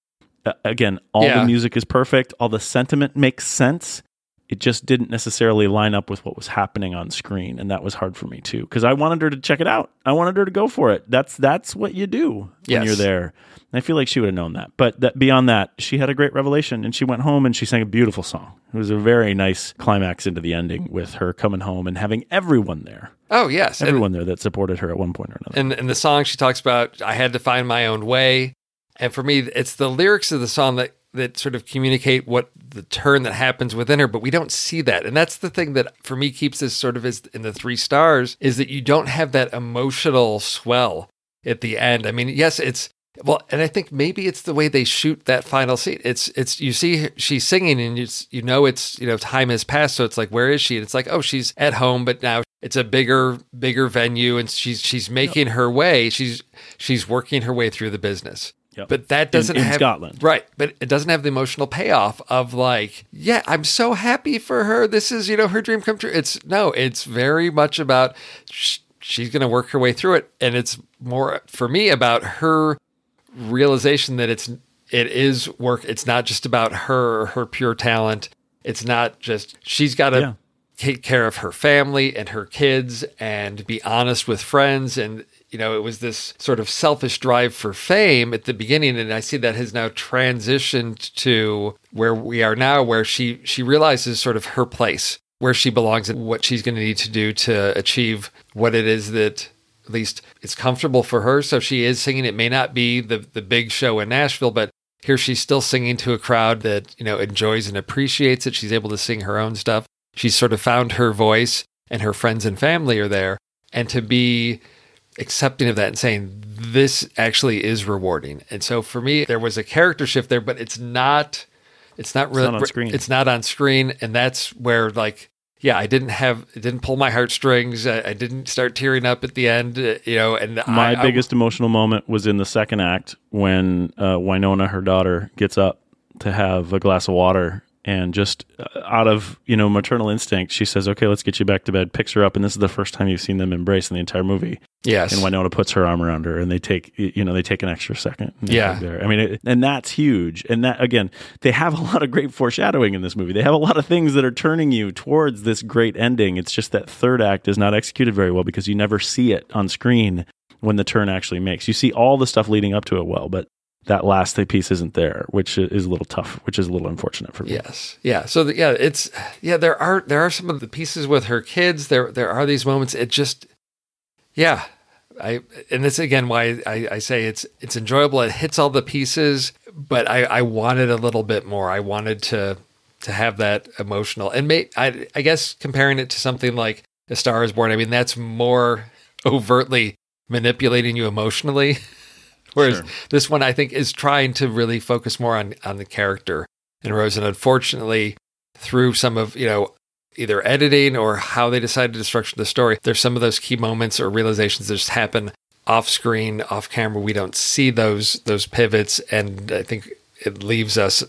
Uh, 0.47 0.53
again, 0.65 0.99
all 1.13 1.25
Yeah. 1.25 1.41
the 1.41 1.47
music 1.47 1.77
is 1.77 1.85
perfect. 1.85 2.33
All 2.41 2.49
the 2.49 2.61
sentiment 2.61 3.17
makes 3.17 3.47
sense. 3.47 4.03
It 4.51 4.59
just 4.59 4.85
didn't 4.85 5.11
necessarily 5.11 5.69
line 5.69 5.95
up 5.95 6.11
with 6.11 6.25
what 6.25 6.35
was 6.37 6.49
happening 6.49 6.93
on 6.93 7.11
screen, 7.11 7.61
and 7.61 7.71
that 7.71 7.85
was 7.85 7.95
hard 7.95 8.17
for 8.17 8.27
me 8.27 8.41
too. 8.41 8.63
Because 8.63 8.83
I 8.83 8.93
wanted 8.95 9.23
her 9.23 9.31
to 9.31 9.37
check 9.37 9.61
it 9.61 9.69
out. 9.69 9.93
I 10.05 10.11
wanted 10.13 10.37
her 10.37 10.45
to 10.45 10.51
go 10.51 10.67
for 10.67 10.91
it. 10.91 11.09
That's 11.09 11.37
that's 11.37 11.77
what 11.77 11.95
you 11.95 12.09
do 12.09 12.31
when 12.41 12.51
Yes. 12.67 12.85
you're 12.85 12.97
there. 12.97 13.33
And 13.73 13.79
I 13.79 13.81
feel 13.81 13.95
like 13.95 14.09
she 14.09 14.19
would 14.19 14.27
have 14.27 14.35
known 14.35 14.55
that. 14.55 14.73
But 14.77 14.99
that, 15.01 15.17
beyond 15.17 15.49
that, 15.49 15.71
she 15.79 15.99
had 15.99 16.11
a 16.11 16.15
great 16.15 16.35
revelation, 16.35 16.85
and 16.85 16.93
she 16.93 17.05
went 17.05 17.23
home 17.23 17.47
and 17.47 17.55
she 17.55 17.65
sang 17.65 17.81
a 17.83 17.87
beautiful 17.87 18.25
song. 18.25 18.55
It 18.75 18.77
was 18.77 18.91
a 18.91 18.97
very 18.97 19.33
nice 19.35 19.73
climax 19.79 20.27
into 20.27 20.41
the 20.41 20.53
ending 20.53 20.89
with 20.91 21.15
her 21.15 21.33
coming 21.33 21.61
home 21.61 21.87
and 21.87 21.97
having 21.97 22.25
everyone 22.33 22.83
there. 22.83 23.13
Oh 23.31 23.47
yes. 23.47 23.81
And- 23.81 23.87
Everyone 23.89 24.11
there 24.11 24.25
that 24.25 24.41
supported 24.41 24.81
her 24.81 24.91
at 24.91 24.99
one 24.99 25.13
point 25.13 25.31
or 25.31 25.39
another. 25.47 25.61
And 25.61 25.73
in 25.75 25.87
the 25.87 25.95
song, 25.95 26.25
she 26.25 26.37
talks 26.37 26.59
about 26.61 27.01
I 27.01 27.15
had 27.15 27.33
to 27.35 27.39
find 27.39 27.69
my 27.69 27.87
own 27.87 28.05
way, 28.05 28.55
and 28.97 29.15
for 29.15 29.23
me, 29.23 29.39
it's 29.55 29.77
the 29.77 29.89
lyrics 29.89 30.33
of 30.33 30.41
the 30.41 30.49
song 30.49 30.75
that 30.77 30.97
that 31.13 31.37
sort 31.37 31.55
of 31.55 31.67
communicate 31.67 32.27
what 32.27 32.51
the 32.57 32.83
turn 32.83 33.23
that 33.25 33.33
happens 33.33 33.75
within 33.75 33.99
her, 33.99 34.07
but 34.07 34.23
we 34.23 34.31
don't 34.31 34.53
see 34.53 34.81
that, 34.83 35.07
and 35.07 35.17
that's 35.17 35.37
the 35.37 35.51
thing 35.51 35.73
that 35.75 35.95
for 36.03 36.17
me 36.17 36.31
keeps 36.31 36.61
this 36.61 36.75
sort 36.75 36.97
of 36.97 37.05
as 37.05 37.23
in 37.33 37.43
the 37.43 37.53
three 37.53 37.77
stars 37.77 38.37
is 38.41 38.57
that 38.57 38.71
you 38.71 38.81
don't 38.81 39.09
have 39.09 39.33
that 39.33 39.53
emotional 39.53 40.41
swell 40.41 41.11
at 41.45 41.61
the 41.61 41.79
end. 41.79 42.07
I 42.07 42.13
mean, 42.13 42.29
yes, 42.29 42.61
it's 42.61 42.91
well, 43.25 43.43
and 43.51 43.61
I 43.61 43.67
think 43.67 43.91
maybe 43.91 44.27
it's 44.27 44.43
the 44.43 44.55
way 44.55 44.69
they 44.69 44.85
shoot 44.85 45.25
that 45.25 45.45
final 45.45 45.77
scene. 45.77 46.01
It's 46.05 46.29
it's 46.29 46.61
you 46.61 46.73
see 46.73 47.09
she's 47.17 47.47
singing 47.47 47.81
and 47.81 47.99
you 47.99 48.07
you 48.31 48.43
know 48.43 48.67
it's 48.67 48.99
you 48.99 49.07
know 49.07 49.17
time 49.17 49.49
has 49.51 49.65
passed, 49.65 49.97
so 49.97 50.05
it's 50.05 50.17
like 50.17 50.31
where 50.31 50.51
is 50.51 50.61
she? 50.61 50.77
And 50.77 50.85
it's 50.85 50.95
like 50.95 51.09
oh 51.11 51.21
she's 51.21 51.53
at 51.57 51.75
home, 51.75 52.05
but 52.05 52.23
now 52.23 52.43
it's 52.63 52.77
a 52.77 52.85
bigger 52.85 53.39
bigger 53.59 53.89
venue, 53.89 54.39
and 54.39 54.49
she's 54.49 54.81
she's 54.81 55.11
making 55.11 55.49
her 55.49 55.71
way. 55.71 56.09
She's 56.09 56.43
she's 56.79 57.09
working 57.09 57.43
her 57.43 57.53
way 57.53 57.69
through 57.69 57.91
the 57.91 57.99
business. 57.99 58.53
Yep. 58.77 58.89
But 58.89 59.09
that 59.09 59.33
doesn't 59.33 59.57
in 59.57 59.63
have 59.65 59.75
Scotland. 59.75 60.23
right? 60.23 60.47
But 60.57 60.75
it 60.81 60.89
doesn't 60.89 61.11
have 61.11 61.23
the 61.25 61.29
emotional 61.29 61.67
payoff 61.67 62.21
of 62.29 62.55
like, 62.55 63.05
yeah, 63.13 63.43
I'm 63.49 63.65
so 63.65 63.95
happy 63.95 64.39
for 64.39 64.63
her. 64.65 64.87
This 64.87 65.11
is 65.11 65.29
you 65.29 65.37
know 65.37 65.49
her 65.49 65.61
dream 65.61 65.81
come 65.83 65.99
true. 65.99 66.11
It's 66.13 66.43
no, 66.47 66.69
it's 66.73 67.03
very 67.05 67.51
much 67.51 67.79
about 67.81 68.15
sh- 68.49 68.79
she's 69.01 69.29
going 69.31 69.41
to 69.41 69.49
work 69.49 69.71
her 69.71 69.79
way 69.79 69.93
through 69.93 70.15
it, 70.15 70.31
and 70.41 70.55
it's 70.55 70.79
more 71.01 71.41
for 71.49 71.67
me 71.67 71.89
about 71.89 72.23
her 72.23 72.79
realization 73.37 74.17
that 74.17 74.29
it's 74.29 74.49
it 74.91 75.07
is 75.09 75.49
work. 75.59 75.85
It's 75.85 76.07
not 76.07 76.27
just 76.27 76.47
about 76.47 76.73
her 76.73 77.23
or 77.23 77.27
her 77.27 77.47
pure 77.47 77.75
talent. 77.75 78.29
It's 78.65 78.85
not 78.85 79.19
just 79.21 79.57
she's 79.63 79.95
got 79.95 80.11
to 80.11 80.21
Yeah. 80.21 80.33
take 80.77 81.03
care 81.03 81.27
of 81.27 81.37
her 81.39 81.53
family 81.53 82.17
and 82.17 82.29
her 82.31 82.45
kids 82.47 83.05
and 83.19 83.67
be 83.67 83.83
honest 83.83 84.29
with 84.29 84.41
friends 84.43 84.99
and 84.99 85.25
you 85.51 85.59
know 85.59 85.77
it 85.77 85.83
was 85.83 85.99
this 85.99 86.35
sort 86.39 86.61
of 86.61 86.69
selfish 86.69 87.19
drive 87.19 87.55
for 87.55 87.73
fame 87.73 88.33
at 88.33 88.45
the 88.45 88.55
beginning 88.55 88.99
and 88.99 89.13
I 89.13 89.21
see 89.21 89.37
that 89.39 89.57
has 89.57 89.75
now 89.75 89.89
transitioned 89.89 91.13
to 91.15 91.77
where 91.93 92.15
we 92.15 92.43
are 92.43 92.57
now 92.57 92.83
where 92.83 93.05
she 93.05 93.41
she 93.45 93.63
realizes 93.63 94.21
sort 94.21 94.37
of 94.37 94.47
her 94.47 94.67
place 94.67 95.19
where 95.41 95.55
she 95.55 95.71
belongs 95.71 96.09
and 96.09 96.27
what 96.27 96.45
she's 96.45 96.63
going 96.63 96.75
to 96.77 96.81
need 96.81 96.99
to 96.99 97.11
do 97.11 97.33
to 97.33 97.77
achieve 97.77 98.31
what 98.53 98.75
it 98.75 98.87
is 98.87 99.11
that 99.13 99.51
at 99.91 99.93
least 99.93 100.23
it's 100.41 100.55
comfortable 100.55 101.03
for 101.03 101.23
her. 101.23 101.43
So 101.43 101.59
she 101.59 101.83
is 101.83 102.01
singing. 102.01 102.25
It 102.25 102.35
may 102.35 102.49
not 102.49 102.73
be 102.73 103.01
the 103.01 103.19
the 103.19 103.43
big 103.43 103.73
show 103.73 103.99
in 103.99 104.11
Nashville, 104.11 104.53
but 104.53 104.71
here 105.03 105.19
she's 105.19 105.41
still 105.41 105.61
singing 105.61 105.97
to 105.99 106.13
a 106.13 106.19
crowd 106.19 106.61
that 106.61 106.95
you 106.99 107.05
know 107.05 107.19
enjoys 107.19 107.67
and 107.67 107.77
appreciates 107.77 108.47
it. 108.47 108.55
She's 108.55 108.73
able 108.73 108.91
to 108.91 108.99
sing 108.99 109.23
her 109.23 109.39
own 109.39 109.57
stuff. 109.57 109.87
She's 110.15 110.37
sort 110.37 110.53
of 110.53 110.61
found 110.61 110.93
her 110.93 111.13
voice, 111.13 111.65
and 111.91 112.03
her 112.03 112.13
friends 112.13 112.45
and 112.45 112.59
family 112.59 112.99
are 113.01 113.09
there. 113.09 113.39
And 113.73 113.89
to 113.89 114.03
be 114.03 114.61
accepting 115.21 115.69
of 115.69 115.77
that 115.77 115.89
and 115.89 115.99
saying 115.99 116.43
this 116.47 117.09
actually 117.17 117.63
is 117.65 117.85
rewarding. 117.85 118.43
And 118.51 118.63
so 118.63 118.83
for 118.83 119.01
me, 119.01 119.25
there 119.25 119.39
was 119.39 119.57
a 119.57 119.65
character 119.65 120.07
shift 120.07 120.29
there, 120.29 120.41
but 120.41 120.61
it's 120.61 120.79
not. 120.79 121.47
It's 121.97 122.15
not 122.15 122.35
really. 122.35 122.51
not 122.51 122.61
on 122.61 122.67
screen. 122.67 122.95
It's 122.95 123.09
not 123.09 123.29
on 123.29 123.43
screen, 123.43 123.93
and 124.01 124.15
that's 124.15 124.51
where 124.57 124.91
like 124.91 125.31
yeah, 125.61 125.77
I 125.77 125.87
didn't 125.87 126.09
have 126.09 126.47
it 126.55 126.61
didn't 126.63 126.81
pull 126.81 126.97
my 126.97 127.11
heartstrings. 127.11 127.87
I, 127.87 128.09
I 128.09 128.13
didn't 128.15 128.49
start 128.49 128.75
tearing 128.75 129.05
up 129.05 129.23
at 129.25 129.35
the 129.35 129.49
end, 129.49 129.79
uh, 129.79 129.97
you 130.05 130.17
know. 130.17 130.35
And 130.35 130.57
My 130.67 130.95
I, 130.95 130.99
I- 130.99 131.03
biggest 131.03 131.33
emotional 131.33 131.69
moment 131.69 132.09
was 132.09 132.27
in 132.27 132.39
the 132.39 132.47
second 132.47 132.81
act 132.81 133.17
when 133.29 133.93
uh, 134.03 134.19
Winona, 134.19 134.69
her 134.69 134.81
daughter, 134.81 135.31
gets 135.37 135.59
up 135.59 135.83
to 136.21 136.33
have 136.33 136.73
a 136.73 136.81
glass 136.81 137.09
of 137.09 137.15
water. 137.15 137.63
And 137.83 138.13
just 138.13 138.45
uh, 138.59 138.81
out 138.85 139.07
of 139.07 139.41
you 139.47 139.57
know 139.57 139.69
maternal 139.71 140.11
instinct, 140.11 140.53
she 140.53 140.67
says, 140.67 140.87
"Okay, 140.87 141.07
let's 141.07 141.23
get 141.23 141.39
you 141.41 141.47
back 141.47 141.65
to 141.65 141.73
bed." 141.73 141.95
Picks 141.95 142.13
her 142.13 142.23
up, 142.23 142.37
and 142.37 142.45
this 142.45 142.53
is 142.53 142.59
the 142.59 142.69
first 142.69 142.93
time 142.93 143.09
you've 143.09 143.23
seen 143.23 143.39
them 143.39 143.55
embrace 143.55 143.91
in 143.91 143.95
the 143.95 144.01
entire 144.01 144.23
movie. 144.23 144.61
Yes. 144.85 145.13
and 145.13 145.23
Winona 145.23 145.51
puts 145.51 145.73
her 145.73 145.87
arm 145.87 146.03
around 146.03 146.25
her, 146.27 146.39
and 146.39 146.51
they 146.51 146.59
take 146.59 146.93
you 146.97 147.25
know 147.25 147.33
they 147.33 147.43
take 147.43 147.63
an 147.63 147.71
extra 147.71 147.97
second. 147.97 148.33
Yeah. 148.43 148.79
there. 148.79 149.03
I 149.03 149.07
mean, 149.07 149.21
it, 149.21 149.41
and 149.47 149.63
that's 149.63 149.91
huge. 149.91 150.45
And 150.51 150.63
that 150.65 150.81
again, 150.83 151.11
they 151.41 151.53
have 151.53 151.79
a 151.79 151.83
lot 151.83 152.03
of 152.03 152.11
great 152.11 152.35
foreshadowing 152.35 152.93
in 152.93 153.01
this 153.01 153.17
movie. 153.17 153.33
They 153.33 153.43
have 153.43 153.55
a 153.55 153.59
lot 153.59 153.79
of 153.79 153.87
things 153.87 154.13
that 154.13 154.27
are 154.27 154.31
turning 154.31 154.73
you 154.73 154.93
towards 154.93 155.45
this 155.45 155.63
great 155.63 155.97
ending. 155.97 156.37
It's 156.37 156.53
just 156.53 156.73
that 156.73 156.89
third 156.89 157.23
act 157.23 157.49
is 157.49 157.57
not 157.57 157.73
executed 157.73 158.15
very 158.15 158.31
well 158.31 158.45
because 158.45 158.69
you 158.69 158.75
never 158.75 158.99
see 158.99 159.33
it 159.33 159.51
on 159.55 159.69
screen 159.69 160.27
when 160.61 160.77
the 160.77 160.85
turn 160.85 161.09
actually 161.09 161.41
makes. 161.41 161.67
You 161.67 161.75
see 161.75 161.93
all 161.93 162.19
the 162.19 162.27
stuff 162.27 162.49
leading 162.49 162.75
up 162.75 162.85
to 162.87 162.99
it 162.99 163.07
well, 163.07 163.31
but 163.31 163.49
that 163.87 164.05
last 164.05 164.37
piece 164.49 164.71
isn't 164.71 164.95
there, 164.95 165.25
which 165.31 165.57
is 165.57 165.87
a 165.87 165.89
little 165.89 166.05
tough, 166.05 166.41
which 166.45 166.59
is 166.59 166.69
a 166.69 166.73
little 166.73 166.89
unfortunate 166.89 167.35
for 167.35 167.45
me. 167.45 167.53
Yes. 167.53 167.99
Yeah. 168.03 168.27
So 168.27 168.45
the, 168.45 168.57
yeah, 168.57 168.71
it's 168.71 169.11
yeah. 169.41 169.57
There 169.57 169.81
are 169.81 170.05
there 170.07 170.21
are 170.21 170.31
some 170.31 170.51
of 170.51 170.61
the 170.61 170.69
pieces 170.69 171.07
with 171.07 171.25
her 171.25 171.41
kids. 171.41 171.89
There 171.89 172.13
there 172.13 172.31
are 172.31 172.45
these 172.47 172.67
moments. 172.67 172.95
It 172.95 173.09
just 173.09 173.47
yeah. 174.35 174.65
I 175.21 175.41
and 175.71 175.83
this 175.83 175.99
again 175.99 176.29
why 176.29 176.63
I, 176.67 176.89
I 176.93 176.99
say 176.99 177.25
it's 177.25 177.47
it's 177.61 177.77
enjoyable. 177.77 178.21
It 178.21 178.33
hits 178.33 178.59
all 178.59 178.71
the 178.71 178.83
pieces, 178.83 179.53
but 179.75 180.09
I, 180.09 180.25
I 180.25 180.43
wanted 180.43 180.91
a 180.91 180.97
little 180.97 181.23
bit 181.23 181.47
more. 181.47 181.71
I 181.71 181.81
wanted 181.81 182.23
to 182.25 182.59
to 183.01 183.13
have 183.13 183.39
that 183.39 183.67
emotional 183.79 184.31
and 184.31 184.47
may 184.47 184.69
I 184.77 185.07
I 185.15 185.23
guess 185.23 185.55
comparing 185.55 185.99
it 185.99 186.11
to 186.11 186.21
something 186.21 186.55
like 186.55 186.83
A 187.09 187.17
Star 187.17 187.43
is 187.45 187.53
Born, 187.53 187.73
I 187.73 187.77
mean, 187.77 187.91
that's 187.91 188.17
more 188.17 188.91
overtly 189.25 189.97
manipulating 190.29 190.97
you 190.97 191.07
emotionally. 191.07 191.79
Whereas 192.55 192.77
Sure. 192.77 192.87
this 193.11 193.31
one, 193.31 193.43
I 193.43 193.53
think, 193.53 193.73
is 193.73 193.93
trying 193.93 194.33
to 194.35 194.49
really 194.49 194.81
focus 194.81 195.21
more 195.21 195.37
on, 195.37 195.55
on 195.65 195.77
the 195.77 195.85
character 195.85 196.47
in 196.83 196.93
Rose. 196.93 197.17
And 197.17 197.27
unfortunately, 197.27 198.17
through 198.57 198.95
some 198.95 199.17
of, 199.17 199.37
you 199.37 199.47
know, 199.47 199.75
either 200.17 200.47
editing 200.47 200.97
or 200.97 201.17
how 201.17 201.49
they 201.51 201.61
decided 201.61 201.95
to 201.95 202.05
structure 202.05 202.37
the 202.37 202.45
story, 202.45 202.79
there's 202.83 203.01
some 203.01 203.17
of 203.17 203.23
those 203.23 203.39
key 203.39 203.57
moments 203.57 204.01
or 204.01 204.11
realizations 204.11 204.69
that 204.69 204.77
just 204.77 204.91
happen 204.91 205.33
off 205.67 205.89
screen, 205.89 206.43
off 206.51 206.69
camera. 206.69 207.01
We 207.01 207.13
don't 207.13 207.37
see 207.37 207.71
those 207.71 208.15
those 208.25 208.47
pivots, 208.47 208.99
and 209.11 209.53
I 209.53 209.63
think 209.63 209.91
it 210.25 210.43
leaves 210.43 210.77
us 210.77 211.05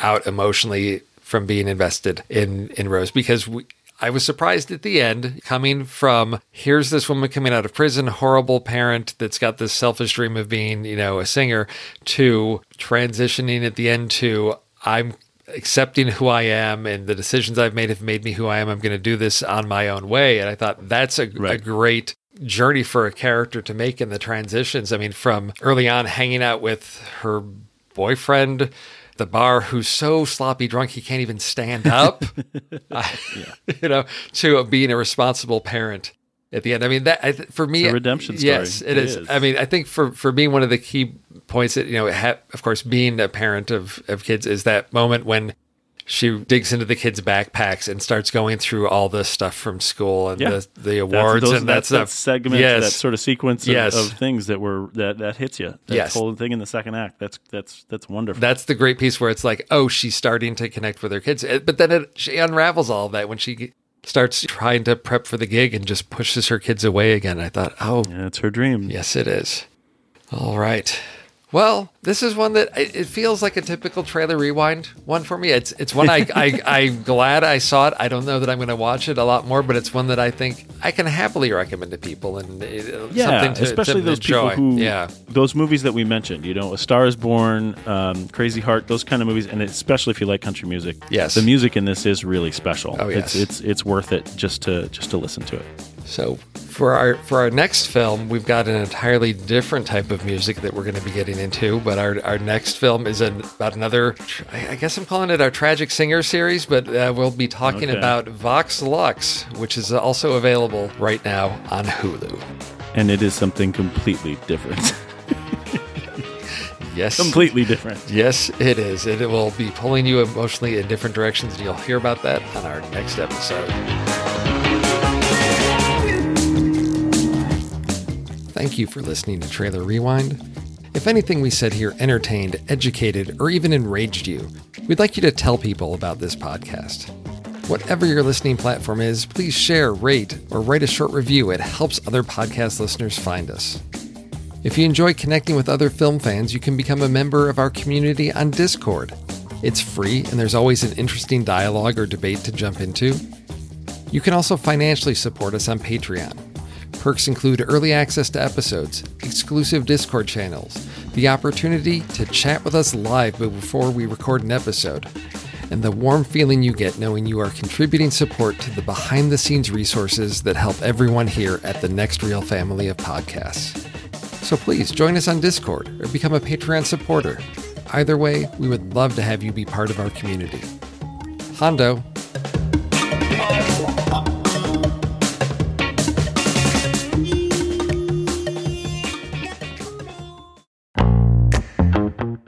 out 0.00 0.26
emotionally 0.26 1.02
from 1.20 1.46
being 1.46 1.66
invested 1.68 2.22
in 2.28 2.68
in 2.76 2.88
Rose 2.88 3.10
because 3.10 3.48
we. 3.48 3.66
I 4.00 4.10
was 4.10 4.24
surprised 4.24 4.70
at 4.70 4.82
the 4.82 5.00
end, 5.00 5.40
coming 5.44 5.84
from 5.84 6.40
here's 6.50 6.90
this 6.90 7.08
woman 7.08 7.30
coming 7.30 7.52
out 7.52 7.64
of 7.64 7.74
prison, 7.74 8.08
horrible 8.08 8.60
parent 8.60 9.14
that's 9.18 9.38
got 9.38 9.58
this 9.58 9.72
selfish 9.72 10.14
dream 10.14 10.36
of 10.36 10.48
being, 10.48 10.84
you 10.84 10.96
know, 10.96 11.20
a 11.20 11.26
singer, 11.26 11.68
to 12.06 12.60
transitioning 12.76 13.64
at 13.64 13.76
the 13.76 13.88
end 13.88 14.10
to 14.12 14.56
I'm 14.84 15.14
accepting 15.48 16.08
who 16.08 16.26
I 16.26 16.42
am 16.42 16.86
and 16.86 17.06
the 17.06 17.14
decisions 17.14 17.58
I've 17.58 17.74
made 17.74 17.90
have 17.90 18.02
made 18.02 18.24
me 18.24 18.32
who 18.32 18.46
I 18.46 18.58
am. 18.58 18.68
I'm 18.68 18.80
going 18.80 18.92
to 18.92 18.98
do 18.98 19.16
this 19.16 19.42
on 19.42 19.68
my 19.68 19.88
own 19.88 20.08
way. 20.08 20.38
And 20.38 20.48
I 20.48 20.54
thought 20.54 20.88
that's 20.88 21.18
a, 21.18 21.24
a 21.44 21.58
great 21.58 22.14
journey 22.42 22.82
for 22.82 23.06
a 23.06 23.12
character 23.12 23.62
to 23.62 23.74
make 23.74 24.00
in 24.00 24.08
the 24.08 24.18
transitions. 24.18 24.92
I 24.92 24.96
mean, 24.96 25.12
from 25.12 25.52
early 25.60 25.88
on 25.88 26.06
hanging 26.06 26.42
out 26.42 26.60
with 26.60 27.00
her 27.20 27.42
boyfriend, 27.94 28.70
the 29.16 29.26
bar, 29.26 29.60
who's 29.62 29.88
so 29.88 30.24
sloppy 30.24 30.66
drunk 30.68 30.90
he 30.90 31.00
can't 31.00 31.20
even 31.20 31.38
stand 31.38 31.86
up, 31.86 32.24
I- 32.90 33.18
you 33.82 33.88
know, 33.88 34.04
to 34.34 34.64
being 34.64 34.90
a 34.90 34.96
responsible 34.96 35.60
parent 35.60 36.12
at 36.52 36.62
the 36.62 36.72
end. 36.74 36.84
I 36.84 36.88
mean, 36.88 37.04
that 37.04 37.52
for 37.52 37.66
me, 37.66 37.84
It's 37.84 37.90
a 37.90 37.94
redemption 37.94 38.38
story. 38.38 38.52
Yes, 38.52 38.80
It 38.80 38.90
it 38.90 38.96
is. 38.98 39.16
is. 39.16 39.30
I 39.30 39.38
mean, 39.38 39.56
I 39.56 39.64
think 39.64 39.86
for 39.86 40.12
for 40.12 40.30
me, 40.32 40.46
one 40.48 40.62
of 40.62 40.70
the 40.70 40.78
key 40.78 41.14
points 41.46 41.74
that 41.74 41.86
you 41.86 41.94
know, 41.94 42.12
ha- 42.12 42.38
of 42.52 42.62
course, 42.62 42.82
being 42.82 43.18
a 43.20 43.28
parent 43.28 43.70
of 43.70 44.02
of 44.08 44.24
kids 44.24 44.46
is 44.46 44.62
that 44.64 44.92
moment 44.92 45.24
when 45.26 45.54
she 46.06 46.38
digs 46.38 46.72
into 46.72 46.84
the 46.84 46.94
kids' 46.96 47.20
backpacks 47.20 47.88
and 47.88 48.02
starts 48.02 48.30
going 48.30 48.58
through 48.58 48.88
all 48.88 49.08
the 49.08 49.24
stuff 49.24 49.54
from 49.54 49.80
school 49.80 50.28
and 50.28 50.40
Yeah. 50.40 50.50
the, 50.50 50.68
the 50.76 50.98
awards 50.98 51.42
those- 51.44 51.52
and 51.60 51.68
that 51.68 51.74
that's 51.74 51.88
stuff. 51.88 52.08
that 52.08 52.14
segment, 52.14 52.60
yes. 52.60 52.82
that 52.84 52.90
sort 52.90 53.14
of 53.14 53.20
sequence 53.20 53.62
of, 53.66 53.72
Yes. 53.72 53.96
of 53.96 54.12
things 54.18 54.46
that 54.48 54.60
were 54.60 54.90
that 54.94 55.18
that 55.18 55.36
hits 55.38 55.58
you. 55.58 55.78
That 55.86 55.94
Yes. 55.94 56.14
whole 56.14 56.34
thing 56.34 56.52
in 56.52 56.58
the 56.58 56.66
second 56.66 56.94
act. 56.94 57.18
That's 57.18 57.38
that's 57.50 57.84
that's 57.88 58.08
wonderful. 58.08 58.40
That's 58.40 58.64
the 58.64 58.74
great 58.74 58.98
piece 58.98 59.18
where 59.20 59.30
it's 59.30 59.44
like, 59.44 59.66
oh, 59.70 59.88
she's 59.88 60.14
starting 60.14 60.54
to 60.56 60.68
connect 60.68 61.02
with 61.02 61.10
her 61.12 61.20
kids, 61.20 61.44
but 61.64 61.78
then 61.78 61.90
it, 61.90 62.10
she 62.16 62.36
unravels 62.36 62.90
all 62.90 63.06
of 63.06 63.12
that 63.12 63.28
when 63.28 63.38
she 63.38 63.72
starts 64.02 64.42
trying 64.42 64.84
to 64.84 64.94
prep 64.96 65.26
for 65.26 65.38
the 65.38 65.46
gig 65.46 65.72
and 65.72 65.86
just 65.86 66.10
pushes 66.10 66.48
her 66.48 66.58
kids 66.58 66.84
away 66.84 67.12
again. 67.14 67.40
I 67.40 67.48
thought, 67.48 67.74
oh, 67.80 68.04
yeah, 68.10 68.26
it's 68.26 68.38
her 68.38 68.50
dream. 68.50 68.90
Yes, 68.90 69.16
it 69.16 69.26
is. 69.26 69.64
All 70.30 70.58
right. 70.58 71.00
Well, 71.54 71.88
this 72.02 72.24
is 72.24 72.34
one 72.34 72.54
that 72.54 72.76
it 72.76 73.06
feels 73.06 73.40
like 73.40 73.56
a 73.56 73.60
typical 73.60 74.02
trailer 74.02 74.36
rewind 74.36 74.86
one 75.04 75.22
for 75.22 75.38
me. 75.38 75.50
It's 75.50 75.70
it's 75.78 75.94
one 75.94 76.10
I, 76.10 76.26
I 76.34 76.60
I'm 76.66 77.04
glad 77.04 77.44
I 77.44 77.58
saw 77.58 77.86
it. 77.86 77.94
I 77.96 78.08
don't 78.08 78.24
know 78.24 78.40
that 78.40 78.50
I'm 78.50 78.58
going 78.58 78.70
to 78.70 78.76
watch 78.76 79.08
it 79.08 79.18
a 79.18 79.22
lot 79.22 79.46
more, 79.46 79.62
but 79.62 79.76
it's 79.76 79.94
one 79.94 80.08
that 80.08 80.18
I 80.18 80.32
think 80.32 80.66
I 80.82 80.90
can 80.90 81.06
happily 81.06 81.52
recommend 81.52 81.92
to 81.92 81.98
people 81.98 82.38
and 82.38 82.60
yeah, 83.14 83.26
something 83.26 83.54
to, 83.54 83.62
especially 83.62 84.00
to 84.00 84.06
those 84.06 84.18
enjoy. 84.18 84.50
people 84.50 84.72
who, 84.72 84.78
yeah, 84.78 85.08
those 85.28 85.54
movies 85.54 85.84
that 85.84 85.94
we 85.94 86.02
mentioned. 86.02 86.44
You 86.44 86.54
know, 86.54 86.74
A 86.74 86.78
Star 86.78 87.06
Is 87.06 87.14
Born, 87.14 87.76
um, 87.86 88.26
Crazy 88.30 88.60
Heart, 88.60 88.88
those 88.88 89.04
kind 89.04 89.22
of 89.22 89.28
movies, 89.28 89.46
and 89.46 89.62
especially 89.62 90.10
if 90.10 90.20
you 90.20 90.26
like 90.26 90.40
country 90.40 90.68
music. 90.68 90.96
Yes. 91.08 91.36
the 91.36 91.42
music 91.42 91.76
in 91.76 91.84
this 91.84 92.04
is 92.04 92.24
really 92.24 92.50
special. 92.50 92.96
Oh, 92.98 93.10
yes. 93.10 93.36
it's 93.36 93.36
it's 93.36 93.60
it's 93.60 93.84
worth 93.84 94.10
it 94.10 94.28
just 94.34 94.62
to 94.62 94.88
just 94.88 95.10
to 95.10 95.18
listen 95.18 95.44
to 95.44 95.56
it. 95.56 95.93
So 96.06 96.36
for 96.54 96.92
our 96.94 97.14
for 97.16 97.38
our 97.40 97.50
next 97.50 97.86
film, 97.86 98.28
we've 98.28 98.44
got 98.44 98.68
an 98.68 98.76
entirely 98.76 99.32
different 99.32 99.86
type 99.86 100.10
of 100.10 100.24
music 100.24 100.56
that 100.58 100.74
we're 100.74 100.82
going 100.82 100.96
to 100.96 101.00
be 101.04 101.10
getting 101.10 101.38
into. 101.38 101.80
But 101.80 101.98
our 101.98 102.22
our 102.24 102.38
next 102.38 102.76
film 102.76 103.06
is 103.06 103.20
an, 103.20 103.40
about 103.40 103.74
another. 103.74 104.14
I 104.52 104.74
guess 104.76 104.98
I'm 104.98 105.06
calling 105.06 105.30
it 105.30 105.40
our 105.40 105.50
tragic 105.50 105.90
singer 105.90 106.22
series, 106.22 106.66
but 106.66 106.86
uh, 106.88 107.12
we'll 107.16 107.30
be 107.30 107.48
talking 107.48 107.88
Okay. 107.90 107.98
about 107.98 108.28
Vox 108.28 108.82
Lux, 108.82 109.42
which 109.56 109.78
is 109.78 109.92
also 109.92 110.32
available 110.34 110.90
right 110.98 111.24
now 111.24 111.48
on 111.70 111.84
Hulu. 111.86 112.42
And 112.94 113.10
it 113.10 113.22
is 113.22 113.34
something 113.34 113.72
completely 113.72 114.36
different. 114.46 114.94
Yes. 116.96 117.16
completely 117.16 117.64
different. 117.64 117.98
Yes, 118.08 118.50
it 118.60 118.78
is. 118.78 119.04
It 119.06 119.28
will 119.28 119.50
be 119.58 119.72
pulling 119.72 120.06
you 120.06 120.22
emotionally 120.22 120.78
in 120.78 120.86
different 120.86 121.12
directions, 121.12 121.54
and 121.54 121.64
you'll 121.64 121.74
hear 121.74 121.96
about 121.96 122.22
that 122.22 122.40
on 122.54 122.64
our 122.64 122.82
next 122.92 123.18
episode. 123.18 123.68
Thank 128.54 128.78
you 128.78 128.86
for 128.86 129.02
listening 129.02 129.40
to 129.40 129.50
Trailer 129.50 129.82
Rewind. 129.82 130.40
If 130.94 131.08
anything 131.08 131.40
we 131.40 131.50
said 131.50 131.72
here 131.72 131.92
entertained, 131.98 132.60
educated, 132.68 133.40
or 133.40 133.50
even 133.50 133.72
enraged 133.72 134.28
you, 134.28 134.48
we'd 134.86 135.00
like 135.00 135.16
you 135.16 135.22
to 135.22 135.32
tell 135.32 135.58
people 135.58 135.92
about 135.94 136.20
this 136.20 136.36
podcast. 136.36 137.08
Whatever 137.68 138.06
your 138.06 138.22
listening 138.22 138.56
platform 138.56 139.00
is, 139.00 139.26
please 139.26 139.54
share, 139.54 139.92
rate, 139.92 140.38
or 140.52 140.60
write 140.60 140.84
a 140.84 140.86
short 140.86 141.10
review. 141.10 141.50
It 141.50 141.58
helps 141.58 142.06
other 142.06 142.22
podcast 142.22 142.78
listeners 142.78 143.18
find 143.18 143.50
us. 143.50 143.82
If 144.62 144.78
you 144.78 144.84
enjoy 144.84 145.14
connecting 145.14 145.56
with 145.56 145.68
other 145.68 145.90
film 145.90 146.20
fans, 146.20 146.54
you 146.54 146.60
can 146.60 146.76
become 146.76 147.02
a 147.02 147.08
member 147.08 147.50
of 147.50 147.58
our 147.58 147.70
community 147.70 148.32
on 148.32 148.52
Discord. 148.52 149.12
It's 149.64 149.80
free, 149.80 150.18
and 150.18 150.38
there's 150.38 150.54
always 150.54 150.84
an 150.84 150.96
interesting 150.96 151.42
dialogue 151.42 151.98
or 151.98 152.06
debate 152.06 152.38
to 152.44 152.52
jump 152.52 152.80
into. 152.80 153.16
You 154.12 154.20
can 154.20 154.32
also 154.32 154.56
financially 154.56 155.16
support 155.16 155.54
us 155.54 155.68
on 155.68 155.80
Patreon. 155.80 156.43
Perks 157.04 157.28
include 157.28 157.62
early 157.68 157.92
access 157.92 158.30
to 158.30 158.42
episodes, 158.42 159.04
exclusive 159.22 159.84
Discord 159.84 160.26
channels, 160.26 160.88
the 161.12 161.28
opportunity 161.28 162.00
to 162.00 162.24
chat 162.24 162.64
with 162.64 162.74
us 162.74 162.94
live 162.94 163.36
before 163.38 163.90
we 163.90 164.06
record 164.06 164.42
an 164.42 164.50
episode, 164.50 165.06
and 165.70 165.82
the 165.82 165.90
warm 165.90 166.24
feeling 166.24 166.62
you 166.62 166.72
get 166.72 166.98
knowing 166.98 167.26
you 167.26 167.40
are 167.40 167.50
contributing 167.50 168.10
support 168.10 168.58
to 168.60 168.70
the 168.70 168.80
behind 168.80 169.30
the 169.30 169.36
scenes 169.36 169.70
resources 169.70 170.40
that 170.44 170.56
help 170.56 170.80
everyone 170.80 171.26
here 171.26 171.60
at 171.62 171.78
the 171.82 171.90
Next 171.90 172.22
Reel 172.22 172.40
family 172.40 172.88
of 172.88 172.96
podcasts. 172.96 173.84
So 174.42 174.56
please 174.56 174.90
join 174.90 175.14
us 175.18 175.28
on 175.28 175.42
Discord 175.42 175.88
or 176.00 176.08
become 176.08 176.32
a 176.32 176.40
Patreon 176.40 176.86
supporter. 176.86 177.38
Either 177.92 178.16
way, 178.16 178.48
we 178.58 178.66
would 178.66 178.94
love 178.94 179.14
to 179.16 179.22
have 179.22 179.42
you 179.42 179.52
be 179.52 179.66
part 179.66 179.90
of 179.90 180.00
our 180.00 180.08
community. 180.08 180.62
Hondo. 181.56 182.02